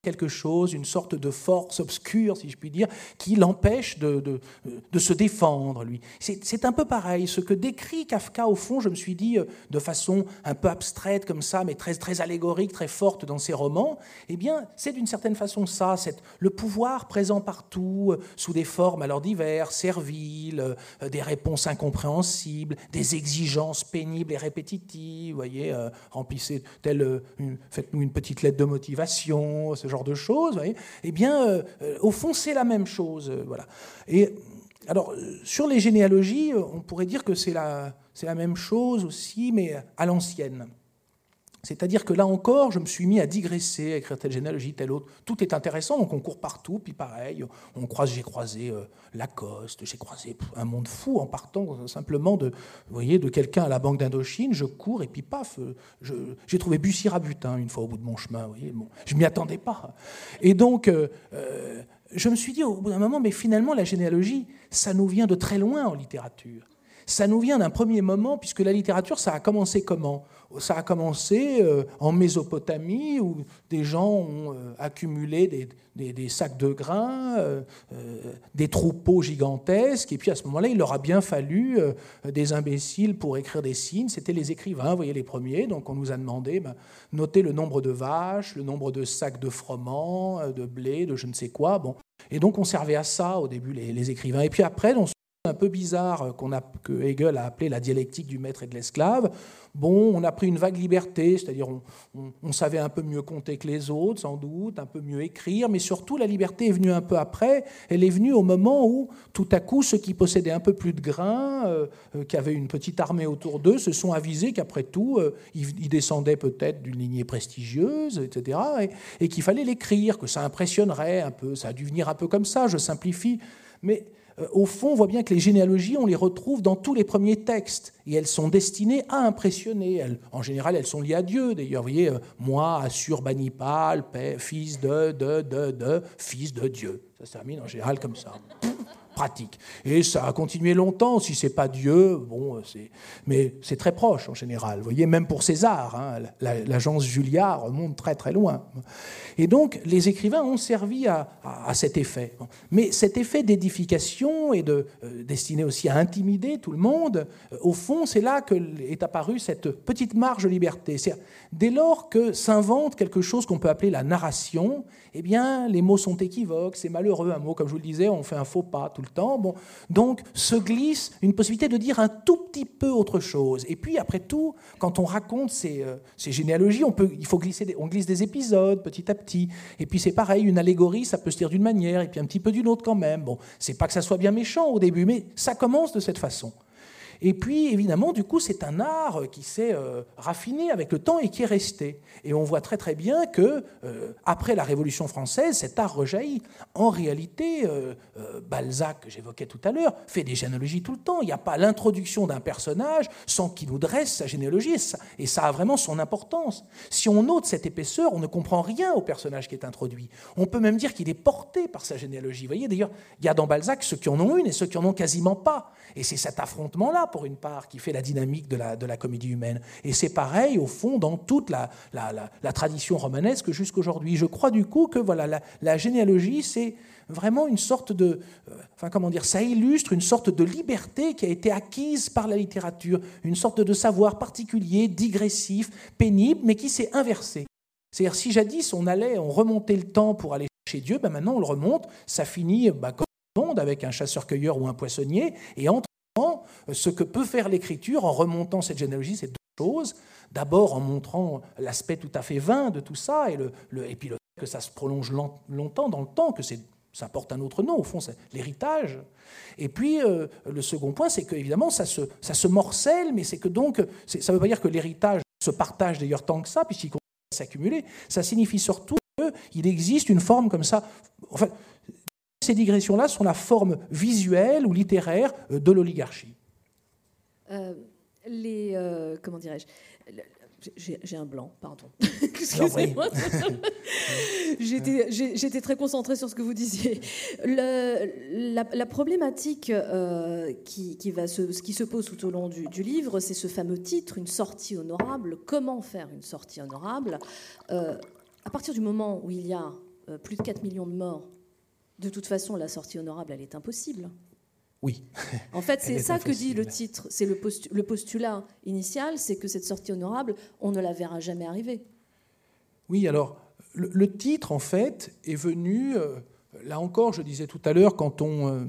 quelque 0.03 0.29
chose, 0.29 0.75
une 0.75 0.85
sorte 0.85 1.17
de 1.17 1.31
force 1.31 1.81
obscure, 1.81 2.37
si 2.37 2.49
je 2.49 2.57
puis 2.57 2.71
dire, 2.71 2.87
qui 3.19 3.35
l'empêche 3.35 3.99
de, 3.99 4.21
de, 4.21 4.99
se 4.99 5.13
défendre, 5.13 5.85
lui. 5.85 6.01
C'est 6.21 6.65
un 6.65 6.73
peu 6.73 6.85
pareil. 6.85 7.27
Ce 7.27 7.41
que 7.41 7.55
décrit 7.55 8.07
Kafka, 8.07 8.47
au 8.47 8.55
fond, 8.55 8.79
je 8.81 8.89
me 8.89 8.95
suis 8.95 9.17
dit, 9.17 9.39
euh, 9.39 9.45
de 9.71 9.79
façon 9.79 10.25
un 10.45 10.55
peu 10.55 10.69
abstraite 10.69 11.25
comme 11.25 11.43
ça, 11.43 11.65
mais 11.65 11.75
très, 11.75 11.95
très 11.95 12.21
allégorique, 12.21 12.73
très 12.73 12.89
forte 12.89 13.25
dans 13.25 13.39
ses 13.39 13.53
romans, 13.53 13.99
eh 14.29 14.37
bien, 14.37 14.69
c'est 14.77 14.93
d'une 14.93 15.07
certaine 15.07 15.35
façon 15.35 15.67
ça, 15.67 15.97
le 16.39 16.51
pouvoir 16.51 17.09
présent 17.09 17.41
partout, 17.41 18.13
euh, 18.13 18.21
sous 18.37 18.53
des 18.53 18.65
formes 18.65 19.03
alors 19.03 19.21
diverses, 19.21 19.75
serviles, 19.75 20.61
euh, 20.61 21.09
des 21.09 21.23
réponses 21.23 21.67
incompréhensibles, 21.67 22.77
des 22.93 23.17
exigences 23.17 23.83
pénibles 23.83 24.33
et 24.33 24.37
répétitives, 24.37 25.33
vous 25.33 25.37
voyez, 25.37 25.75
remplissez 26.11 26.63
telle, 26.83 27.23
faites-nous 27.71 28.03
une 28.03 28.13
petite 28.13 28.43
lettre 28.43 28.57
de 28.57 28.65
motivation, 28.65 29.75
ce 29.75 29.88
genre 29.89 30.05
de 30.05 30.15
choses, 30.15 30.61
eh 31.03 31.13
bien, 31.13 31.49
euh, 31.49 31.63
euh, 31.83 31.99
au 32.01 32.11
fond, 32.11 32.33
c'est 32.33 32.55
la 32.55 32.65
même 32.65 32.87
chose. 32.87 33.31
Euh, 33.31 33.43
voilà. 33.47 33.67
Et 34.07 34.35
alors, 34.87 35.15
sur 35.45 35.67
les 35.67 35.81
généalogies, 35.81 36.53
on 36.55 36.81
pourrait 36.81 37.07
dire 37.07 37.25
que 37.25 37.35
c'est 37.35 37.53
la, 37.53 37.95
c'est 38.15 38.27
la 38.27 38.35
même 38.35 38.57
chose 38.57 39.05
aussi, 39.05 39.53
mais 39.53 39.77
à 39.97 40.07
l'ancienne. 40.07 40.67
C'est-à-dire 41.63 42.05
que 42.05 42.13
là 42.13 42.27
encore, 42.27 42.71
je 42.71 42.79
me 42.79 42.87
suis 42.87 43.07
mis 43.07 43.21
à 43.21 43.27
digresser, 43.27 43.93
à 43.93 43.97
écrire 43.97 44.19
telle 44.19 44.33
généalogie, 44.33 44.75
telle 44.75 44.93
autre. 44.93 45.07
Tout 45.25 45.43
est 45.43 45.53
intéressant, 45.53 45.99
on 45.99 46.21
court 46.21 46.39
partout, 46.39 46.79
puis 46.79 46.93
pareil, 46.93 47.45
on 47.75 47.87
croise, 47.87 48.11
j'ai 48.11 48.23
croisé 48.23 48.71
euh, 48.71 48.85
Lacoste, 49.15 49.85
j'ai 49.85 49.97
croisé 49.97 50.37
un 50.57 50.65
monde 50.65 50.87
fou 50.87 51.19
en 51.19 51.27
partant 51.27 51.87
simplement 51.87 52.37
de, 52.37 52.53
de 52.91 53.29
quelqu'un 53.29 53.65
à 53.65 53.69
la 53.69 53.79
Banque 53.79 53.99
d'Indochine, 53.99 54.53
je 54.53 54.65
cours 54.65 55.03
et 55.03 55.09
puis 55.09 55.23
paf, 55.23 55.59
euh, 55.59 56.37
j'ai 56.47 56.59
trouvé 56.59 56.79
Bussy 56.79 57.09
Rabutin 57.09 57.57
une 57.57 57.69
fois 57.69 57.85
au 57.85 57.89
bout 57.89 57.99
de 57.99 58.05
mon 58.05 58.17
chemin, 58.17 58.47
vous 58.47 58.55
voyez, 58.55 58.75
je 59.05 59.15
m'y 59.15 59.25
attendais 59.25 59.59
pas. 59.59 59.95
Et 60.41 60.55
donc, 60.55 60.89
euh, 60.89 61.09
je 62.13 62.29
me 62.29 62.37
suis 62.37 62.53
dit 62.53 62.63
au 62.63 62.81
bout 62.81 62.91
d'un 62.91 62.99
moment, 62.99 63.21
mais 63.21 63.31
finalement, 63.31 63.75
la 63.75 63.85
généalogie, 63.85 64.47
ça 64.71 64.95
nous 64.95 65.07
vient 65.07 65.27
de 65.27 65.35
très 65.35 65.59
loin 65.59 65.87
en 65.87 65.95
littérature. 65.95 66.67
Ça 67.09 67.27
nous 67.27 67.41
vient 67.41 67.59
d'un 67.59 67.71
premier 67.71 68.03
moment, 68.03 68.37
puisque 68.37 68.61
la 68.61 68.71
littérature, 68.71 69.19
ça 69.19 69.33
a 69.33 69.41
commencé 69.41 69.83
comment? 69.83 70.25
Ça 70.59 70.77
a 70.77 70.83
commencé 70.83 71.63
euh, 71.63 71.85
en 72.01 72.13
Mésopotamie 72.13 73.19
où 73.19 73.47
des 73.71 73.83
gens 73.83 74.09
ont 74.09 74.53
euh, 74.53 74.75
accumulé 74.79 75.69
des, 75.97 76.29
sacs 76.29 76.59
de 76.59 76.69
grains, 76.69 77.39
euh, 77.39 77.63
des 78.55 78.69
troupeaux 78.69 79.23
gigantesques, 79.23 80.13
et 80.13 80.19
puis 80.19 80.31
à 80.31 80.35
ce 80.35 80.45
moment-là, 80.45 80.69
il 80.69 80.77
leur 80.77 80.93
a 80.93 80.99
bien 80.99 81.23
fallu 81.23 81.79
des 82.27 82.53
imbéciles 82.53 83.17
pour 83.17 83.39
écrire 83.39 83.63
des 83.63 83.75
signes. 83.75 84.11
C'était 84.11 84.35
les 84.35 84.53
écrivains, 84.53 84.91
vous 84.91 84.97
voyez, 84.97 85.15
les 85.15 85.23
premiers. 85.23 85.67
Donc 85.67 85.89
on 85.89 85.95
nous 85.95 86.13
a 86.13 86.17
demandé, 86.19 86.61
ben, 86.61 86.75
noter 87.15 87.41
le 87.41 87.53
nombre 87.53 87.81
de 87.81 87.91
vaches, 87.91 88.55
le 88.55 88.65
nombre 88.65 88.93
de 88.93 89.05
sacs 89.05 89.41
de 89.41 89.49
froment, 89.49 90.47
de 90.51 90.67
blé, 90.67 91.07
de 91.07 91.17
je 91.17 91.27
ne 91.27 91.33
sais 91.33 91.49
quoi. 91.49 91.79
Bon. 91.79 91.95
Et 92.31 92.39
donc 92.39 92.59
on 92.59 92.65
servait 92.65 92.97
à 92.97 93.05
ça 93.05 93.41
au 93.41 93.49
début, 93.49 93.73
les, 93.73 93.95
les 93.95 94.11
écrivains. 94.11 94.43
Et 94.43 94.51
puis 94.51 94.63
après, 94.63 94.95
on 94.95 95.07
un 95.45 95.55
peu 95.55 95.69
bizarre 95.69 96.35
qu'on 96.37 96.53
a, 96.53 96.61
que 96.83 97.01
Hegel 97.01 97.37
a 97.37 97.45
appelé 97.45 97.69
la 97.69 97.79
dialectique 97.79 98.27
du 98.27 98.39
maître 98.39 98.65
et 98.65 98.67
de 98.67 98.75
l'esclave. 98.75 99.31
Bon, 99.73 100.13
on 100.15 100.25
a 100.25 100.33
pris 100.33 100.49
une 100.49 100.59
vague 100.59 100.77
liberté, 100.77 101.39
c'est-à-dire 101.39 101.69
on, 102.43 102.53
savait 102.53 102.79
un 102.79 102.89
peu 102.89 103.03
mieux 103.03 103.23
compter 103.23 103.57
que 103.57 103.69
les 103.69 103.89
autres, 103.91 104.21
sans 104.21 104.37
doute, 104.37 104.81
un 104.81 104.87
peu 104.87 105.01
mieux 105.01 105.23
écrire, 105.23 105.69
mais 105.69 105.79
surtout 105.79 106.17
la 106.17 106.27
liberté 106.27 106.67
est 106.67 106.73
venue 106.73 106.91
un 106.91 107.01
peu 107.01 107.17
après. 107.17 107.65
Elle 107.89 108.03
est 108.03 108.11
venue 108.11 108.33
au 108.33 108.43
moment 108.43 108.85
où, 108.87 109.11
tout 109.33 109.49
à 109.53 109.61
coup, 109.61 109.83
ceux 109.83 109.99
qui 109.99 110.13
possédaient 110.13 110.51
un 110.51 110.61
peu 110.61 110.73
plus 110.73 110.93
de 110.93 111.01
grains, 111.01 111.67
euh, 111.67 111.87
euh, 112.17 112.25
qui 112.25 112.37
avaient 112.37 112.55
une 112.55 112.67
petite 112.67 112.99
armée 112.99 113.27
autour 113.27 113.61
d'eux, 113.61 113.79
se 113.79 113.93
sont 113.93 114.13
avisés 114.13 114.53
qu'après 114.53 114.83
tout, 114.83 115.19
euh, 115.19 115.37
ils, 115.55 115.89
descendaient 115.89 116.37
peut-être 116.37 116.83
d'une 116.83 116.99
lignée 116.99 117.25
prestigieuse, 117.25 118.19
etc., 118.19 118.59
et, 118.81 118.91
et 119.25 119.29
qu'il 119.29 119.45
fallait 119.45 119.65
l'écrire, 119.65 120.19
que 120.19 120.27
ça 120.27 120.45
impressionnerait 120.45 121.21
un 121.21 121.31
peu. 121.31 121.55
Ça 121.55 121.69
a 121.69 121.73
dû 121.73 121.85
venir 121.85 122.09
un 122.09 122.15
peu 122.15 122.27
comme 122.27 122.45
ça, 122.45 122.67
je 122.67 122.77
simplifie. 122.79 123.39
Mais 123.83 124.07
au 124.53 124.67
fond, 124.67 124.89
on 124.89 124.95
voit 124.95 125.07
bien 125.07 125.23
que 125.23 125.35
les 125.35 125.41
généalogies, 125.41 125.97
on 125.97 126.07
les 126.07 126.15
retrouve 126.15 126.63
dans 126.63 126.77
tous 126.77 126.95
les 126.95 127.05
premiers 127.05 127.37
textes, 127.45 127.95
et 128.07 128.15
elles 128.15 128.27
sont 128.27 128.49
destinées 128.49 129.05
à 129.09 129.19
impressionner. 129.19 130.05
en 130.33 130.43
général, 130.43 130.77
elles 130.77 130.87
sont 130.87 131.01
liées 131.01 131.15
à 131.15 131.23
Dieu, 131.23 131.55
d'ailleurs. 131.55 131.83
Vous 131.83 131.89
voyez, 131.91 132.09
euh, 132.11 132.19
moi, 132.39 132.81
Assur-Banipal, 132.83 134.05
fils 134.39 134.81
de, 134.81 135.13
de, 135.13 135.43
de, 135.43 135.71
de, 135.71 136.03
fils 136.19 136.53
de 136.53 136.69
Dieu. 136.69 137.03
Ça 137.19 137.27
se 137.27 137.33
termine 137.33 137.61
en 137.61 137.67
général 137.67 137.99
comme 137.99 138.17
ça 138.17 138.33
Et 139.85 140.03
ça 140.03 140.27
a 140.27 140.33
continué 140.33 140.75
longtemps, 140.75 141.19
si 141.19 141.35
c'est 141.35 141.55
pas 141.55 141.69
Dieu, 141.69 142.17
bon, 142.17 142.63
c'est, 142.65 142.91
mais 143.27 143.55
c'est 143.63 143.77
très 143.77 143.93
proche 143.93 144.29
en 144.29 144.35
général. 144.35 144.79
Vous 144.79 144.85
voyez, 144.85 145.07
même 145.07 145.27
pour 145.27 145.43
César, 145.43 145.95
hein, 145.97 146.23
l'agence 146.41 147.05
Julia 147.05 147.57
remonte 147.57 147.97
très 147.97 148.15
très 148.15 148.33
loin. 148.33 148.65
Et 149.37 149.47
donc, 149.47 149.81
les 149.85 150.09
écrivains 150.09 150.43
ont 150.43 150.57
servi 150.57 151.07
à, 151.07 151.29
cet 151.75 151.97
effet. 151.97 152.35
Mais 152.71 152.91
cet 152.93 153.17
effet 153.17 153.43
d'édification 153.43 154.53
et 154.53 154.63
de 154.63 154.87
euh, 155.05 155.23
destiné 155.23 155.65
aussi 155.65 155.89
à 155.89 155.97
intimider 155.97 156.59
tout 156.59 156.73
le 156.73 156.79
monde, 156.79 157.27
euh, 157.53 157.57
au 157.61 157.73
fond, 157.73 158.07
c'est 158.07 158.21
là 158.21 158.41
que 158.41 158.55
est 158.81 159.03
apparue 159.03 159.39
cette 159.39 159.71
petite 159.71 160.15
marge 160.15 160.45
de 160.45 160.49
liberté. 160.49 160.97
Dès 161.53 161.71
lors 161.71 162.09
que 162.09 162.33
s'invente 162.33 162.97
quelque 162.97 163.21
chose 163.21 163.47
qu'on 163.47 163.59
peut 163.59 163.69
appeler 163.69 163.91
la 163.91 164.03
narration, 164.03 164.85
eh 165.15 165.23
bien, 165.23 165.69
les 165.69 165.83
mots 165.83 165.97
sont 165.97 166.17
équivoques, 166.17 166.77
c'est 166.77 166.89
malheureux, 166.89 167.31
un 167.31 167.39
mot, 167.39 167.55
comme 167.55 167.67
je 167.67 167.73
vous 167.73 167.79
le 167.79 167.83
disais, 167.83 168.09
on 168.09 168.23
fait 168.23 168.37
un 168.37 168.45
faux 168.45 168.63
pas 168.63 168.91
tout 168.91 169.03
temps. 169.09 169.39
Bon, 169.39 169.55
donc, 169.91 170.23
se 170.35 170.57
glisse 170.57 171.13
une 171.23 171.35
possibilité 171.35 171.69
de 171.69 171.77
dire 171.77 171.99
un 171.99 172.09
tout 172.09 172.37
petit 172.37 172.65
peu 172.65 172.89
autre 172.89 173.21
chose. 173.21 173.65
Et 173.69 173.77
puis, 173.77 173.99
après 173.99 174.21
tout, 174.21 174.55
quand 174.79 174.99
on 174.99 175.05
raconte 175.05 175.51
ces, 175.51 175.83
euh, 175.83 175.97
généalogies, 176.19 176.85
on, 176.85 176.93
peut, 176.93 177.11
il 177.19 177.27
faut 177.27 177.39
glisser 177.39 177.75
on 177.79 177.87
glisse 177.87 178.07
des 178.07 178.23
épisodes 178.23 178.83
petit 178.83 179.11
à 179.11 179.15
petit. 179.15 179.49
Et 179.79 179.87
puis, 179.87 179.99
c'est 179.99 180.13
pareil, 180.13 180.45
une 180.45 180.59
allégorie, 180.59 181.05
ça 181.05 181.19
peut 181.19 181.31
se 181.31 181.39
dire 181.39 181.51
d'une 181.51 181.63
manière, 181.63 182.01
et 182.01 182.09
puis 182.09 182.21
un 182.21 182.25
petit 182.25 182.41
peu 182.41 182.53
d'une 182.53 182.69
autre 182.69 182.85
quand 182.85 182.95
même. 182.95 183.23
Bon, 183.23 183.39
c'est 183.59 183.77
pas 183.77 183.87
que 183.87 183.93
ça 183.93 184.03
soit 184.03 184.19
bien 184.19 184.31
méchant 184.31 184.67
au 184.67 184.79
début, 184.79 185.05
mais 185.05 185.27
ça 185.35 185.55
commence 185.55 185.93
de 185.93 186.01
cette 186.01 186.19
façon. 186.19 186.53
Et 187.21 187.35
puis, 187.35 187.73
évidemment, 187.73 188.13
du 188.13 188.25
coup, 188.25 188.41
c'est 188.41 188.63
un 188.63 188.81
art 188.81 189.23
qui 189.31 189.43
s'est 189.43 189.75
euh, 189.75 190.03
raffiné 190.17 190.71
avec 190.71 190.93
le 190.93 190.99
temps 190.99 191.19
et 191.19 191.29
qui 191.29 191.43
est 191.43 191.47
resté. 191.47 192.01
Et 192.25 192.33
on 192.33 192.45
voit 192.45 192.61
très 192.61 192.77
très 192.77 192.95
bien 192.95 193.27
que, 193.27 193.65
euh, 193.85 194.13
après 194.25 194.55
la 194.55 194.63
Révolution 194.63 195.09
française, 195.09 195.59
cet 195.59 195.79
art 195.79 195.95
rejaillit. 195.95 196.43
En 196.75 196.91
réalité, 196.91 197.67
euh, 197.67 197.95
Balzac, 198.49 199.01
que 199.01 199.11
j'évoquais 199.11 199.47
tout 199.47 199.61
à 199.65 199.73
l'heure, 199.73 199.95
fait 200.07 200.23
des 200.23 200.35
généalogies 200.35 200.83
tout 200.83 200.93
le 200.93 200.99
temps. 200.99 201.21
Il 201.23 201.27
n'y 201.27 201.33
a 201.33 201.39
pas 201.39 201.57
l'introduction 201.57 202.27
d'un 202.27 202.41
personnage 202.41 203.09
sans 203.27 203.49
qu'il 203.49 203.69
nous 203.69 203.79
dresse 203.79 204.13
sa 204.13 204.27
généalogie. 204.27 204.75
Et 204.75 204.79
ça, 204.79 204.99
et 205.19 205.27
ça 205.27 205.43
a 205.43 205.53
vraiment 205.53 205.77
son 205.77 205.99
importance. 205.99 206.65
Si 206.91 207.09
on 207.09 207.23
note 207.23 207.47
cette 207.47 207.67
épaisseur, 207.67 208.13
on 208.13 208.21
ne 208.21 208.27
comprend 208.27 208.63
rien 208.63 208.93
au 208.93 209.01
personnage 209.01 209.49
qui 209.49 209.55
est 209.55 209.65
introduit. 209.65 210.09
On 210.37 210.47
peut 210.47 210.61
même 210.61 210.77
dire 210.77 210.95
qu'il 210.95 211.09
est 211.09 211.15
porté 211.15 211.67
par 211.67 211.85
sa 211.85 211.97
généalogie. 211.97 212.45
Vous 212.45 212.51
voyez, 212.51 212.69
d'ailleurs, 212.69 212.91
il 213.19 213.25
y 213.25 213.29
a 213.29 213.35
dans 213.35 213.47
Balzac 213.47 213.83
ceux 213.83 213.97
qui 213.97 214.09
en 214.09 214.21
ont 214.21 214.37
une 214.37 214.47
et 214.47 214.53
ceux 214.53 214.67
qui 214.67 214.79
en 214.79 214.85
ont 214.85 214.93
quasiment 214.93 215.35
pas. 215.35 215.73
Et 215.97 216.03
c'est 216.05 216.17
cet 216.17 216.39
affrontement-là 216.39 217.08
pour 217.09 217.25
une 217.25 217.37
part, 217.37 217.69
qui 217.69 217.79
fait 217.79 217.93
la 217.93 218.03
dynamique 218.03 218.49
de 218.49 218.57
la, 218.57 218.77
de 218.77 218.87
la 218.87 218.97
comédie 218.97 219.29
humaine. 219.29 219.61
Et 219.85 219.93
c'est 219.93 220.09
pareil, 220.13 220.59
au 220.59 220.67
fond, 220.67 220.99
dans 220.99 221.17
toute 221.17 221.51
la, 221.51 221.71
la, 221.93 222.53
tradition 222.53 222.97
romanesque 222.97 223.51
jusqu'aujourd'hui. 223.51 224.17
Je 224.17 224.27
crois 224.27 224.51
du 224.51 224.65
coup 224.65 224.87
que 224.87 224.99
voilà, 224.99 225.41
la, 225.63 225.77
généalogie, 225.77 226.43
c'est 226.43 226.75
vraiment 227.09 227.47
une 227.47 227.59
sorte 227.59 227.93
de, 227.93 228.21
euh, 228.51 228.55
enfin 228.75 228.91
comment 228.91 229.11
dire, 229.11 229.25
ça 229.25 229.43
illustre 229.43 229.93
une 229.93 230.01
sorte 230.01 230.31
de 230.31 230.45
liberté 230.45 231.15
qui 231.15 231.25
a 231.25 231.29
été 231.29 231.51
acquise 231.51 232.11
par 232.11 232.29
la 232.29 232.37
littérature, 232.37 233.01
une 233.25 233.37
sorte 233.37 233.61
de 233.61 233.73
savoir 233.73 234.19
particulier, 234.19 234.89
digressif, 234.89 235.71
pénible, 235.97 236.41
mais 236.45 236.55
qui 236.55 236.69
s'est 236.69 236.91
inversé. 236.93 237.47
C'est-à-dire 237.93 238.15
si 238.15 238.33
jadis 238.33 238.73
on 238.75 238.87
allait, 238.87 239.19
on 239.19 239.31
remontait 239.31 239.77
le 239.77 239.85
temps 239.85 240.15
pour 240.15 240.35
aller 240.35 240.49
chez 240.69 240.81
Dieu, 240.81 240.99
ben 240.99 241.09
maintenant 241.09 241.35
on 241.35 241.41
le 241.41 241.47
remonte, 241.47 241.89
ça 242.07 242.25
finit 242.25 242.71
bah, 242.71 242.93
comme 242.93 243.07
le 243.37 243.43
monde 243.43 243.59
avec 243.59 243.85
un 243.85 243.91
chasseur-cueilleur 243.91 244.61
ou 244.61 244.69
un 244.69 244.75
poissonnier, 244.75 245.35
et 245.57 245.69
entre 245.69 245.88
ce 246.73 246.91
que 246.91 247.05
peut 247.05 247.25
faire 247.25 247.49
l'écriture 247.49 248.05
en 248.05 248.13
remontant 248.13 248.63
cette 248.63 248.79
généalogie, 248.79 249.17
c'est 249.17 249.29
deux 249.29 249.35
choses. 249.59 249.95
D'abord 250.33 250.75
en 250.75 250.81
montrant 250.81 251.41
l'aspect 251.59 251.97
tout 251.97 252.11
à 252.15 252.23
fait 252.23 252.39
vain 252.39 252.71
de 252.71 252.81
tout 252.81 252.95
ça, 252.95 253.29
et, 253.31 253.97
puis 253.97 254.09
le 254.09 254.17
fait 254.17 254.41
que 254.41 254.47
ça 254.47 254.61
se 254.61 254.71
prolonge 254.71 255.13
longtemps 255.49 255.89
dans 255.89 256.01
le 256.01 256.07
temps, 256.07 256.33
que 256.33 256.43
ça 256.43 257.09
porte 257.09 257.33
un 257.33 257.41
autre 257.41 257.63
nom, 257.63 257.79
au 257.79 257.83
fond, 257.83 258.01
c'est 258.01 258.17
l'héritage. 258.33 259.01
Et 259.57 259.69
puis, 259.69 260.03
euh, 260.03 260.27
le 260.47 260.63
second 260.63 260.93
point, 260.93 261.09
c'est 261.09 261.25
qu'évidemment, 261.25 261.71
ça 261.71 261.87
se, 261.87 262.03
ça 262.21 262.35
se 262.35 262.47
morcelle, 262.47 263.13
mais 263.15 263.25
c'est 263.25 263.39
que 263.39 263.49
donc, 263.49 263.83
ça 264.07 264.19
ne 264.19 264.37
veut 264.37 264.41
pas 264.41 264.47
dire 264.49 264.61
que 264.61 264.69
l'héritage 264.69 265.23
se 265.43 265.51
partage 265.51 265.99
d'ailleurs 265.99 266.25
tant 266.25 266.43
que 266.43 266.49
ça, 266.49 266.65
puisqu'il 266.65 266.91
continue 266.91 267.33
à 267.33 267.37
s'accumuler. 267.37 267.85
Ça 268.09 268.23
signifie 268.23 268.59
surtout 268.59 268.97
qu'il 269.51 269.67
existe 269.67 270.09
une 270.09 270.21
forme 270.21 270.49
comme 270.49 270.65
ça. 270.65 270.85
Enfin, 271.31 271.49
ces 272.45 272.55
digressions-là 272.55 273.09
sont 273.09 273.25
la 273.25 273.35
forme 273.35 273.79
visuelle 273.91 274.67
ou 274.67 274.73
littéraire 274.73 275.33
euh, 275.51 275.61
de 275.61 275.73
l'oligarchie. 275.73 276.38
Euh, 277.51 277.75
les, 278.27 278.73
euh, 278.75 279.17
comment 279.23 279.39
dirais-je 279.39 279.67
j'ai 280.77 281.17
un 281.17 281.25
blanc, 281.25 281.53
pardon. 281.61 281.89
Excusez-moi. 282.21 283.09
J'étais 284.59 285.61
très 285.61 285.77
concentrée 285.77 286.17
sur 286.17 286.29
ce 286.29 286.35
que 286.35 286.43
vous 286.43 286.53
disiez. 286.53 287.01
Le, 287.45 288.53
la, 288.53 288.87
problématique 288.87 289.73
qui, 290.65 290.97
qui, 290.97 291.11
va 291.13 291.29
se, 291.29 291.43
qui 291.63 291.73
se 291.73 291.85
pose 291.85 292.07
tout 292.07 292.27
au 292.27 292.33
long 292.33 292.49
du, 292.49 292.67
du 292.67 292.83
livre, 292.83 293.21
c'est 293.21 293.35
ce 293.35 293.47
fameux 293.47 293.81
titre, 293.81 294.19
une 294.19 294.27
sortie 294.27 294.77
honorable. 294.77 295.37
Comment 295.47 295.81
faire 295.81 296.09
une 296.13 296.23
sortie 296.23 296.61
honorable 296.61 297.21
À 297.69 298.51
partir 298.51 298.75
du 298.75 298.81
moment 298.81 299.25
où 299.25 299.31
il 299.31 299.47
y 299.47 299.55
a 299.55 299.73
euh, 300.09 300.17
plus 300.17 300.37
de 300.37 300.43
4 300.43 300.63
millions 300.63 300.87
de 300.87 300.95
morts, 300.95 301.29
de 301.99 302.09
toute 302.09 302.27
façon, 302.27 302.57
la 302.57 302.69
sortie 302.69 302.99
honorable, 302.99 303.33
elle 303.33 303.43
est 303.43 303.55
impossible. 303.55 304.09
Oui. 304.83 305.03
En 305.53 305.61
fait, 305.61 305.81
c'est 305.83 305.99
ça 305.99 306.19
que 306.19 306.31
dit 306.31 306.55
le 306.55 306.67
titre. 306.67 307.07
C'est 307.11 307.27
le, 307.27 307.41
le, 307.73 307.83
postulat 307.83 308.45
initial, 308.65 309.19
c'est 309.19 309.37
que 309.37 309.49
cette 309.49 309.65
sortie 309.65 309.93
honorable, 309.93 310.35
on 310.61 310.71
ne 310.71 310.81
la 310.81 310.93
verra 310.93 311.21
jamais 311.21 311.47
arriver. 311.47 311.85
Oui, 312.89 313.07
alors, 313.07 313.37
le, 313.75 314.11
titre, 314.11 314.53
en 314.53 314.59
fait, 314.59 315.15
est 315.25 315.35
venu, 315.35 315.97
euh, 315.97 316.19
là 316.65 316.81
encore, 316.81 317.13
je 317.13 317.23
disais 317.23 317.47
tout 317.47 317.61
à 317.65 317.73
l'heure, 317.73 317.97
quand 317.97 318.23
on... 318.23 318.49
Euh, 318.49 318.65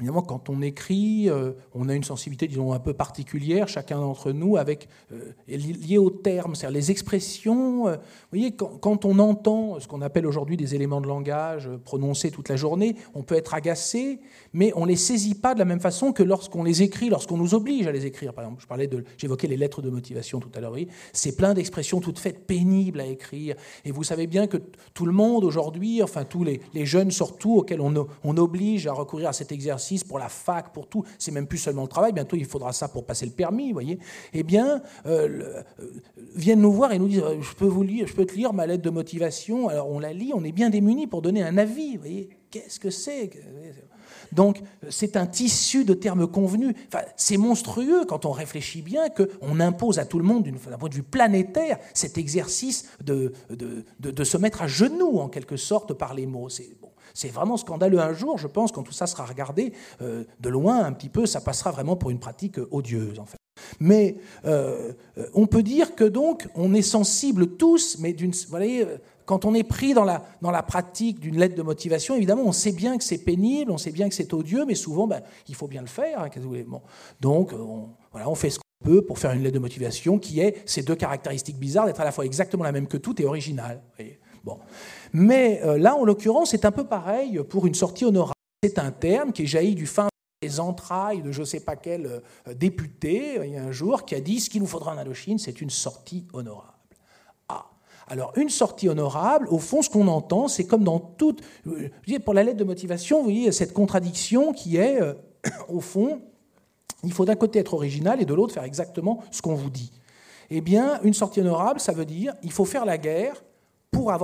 Évidemment, 0.00 0.22
quand 0.22 0.50
on 0.50 0.60
écrit, 0.60 1.30
euh, 1.30 1.52
on 1.72 1.88
a 1.88 1.94
une 1.94 2.02
sensibilité, 2.02 2.48
disons, 2.48 2.72
un 2.72 2.80
peu 2.80 2.94
particulière, 2.94 3.68
chacun 3.68 4.00
d'entre 4.00 4.32
nous, 4.32 4.56
avec 4.56 4.88
euh, 5.12 5.30
liée 5.46 5.98
aux 5.98 6.10
termes, 6.10 6.56
c'est-à-dire 6.56 6.76
les 6.76 6.90
expressions. 6.90 7.86
Euh, 7.86 7.92
vous 7.94 8.00
voyez, 8.32 8.56
quand, 8.56 9.04
on 9.04 9.20
entend 9.20 9.78
ce 9.78 9.86
qu'on 9.86 10.02
appelle 10.02 10.26
aujourd'hui 10.26 10.56
des 10.56 10.74
éléments 10.74 11.00
de 11.00 11.06
langage 11.06 11.70
prononcés 11.84 12.32
toute 12.32 12.48
la 12.48 12.56
journée, 12.56 12.96
on 13.14 13.22
peut 13.22 13.36
être 13.36 13.54
agacé, 13.54 14.18
mais 14.52 14.72
on 14.74 14.80
ne 14.80 14.88
les 14.88 14.96
saisit 14.96 15.36
pas 15.36 15.54
de 15.54 15.60
la 15.60 15.64
même 15.64 15.78
façon 15.78 16.12
que 16.12 16.24
lorsqu'on 16.24 16.64
les 16.64 16.82
écrit, 16.82 17.08
lorsqu'on 17.08 17.36
nous 17.36 17.54
oblige 17.54 17.86
à 17.86 17.92
les 17.92 18.04
écrire. 18.04 18.34
Par 18.34 18.44
exemple, 18.44 18.62
je 18.62 18.66
parlais 18.66 18.90
j'évoquais 19.16 19.46
les 19.46 19.56
lettres 19.56 19.80
de 19.80 19.90
motivation 19.90 20.40
tout 20.40 20.50
à 20.56 20.60
l'heure. 20.60 20.74
C'est 21.12 21.36
plein 21.36 21.54
d'expressions 21.54 22.00
toutes 22.00 22.18
faites 22.18 22.48
pénibles 22.48 23.00
à 23.00 23.06
écrire. 23.06 23.54
Et 23.84 23.92
vous 23.92 24.02
savez 24.02 24.26
bien 24.26 24.48
que 24.48 24.56
tout 24.92 25.06
le 25.06 25.12
monde 25.12 25.44
aujourd'hui, 25.44 26.02
enfin 26.02 26.24
tous 26.24 26.42
les, 26.42 26.60
jeunes 26.84 27.12
surtout, 27.12 27.58
auxquels 27.58 27.80
on 27.80 28.36
oblige 28.36 28.88
à 28.88 28.92
recourir 28.92 29.28
à 29.28 29.32
cet 29.32 29.52
exercice 29.52 29.83
pour 30.06 30.18
la 30.18 30.28
fac, 30.28 30.72
pour 30.72 30.88
tout, 30.88 31.04
c'est 31.18 31.30
même 31.30 31.46
plus 31.46 31.58
seulement 31.58 31.82
le 31.82 31.88
travail, 31.88 32.12
bientôt 32.12 32.36
il 32.36 32.46
faudra 32.46 32.72
ça 32.72 32.88
pour 32.88 33.04
passer 33.04 33.26
le 33.26 33.32
permis, 33.32 33.68
vous 33.68 33.74
voyez, 33.74 33.98
eh 34.32 34.42
bien, 34.42 34.82
euh, 35.06 35.62
euh, 35.78 35.90
viennent 36.34 36.60
nous 36.60 36.72
voir 36.72 36.92
et 36.92 36.98
nous 36.98 37.08
disent, 37.08 37.22
euh, 37.22 37.40
je 37.40 37.54
peux, 37.54 37.66
vous 37.66 37.82
lire, 37.82 38.06
je 38.06 38.14
peux 38.14 38.26
te 38.26 38.34
lire 38.34 38.52
ma 38.52 38.66
lettre 38.66 38.82
de 38.82 38.90
motivation, 38.90 39.68
alors 39.68 39.88
on 39.88 39.98
la 39.98 40.12
lit, 40.12 40.32
on 40.34 40.44
est 40.44 40.52
bien 40.52 40.70
démunis 40.70 41.06
pour 41.06 41.22
donner 41.22 41.42
un 41.42 41.58
avis, 41.58 41.96
vous 41.96 42.02
voyez, 42.02 42.28
qu'est-ce 42.50 42.80
que 42.80 42.90
c'est 42.90 43.30
donc, 44.32 44.60
c'est 44.88 45.16
un 45.16 45.26
tissu 45.26 45.84
de 45.84 45.94
termes 45.94 46.26
convenus. 46.26 46.74
Enfin, 46.88 47.04
c'est 47.16 47.36
monstrueux 47.36 48.04
quand 48.04 48.24
on 48.24 48.32
réfléchit 48.32 48.82
bien 48.82 49.08
qu'on 49.08 49.60
impose 49.60 49.98
à 49.98 50.04
tout 50.04 50.18
le 50.18 50.24
monde, 50.24 50.44
d'un 50.44 50.78
point 50.78 50.88
de 50.88 50.94
vue 50.94 51.02
planétaire, 51.02 51.78
cet 51.94 52.18
exercice 52.18 52.88
de, 53.02 53.32
de, 53.50 53.84
de, 54.00 54.24
se 54.24 54.36
mettre 54.36 54.62
à 54.62 54.66
genoux, 54.66 55.18
en 55.18 55.28
quelque 55.28 55.56
sorte, 55.56 55.92
par 55.92 56.14
les 56.14 56.26
mots. 56.26 56.48
C'est 57.14 57.28
vraiment 57.28 57.56
scandaleux. 57.56 58.00
Un 58.00 58.12
jour, 58.12 58.36
je 58.36 58.48
pense, 58.48 58.72
quand 58.72 58.82
tout 58.82 58.92
ça 58.92 59.06
sera 59.06 59.24
regardé 59.24 59.72
euh, 60.02 60.24
de 60.40 60.48
loin 60.48 60.84
un 60.84 60.92
petit 60.92 61.08
peu, 61.08 61.26
ça 61.26 61.40
passera 61.40 61.70
vraiment 61.70 61.96
pour 61.96 62.10
une 62.10 62.18
pratique 62.18 62.58
odieuse, 62.70 63.18
en 63.20 63.24
fait. 63.24 63.38
Mais 63.78 64.16
euh, 64.44 64.92
on 65.32 65.46
peut 65.46 65.62
dire 65.62 65.94
que 65.94 66.04
donc 66.04 66.48
on 66.56 66.74
est 66.74 66.82
sensible 66.82 67.56
tous, 67.56 67.98
mais 68.00 68.14
quand 69.26 69.44
on 69.44 69.54
est 69.54 69.62
pris 69.62 69.94
dans 69.94 70.04
la, 70.04 70.24
dans 70.42 70.50
la 70.50 70.62
pratique 70.62 71.20
d'une 71.20 71.38
lettre 71.38 71.54
de 71.54 71.62
motivation, 71.62 72.16
évidemment, 72.16 72.42
on 72.44 72.52
sait 72.52 72.72
bien 72.72 72.98
que 72.98 73.04
c'est 73.04 73.18
pénible, 73.18 73.70
on 73.70 73.78
sait 73.78 73.92
bien 73.92 74.08
que 74.08 74.14
c'est 74.14 74.34
odieux, 74.34 74.64
mais 74.66 74.74
souvent, 74.74 75.06
ben, 75.06 75.22
il 75.48 75.54
faut 75.54 75.68
bien 75.68 75.80
le 75.80 75.86
faire. 75.86 76.20
Hein. 76.20 76.28
Donc, 77.20 77.52
on, 77.52 77.90
voilà, 78.12 78.28
on 78.28 78.34
fait 78.34 78.50
ce 78.50 78.58
qu'on 78.58 78.84
peut 78.84 79.02
pour 79.02 79.18
faire 79.18 79.32
une 79.32 79.42
lettre 79.42 79.54
de 79.54 79.60
motivation 79.60 80.18
qui 80.18 80.40
ait 80.40 80.62
ces 80.66 80.82
deux 80.82 80.96
caractéristiques 80.96 81.58
bizarres, 81.58 81.86
d'être 81.86 82.00
à 82.00 82.04
la 82.04 82.12
fois 82.12 82.26
exactement 82.26 82.64
la 82.64 82.72
même 82.72 82.88
que 82.88 82.96
tout 82.96 83.20
et 83.22 83.24
originale. 83.24 83.82
Bon. 84.44 84.58
Mais 85.12 85.62
euh, 85.64 85.78
là, 85.78 85.96
en 85.96 86.04
l'occurrence, 86.04 86.50
c'est 86.50 86.64
un 86.64 86.70
peu 86.70 86.84
pareil 86.84 87.40
pour 87.48 87.66
une 87.66 87.74
sortie 87.74 88.04
honorable. 88.04 88.34
C'est 88.62 88.78
un 88.78 88.92
terme 88.92 89.32
qui 89.32 89.42
est 89.42 89.46
jailli 89.46 89.74
du 89.74 89.86
fin 89.86 90.08
des 90.42 90.60
entrailles 90.60 91.22
de 91.22 91.32
je 91.32 91.40
ne 91.40 91.46
sais 91.46 91.60
pas 91.60 91.76
quel 91.76 92.06
euh, 92.06 92.54
député, 92.54 93.40
il 93.42 93.52
y 93.52 93.56
a 93.56 93.64
un 93.64 93.72
jour, 93.72 94.04
qui 94.04 94.14
a 94.14 94.20
dit 94.20 94.40
ce 94.40 94.50
qu'il 94.50 94.60
nous 94.60 94.66
faudra 94.66 94.94
en 94.94 94.98
Indochine, 94.98 95.38
c'est 95.38 95.60
une 95.62 95.70
sortie 95.70 96.26
honorable. 96.34 96.68
Ah, 97.48 97.66
alors 98.06 98.32
une 98.36 98.50
sortie 98.50 98.88
honorable, 98.88 99.48
au 99.48 99.58
fond, 99.58 99.80
ce 99.80 99.88
qu'on 99.88 100.08
entend, 100.08 100.48
c'est 100.48 100.66
comme 100.66 100.84
dans 100.84 100.98
toute. 101.00 101.40
Pour 102.24 102.34
la 102.34 102.42
lettre 102.42 102.58
de 102.58 102.64
motivation, 102.64 103.18
vous 103.18 103.24
voyez 103.24 103.52
cette 103.52 103.72
contradiction 103.72 104.52
qui 104.52 104.76
est, 104.76 105.00
euh, 105.00 105.14
au 105.68 105.80
fond, 105.80 106.20
il 107.02 107.12
faut 107.12 107.24
d'un 107.24 107.36
côté 107.36 107.58
être 107.58 107.72
original 107.72 108.20
et 108.20 108.26
de 108.26 108.34
l'autre 108.34 108.52
faire 108.52 108.64
exactement 108.64 109.22
ce 109.30 109.40
qu'on 109.40 109.54
vous 109.54 109.70
dit. 109.70 109.92
Eh 110.50 110.60
bien, 110.60 111.00
une 111.02 111.14
sortie 111.14 111.40
honorable, 111.40 111.80
ça 111.80 111.92
veut 111.92 112.04
dire 112.04 112.34
il 112.42 112.52
faut 112.52 112.66
faire 112.66 112.84
la 112.84 112.98
guerre 112.98 113.42
pour 113.90 114.12
avoir 114.12 114.23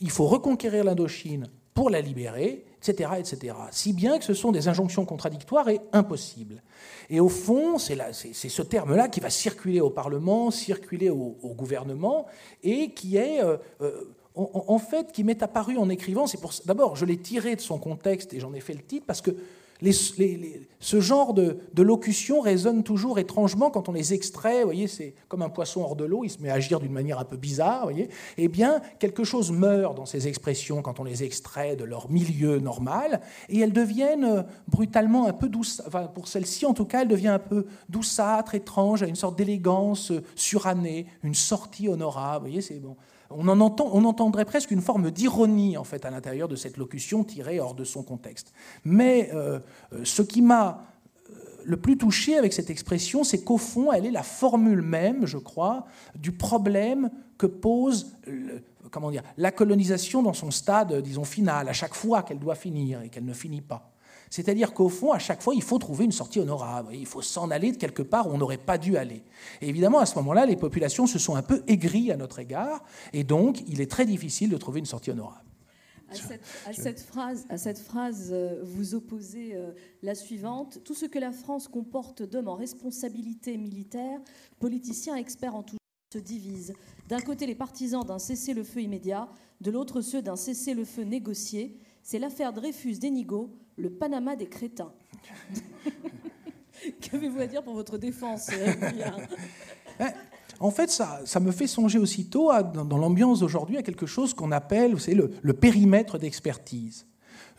il 0.00 0.10
faut 0.10 0.26
reconquérir 0.26 0.84
l'Indochine 0.84 1.48
pour 1.74 1.90
la 1.90 2.00
libérer, 2.00 2.64
etc., 2.82 3.10
etc. 3.18 3.54
Si 3.70 3.92
bien 3.92 4.18
que 4.18 4.24
ce 4.24 4.34
sont 4.34 4.50
des 4.50 4.66
injonctions 4.66 5.04
contradictoires 5.04 5.68
et 5.68 5.80
impossibles. 5.92 6.60
Et 7.08 7.20
au 7.20 7.28
fond, 7.28 7.78
c'est 7.78 7.94
ce 8.32 8.62
terme-là 8.62 9.08
qui 9.08 9.20
va 9.20 9.30
circuler 9.30 9.80
au 9.80 9.90
Parlement, 9.90 10.50
circuler 10.50 11.08
au, 11.08 11.54
gouvernement, 11.56 12.26
et 12.64 12.90
qui 12.94 13.16
est, 13.16 13.42
euh, 13.44 13.58
euh, 13.80 14.12
en, 14.34 14.78
fait, 14.78 15.12
qui 15.12 15.22
m'est 15.22 15.42
apparu 15.42 15.76
en 15.76 15.88
écrivant. 15.88 16.26
C'est 16.26 16.40
pour 16.40 16.52
d'abord, 16.66 16.96
je 16.96 17.04
l'ai 17.04 17.18
tiré 17.18 17.54
de 17.54 17.60
son 17.60 17.78
contexte 17.78 18.34
et 18.34 18.40
j'en 18.40 18.52
ai 18.54 18.60
fait 18.60 18.74
le 18.74 18.82
titre 18.82 19.06
parce 19.06 19.20
que 19.20 19.30
ce 19.80 21.00
genre 21.00 21.34
de, 21.34 21.58
locution 21.76 22.40
résonne 22.40 22.82
toujours 22.82 23.18
étrangement 23.18 23.70
quand 23.70 23.88
on 23.88 23.92
les 23.92 24.12
extrait. 24.12 24.60
Vous 24.60 24.66
voyez, 24.66 24.88
c'est 24.88 25.14
comme 25.28 25.42
un 25.42 25.48
poisson 25.48 25.82
hors 25.82 25.96
de 25.96 26.04
l'eau, 26.04 26.24
il 26.24 26.30
se 26.30 26.40
met 26.42 26.50
à 26.50 26.54
agir 26.54 26.80
d'une 26.80 26.92
manière 26.92 27.18
un 27.18 27.24
peu 27.24 27.36
bizarre. 27.36 27.86
Vous 27.86 27.92
voyez, 27.92 28.08
eh 28.36 28.48
bien, 28.48 28.80
quelque 28.98 29.24
chose 29.24 29.52
meurt 29.52 29.96
dans 29.96 30.06
ces 30.06 30.26
expressions 30.26 30.82
quand 30.82 31.00
on 31.00 31.04
les 31.04 31.22
extrait 31.22 31.76
de 31.76 31.84
leur 31.84 32.10
milieu 32.10 32.58
normal, 32.58 33.20
et 33.48 33.60
elles 33.60 33.72
deviennent 33.72 34.24
euh, 34.24 34.42
brutalement 34.66 35.26
un 35.26 35.32
peu 35.32 35.48
douces. 35.48 35.82
Enfin, 35.86 36.06
pour 36.06 36.28
celle-ci, 36.28 36.66
en 36.66 36.74
tout 36.74 36.84
cas, 36.84 37.02
elles 37.02 37.08
deviennent 37.08 37.32
un 37.34 37.38
peu 37.38 37.66
douceâtres, 37.88 38.54
étranges, 38.54 39.02
à 39.02 39.06
une 39.06 39.16
sorte 39.16 39.38
d'élégance 39.38 40.10
euh, 40.10 40.22
surannée, 40.34 41.06
une 41.22 41.34
sortie 41.34 41.88
honorable. 41.88 42.46
Vous 42.46 42.50
voyez, 42.50 42.62
c'est 42.62 42.80
bon 42.80 42.96
on, 43.30 43.48
en 43.48 43.60
entend, 43.60 43.90
on 43.92 44.04
entendrait 44.04 44.44
presque 44.44 44.70
une 44.70 44.80
forme 44.80 45.10
d'ironie 45.10 45.76
en 45.76 45.84
fait 45.84 46.04
à 46.04 46.10
l'intérieur 46.10 46.48
de 46.48 46.56
cette 46.56 46.76
locution 46.76 47.24
tirée 47.24 47.60
hors 47.60 47.74
de 47.74 47.84
son 47.84 48.02
contexte. 48.02 48.52
Mais 48.84 49.30
euh, 49.34 49.60
euh, 49.92 50.04
ce 50.04 50.22
qui 50.22 50.42
m'a 50.42 50.84
euh, 51.30 51.34
le 51.64 51.76
plus 51.76 51.98
touché 51.98 52.36
avec 52.36 52.52
cette 52.52 52.70
expression, 52.70 53.24
c'est 53.24 53.44
qu'au 53.44 53.58
fond, 53.58 53.92
elle 53.92 54.06
est 54.06 54.10
la 54.10 54.22
formule 54.22 54.82
même, 54.82 55.26
je 55.26 55.38
crois, 55.38 55.86
du 56.14 56.32
problème 56.32 57.10
que 57.36 57.46
pose 57.46 58.12
comment 58.90 59.10
dire, 59.10 59.22
la 59.36 59.52
colonisation 59.52 60.22
dans 60.22 60.32
son 60.32 60.50
stade, 60.50 61.02
disons, 61.02 61.24
final, 61.24 61.68
à 61.68 61.74
chaque 61.74 61.94
fois 61.94 62.22
qu'elle 62.22 62.38
doit 62.38 62.54
finir 62.54 63.02
et 63.02 63.10
qu'elle 63.10 63.26
ne 63.26 63.34
finit 63.34 63.60
pas. 63.60 63.92
C'est-à-dire 64.30 64.74
qu'au 64.74 64.88
fond, 64.88 65.12
à 65.12 65.18
chaque 65.18 65.42
fois, 65.42 65.54
il 65.54 65.62
faut 65.62 65.78
trouver 65.78 66.04
une 66.04 66.12
sortie 66.12 66.40
honorable. 66.40 66.94
Il 66.94 67.06
faut 67.06 67.22
s'en 67.22 67.50
aller 67.50 67.72
de 67.72 67.76
quelque 67.76 68.02
part 68.02 68.28
où 68.28 68.32
on 68.32 68.38
n'aurait 68.38 68.58
pas 68.58 68.78
dû 68.78 68.96
aller. 68.96 69.22
Et 69.60 69.68
évidemment, 69.68 69.98
à 69.98 70.06
ce 70.06 70.14
moment-là, 70.16 70.46
les 70.46 70.56
populations 70.56 71.06
se 71.06 71.18
sont 71.18 71.34
un 71.34 71.42
peu 71.42 71.62
aigries 71.66 72.12
à 72.12 72.16
notre 72.16 72.38
égard, 72.38 72.84
et 73.12 73.24
donc 73.24 73.62
il 73.66 73.80
est 73.80 73.90
très 73.90 74.06
difficile 74.06 74.50
de 74.50 74.56
trouver 74.56 74.80
une 74.80 74.86
sortie 74.86 75.10
honorable. 75.10 75.44
À 76.10 76.72
cette, 76.72 77.00
phrase, 77.78 78.30
euh, 78.32 78.62
vous 78.62 78.94
opposez 78.94 79.54
euh, 79.54 79.72
la 80.02 80.14
suivante 80.14 80.82
Tout 80.82 80.94
ce 80.94 81.04
que 81.04 81.18
la 81.18 81.32
France 81.32 81.68
comporte 81.68 82.22
d'hommes 82.22 82.48
en 82.48 82.54
responsabilité 82.54 83.58
militaire, 83.58 84.18
politiciens, 84.58 85.16
experts 85.16 85.54
en 85.54 85.62
tout 85.62 85.76
se 86.10 86.18
divise. 86.18 86.72
D'un 87.08 87.20
côté, 87.20 87.46
les 87.46 87.54
partisans 87.54 88.02
d'un 88.02 88.18
cessez-le-feu 88.18 88.80
immédiat, 88.80 89.28
de 89.60 89.70
l'autre, 89.70 90.00
ceux 90.00 90.22
d'un 90.22 90.36
cessez-le-feu 90.36 91.02
négocié. 91.02 91.76
C'est 92.10 92.18
l'affaire 92.18 92.54
Dreyfus-Dénigaud, 92.54 93.50
le 93.76 93.90
Panama 93.90 94.34
des 94.34 94.46
crétins. 94.46 94.94
Qu'avez-vous 97.02 97.38
à 97.38 97.46
dire 97.46 97.62
pour 97.62 97.74
votre 97.74 97.98
défense 97.98 98.48
eh, 100.00 100.04
En 100.58 100.70
fait, 100.70 100.88
ça, 100.88 101.20
ça, 101.26 101.38
me 101.38 101.52
fait 101.52 101.66
songer 101.66 101.98
aussitôt, 101.98 102.50
dans, 102.72 102.96
l'ambiance 102.96 103.40
d'aujourd'hui, 103.40 103.76
à 103.76 103.82
quelque 103.82 104.06
chose 104.06 104.32
qu'on 104.32 104.52
appelle 104.52 104.92
vous 104.94 104.98
savez, 104.98 105.20
le, 105.42 105.52
périmètre 105.52 106.16
d'expertise. 106.16 107.06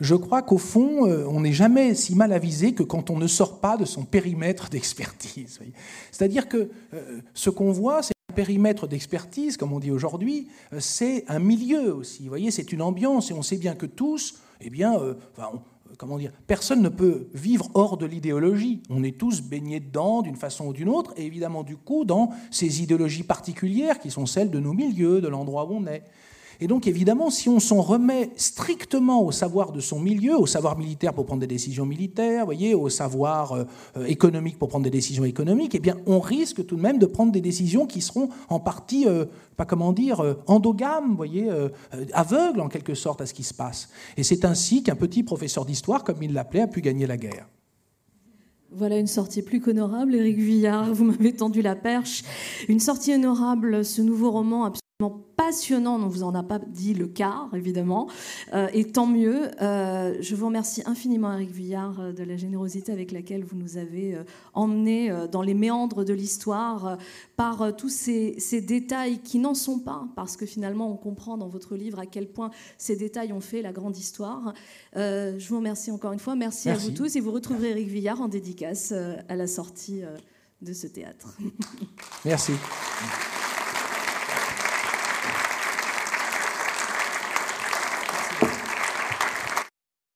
Je 0.00 0.16
crois 0.16 0.42
qu'au 0.42 0.58
fond, 0.58 1.06
euh, 1.06 1.24
on 1.28 1.42
n'est 1.42 1.52
jamais 1.52 1.94
si 1.94 2.16
mal 2.16 2.32
avisé 2.32 2.74
que 2.74 2.82
quand 2.82 3.08
on 3.10 3.18
ne 3.18 3.28
sort 3.28 3.60
pas 3.60 3.76
de 3.76 3.84
son 3.84 4.04
périmètre 4.04 4.68
d'expertise. 4.68 5.60
C'est-à-dire 6.10 6.48
que 6.48 6.70
euh, 6.92 7.20
ce 7.34 7.50
qu'on 7.50 7.70
voit, 7.70 8.02
c'est 8.02 8.14
périmètre 8.30 8.86
d'expertise, 8.86 9.56
comme 9.56 9.72
on 9.72 9.80
dit 9.80 9.90
aujourd'hui, 9.90 10.48
euh, 10.72 10.80
c'est 10.80 11.24
un 11.28 11.38
milieu 11.38 11.94
aussi. 11.94 12.22
Vous 12.22 12.28
voyez, 12.28 12.50
c'est 12.50 12.72
une 12.72 12.82
ambiance, 12.82 13.30
et 13.30 13.34
on 13.34 13.42
sait 13.42 13.56
bien 13.56 13.74
que 13.74 13.86
tous, 13.86 14.40
eh 14.60 14.70
bien, 14.70 14.94
comment 15.96 16.18
dire, 16.18 16.32
personne 16.46 16.82
ne 16.82 16.88
peut 16.88 17.28
vivre 17.34 17.70
hors 17.74 17.96
de 17.96 18.06
l'idéologie. 18.06 18.82
On 18.90 19.02
est 19.02 19.18
tous 19.18 19.42
baignés 19.42 19.80
dedans 19.80 20.22
d'une 20.22 20.36
façon 20.36 20.68
ou 20.68 20.72
d'une 20.72 20.88
autre, 20.88 21.12
et 21.16 21.26
évidemment 21.26 21.62
du 21.62 21.76
coup 21.76 22.04
dans 22.04 22.30
ces 22.50 22.82
idéologies 22.82 23.22
particulières 23.22 23.98
qui 23.98 24.10
sont 24.10 24.26
celles 24.26 24.50
de 24.50 24.60
nos 24.60 24.72
milieux, 24.72 25.20
de 25.20 25.28
l'endroit 25.28 25.66
où 25.66 25.74
on 25.74 25.86
est. 25.86 26.04
Et 26.62 26.66
donc 26.66 26.86
évidemment, 26.86 27.30
si 27.30 27.48
on 27.48 27.58
s'en 27.58 27.80
remet 27.80 28.30
strictement 28.36 29.24
au 29.24 29.32
savoir 29.32 29.72
de 29.72 29.80
son 29.80 29.98
milieu, 29.98 30.38
au 30.38 30.46
savoir 30.46 30.76
militaire 30.76 31.14
pour 31.14 31.24
prendre 31.24 31.40
des 31.40 31.46
décisions 31.46 31.86
militaires, 31.86 32.44
voyez, 32.44 32.74
au 32.74 32.90
savoir 32.90 33.52
euh, 33.52 33.64
économique 34.06 34.58
pour 34.58 34.68
prendre 34.68 34.84
des 34.84 34.90
décisions 34.90 35.24
économiques, 35.24 35.74
eh 35.74 35.78
bien 35.78 35.96
on 36.06 36.20
risque 36.20 36.66
tout 36.66 36.76
de 36.76 36.82
même 36.82 36.98
de 36.98 37.06
prendre 37.06 37.32
des 37.32 37.40
décisions 37.40 37.86
qui 37.86 38.02
seront 38.02 38.28
en 38.50 38.60
partie, 38.60 39.08
euh, 39.08 39.24
pas 39.56 39.64
comment 39.64 39.92
dire, 39.94 40.20
euh, 40.20 40.34
endogames, 40.46 41.16
voyez, 41.16 41.48
aveugles 42.12 42.60
en 42.60 42.68
quelque 42.68 42.94
sorte 42.94 43.20
à 43.20 43.26
ce 43.26 43.32
qui 43.32 43.42
se 43.42 43.54
passe. 43.54 43.88
Et 44.16 44.22
c'est 44.22 44.44
ainsi 44.44 44.82
qu'un 44.82 44.96
petit 44.96 45.22
professeur 45.22 45.64
d'histoire, 45.64 46.04
comme 46.04 46.22
il 46.22 46.32
l'appelait, 46.34 46.62
a 46.62 46.66
pu 46.66 46.82
gagner 46.82 47.06
la 47.06 47.16
guerre. 47.16 47.48
Voilà 48.72 48.98
une 48.98 49.06
sortie 49.06 49.42
plus 49.42 49.60
qu'honorable, 49.60 50.14
Éric 50.14 50.36
Vuillard, 50.36 50.92
vous 50.92 51.04
m'avez 51.04 51.32
tendu 51.32 51.62
la 51.62 51.74
perche. 51.74 52.22
Une 52.68 52.80
sortie 52.80 53.14
honorable, 53.14 53.84
ce 53.84 54.02
nouveau 54.02 54.30
roman 54.30 54.64
absolument 54.64 54.89
passionnant. 55.08 55.94
On 55.96 55.98
ne 56.00 56.10
vous 56.10 56.22
en 56.22 56.34
a 56.34 56.42
pas 56.42 56.58
dit 56.58 56.94
le 56.94 57.06
quart, 57.06 57.48
évidemment, 57.54 58.08
euh, 58.52 58.68
et 58.72 58.84
tant 58.84 59.06
mieux. 59.06 59.50
Euh, 59.62 60.16
je 60.20 60.34
vous 60.34 60.46
remercie 60.46 60.82
infiniment, 60.84 61.32
Eric 61.32 61.50
Villard, 61.50 62.00
euh, 62.00 62.12
de 62.12 62.22
la 62.22 62.36
générosité 62.36 62.92
avec 62.92 63.12
laquelle 63.12 63.44
vous 63.44 63.56
nous 63.56 63.76
avez 63.76 64.18
emmenés 64.54 65.12
dans 65.30 65.42
les 65.42 65.54
méandres 65.54 66.04
de 66.04 66.12
l'histoire 66.12 66.98
par 67.36 67.74
tous 67.76 67.88
ces, 67.88 68.60
détails 68.60 69.20
qui 69.20 69.38
n'en 69.38 69.54
sont 69.54 69.78
pas, 69.78 70.04
parce 70.16 70.36
que 70.36 70.46
finalement, 70.46 70.92
on 70.92 70.96
comprend 70.96 71.38
dans 71.38 71.48
votre 71.48 71.76
livre 71.76 71.98
à 71.98 72.06
quel 72.06 72.28
point 72.28 72.50
ces 72.76 72.96
détails 72.96 73.32
ont 73.32 73.40
fait 73.40 73.62
la 73.62 73.72
grande 73.72 73.96
histoire. 73.96 74.52
je 74.94 75.48
vous 75.48 75.56
remercie 75.56 75.90
encore 75.90 76.12
une 76.12 76.18
fois. 76.18 76.34
Merci, 76.34 76.68
Merci, 76.68 76.86
à 76.86 76.90
vous 76.90 76.96
tous, 76.96 77.16
et 77.16 77.20
vous 77.20 77.32
retrouverez 77.32 77.70
Eric 77.70 77.88
Villard 77.88 78.20
en 78.20 78.28
dédicace 78.28 78.92
à 79.28 79.36
la 79.36 79.46
sortie 79.46 80.02
de 80.62 80.72
ce 80.72 80.86
théâtre. 80.86 81.36
Merci. 82.24 82.52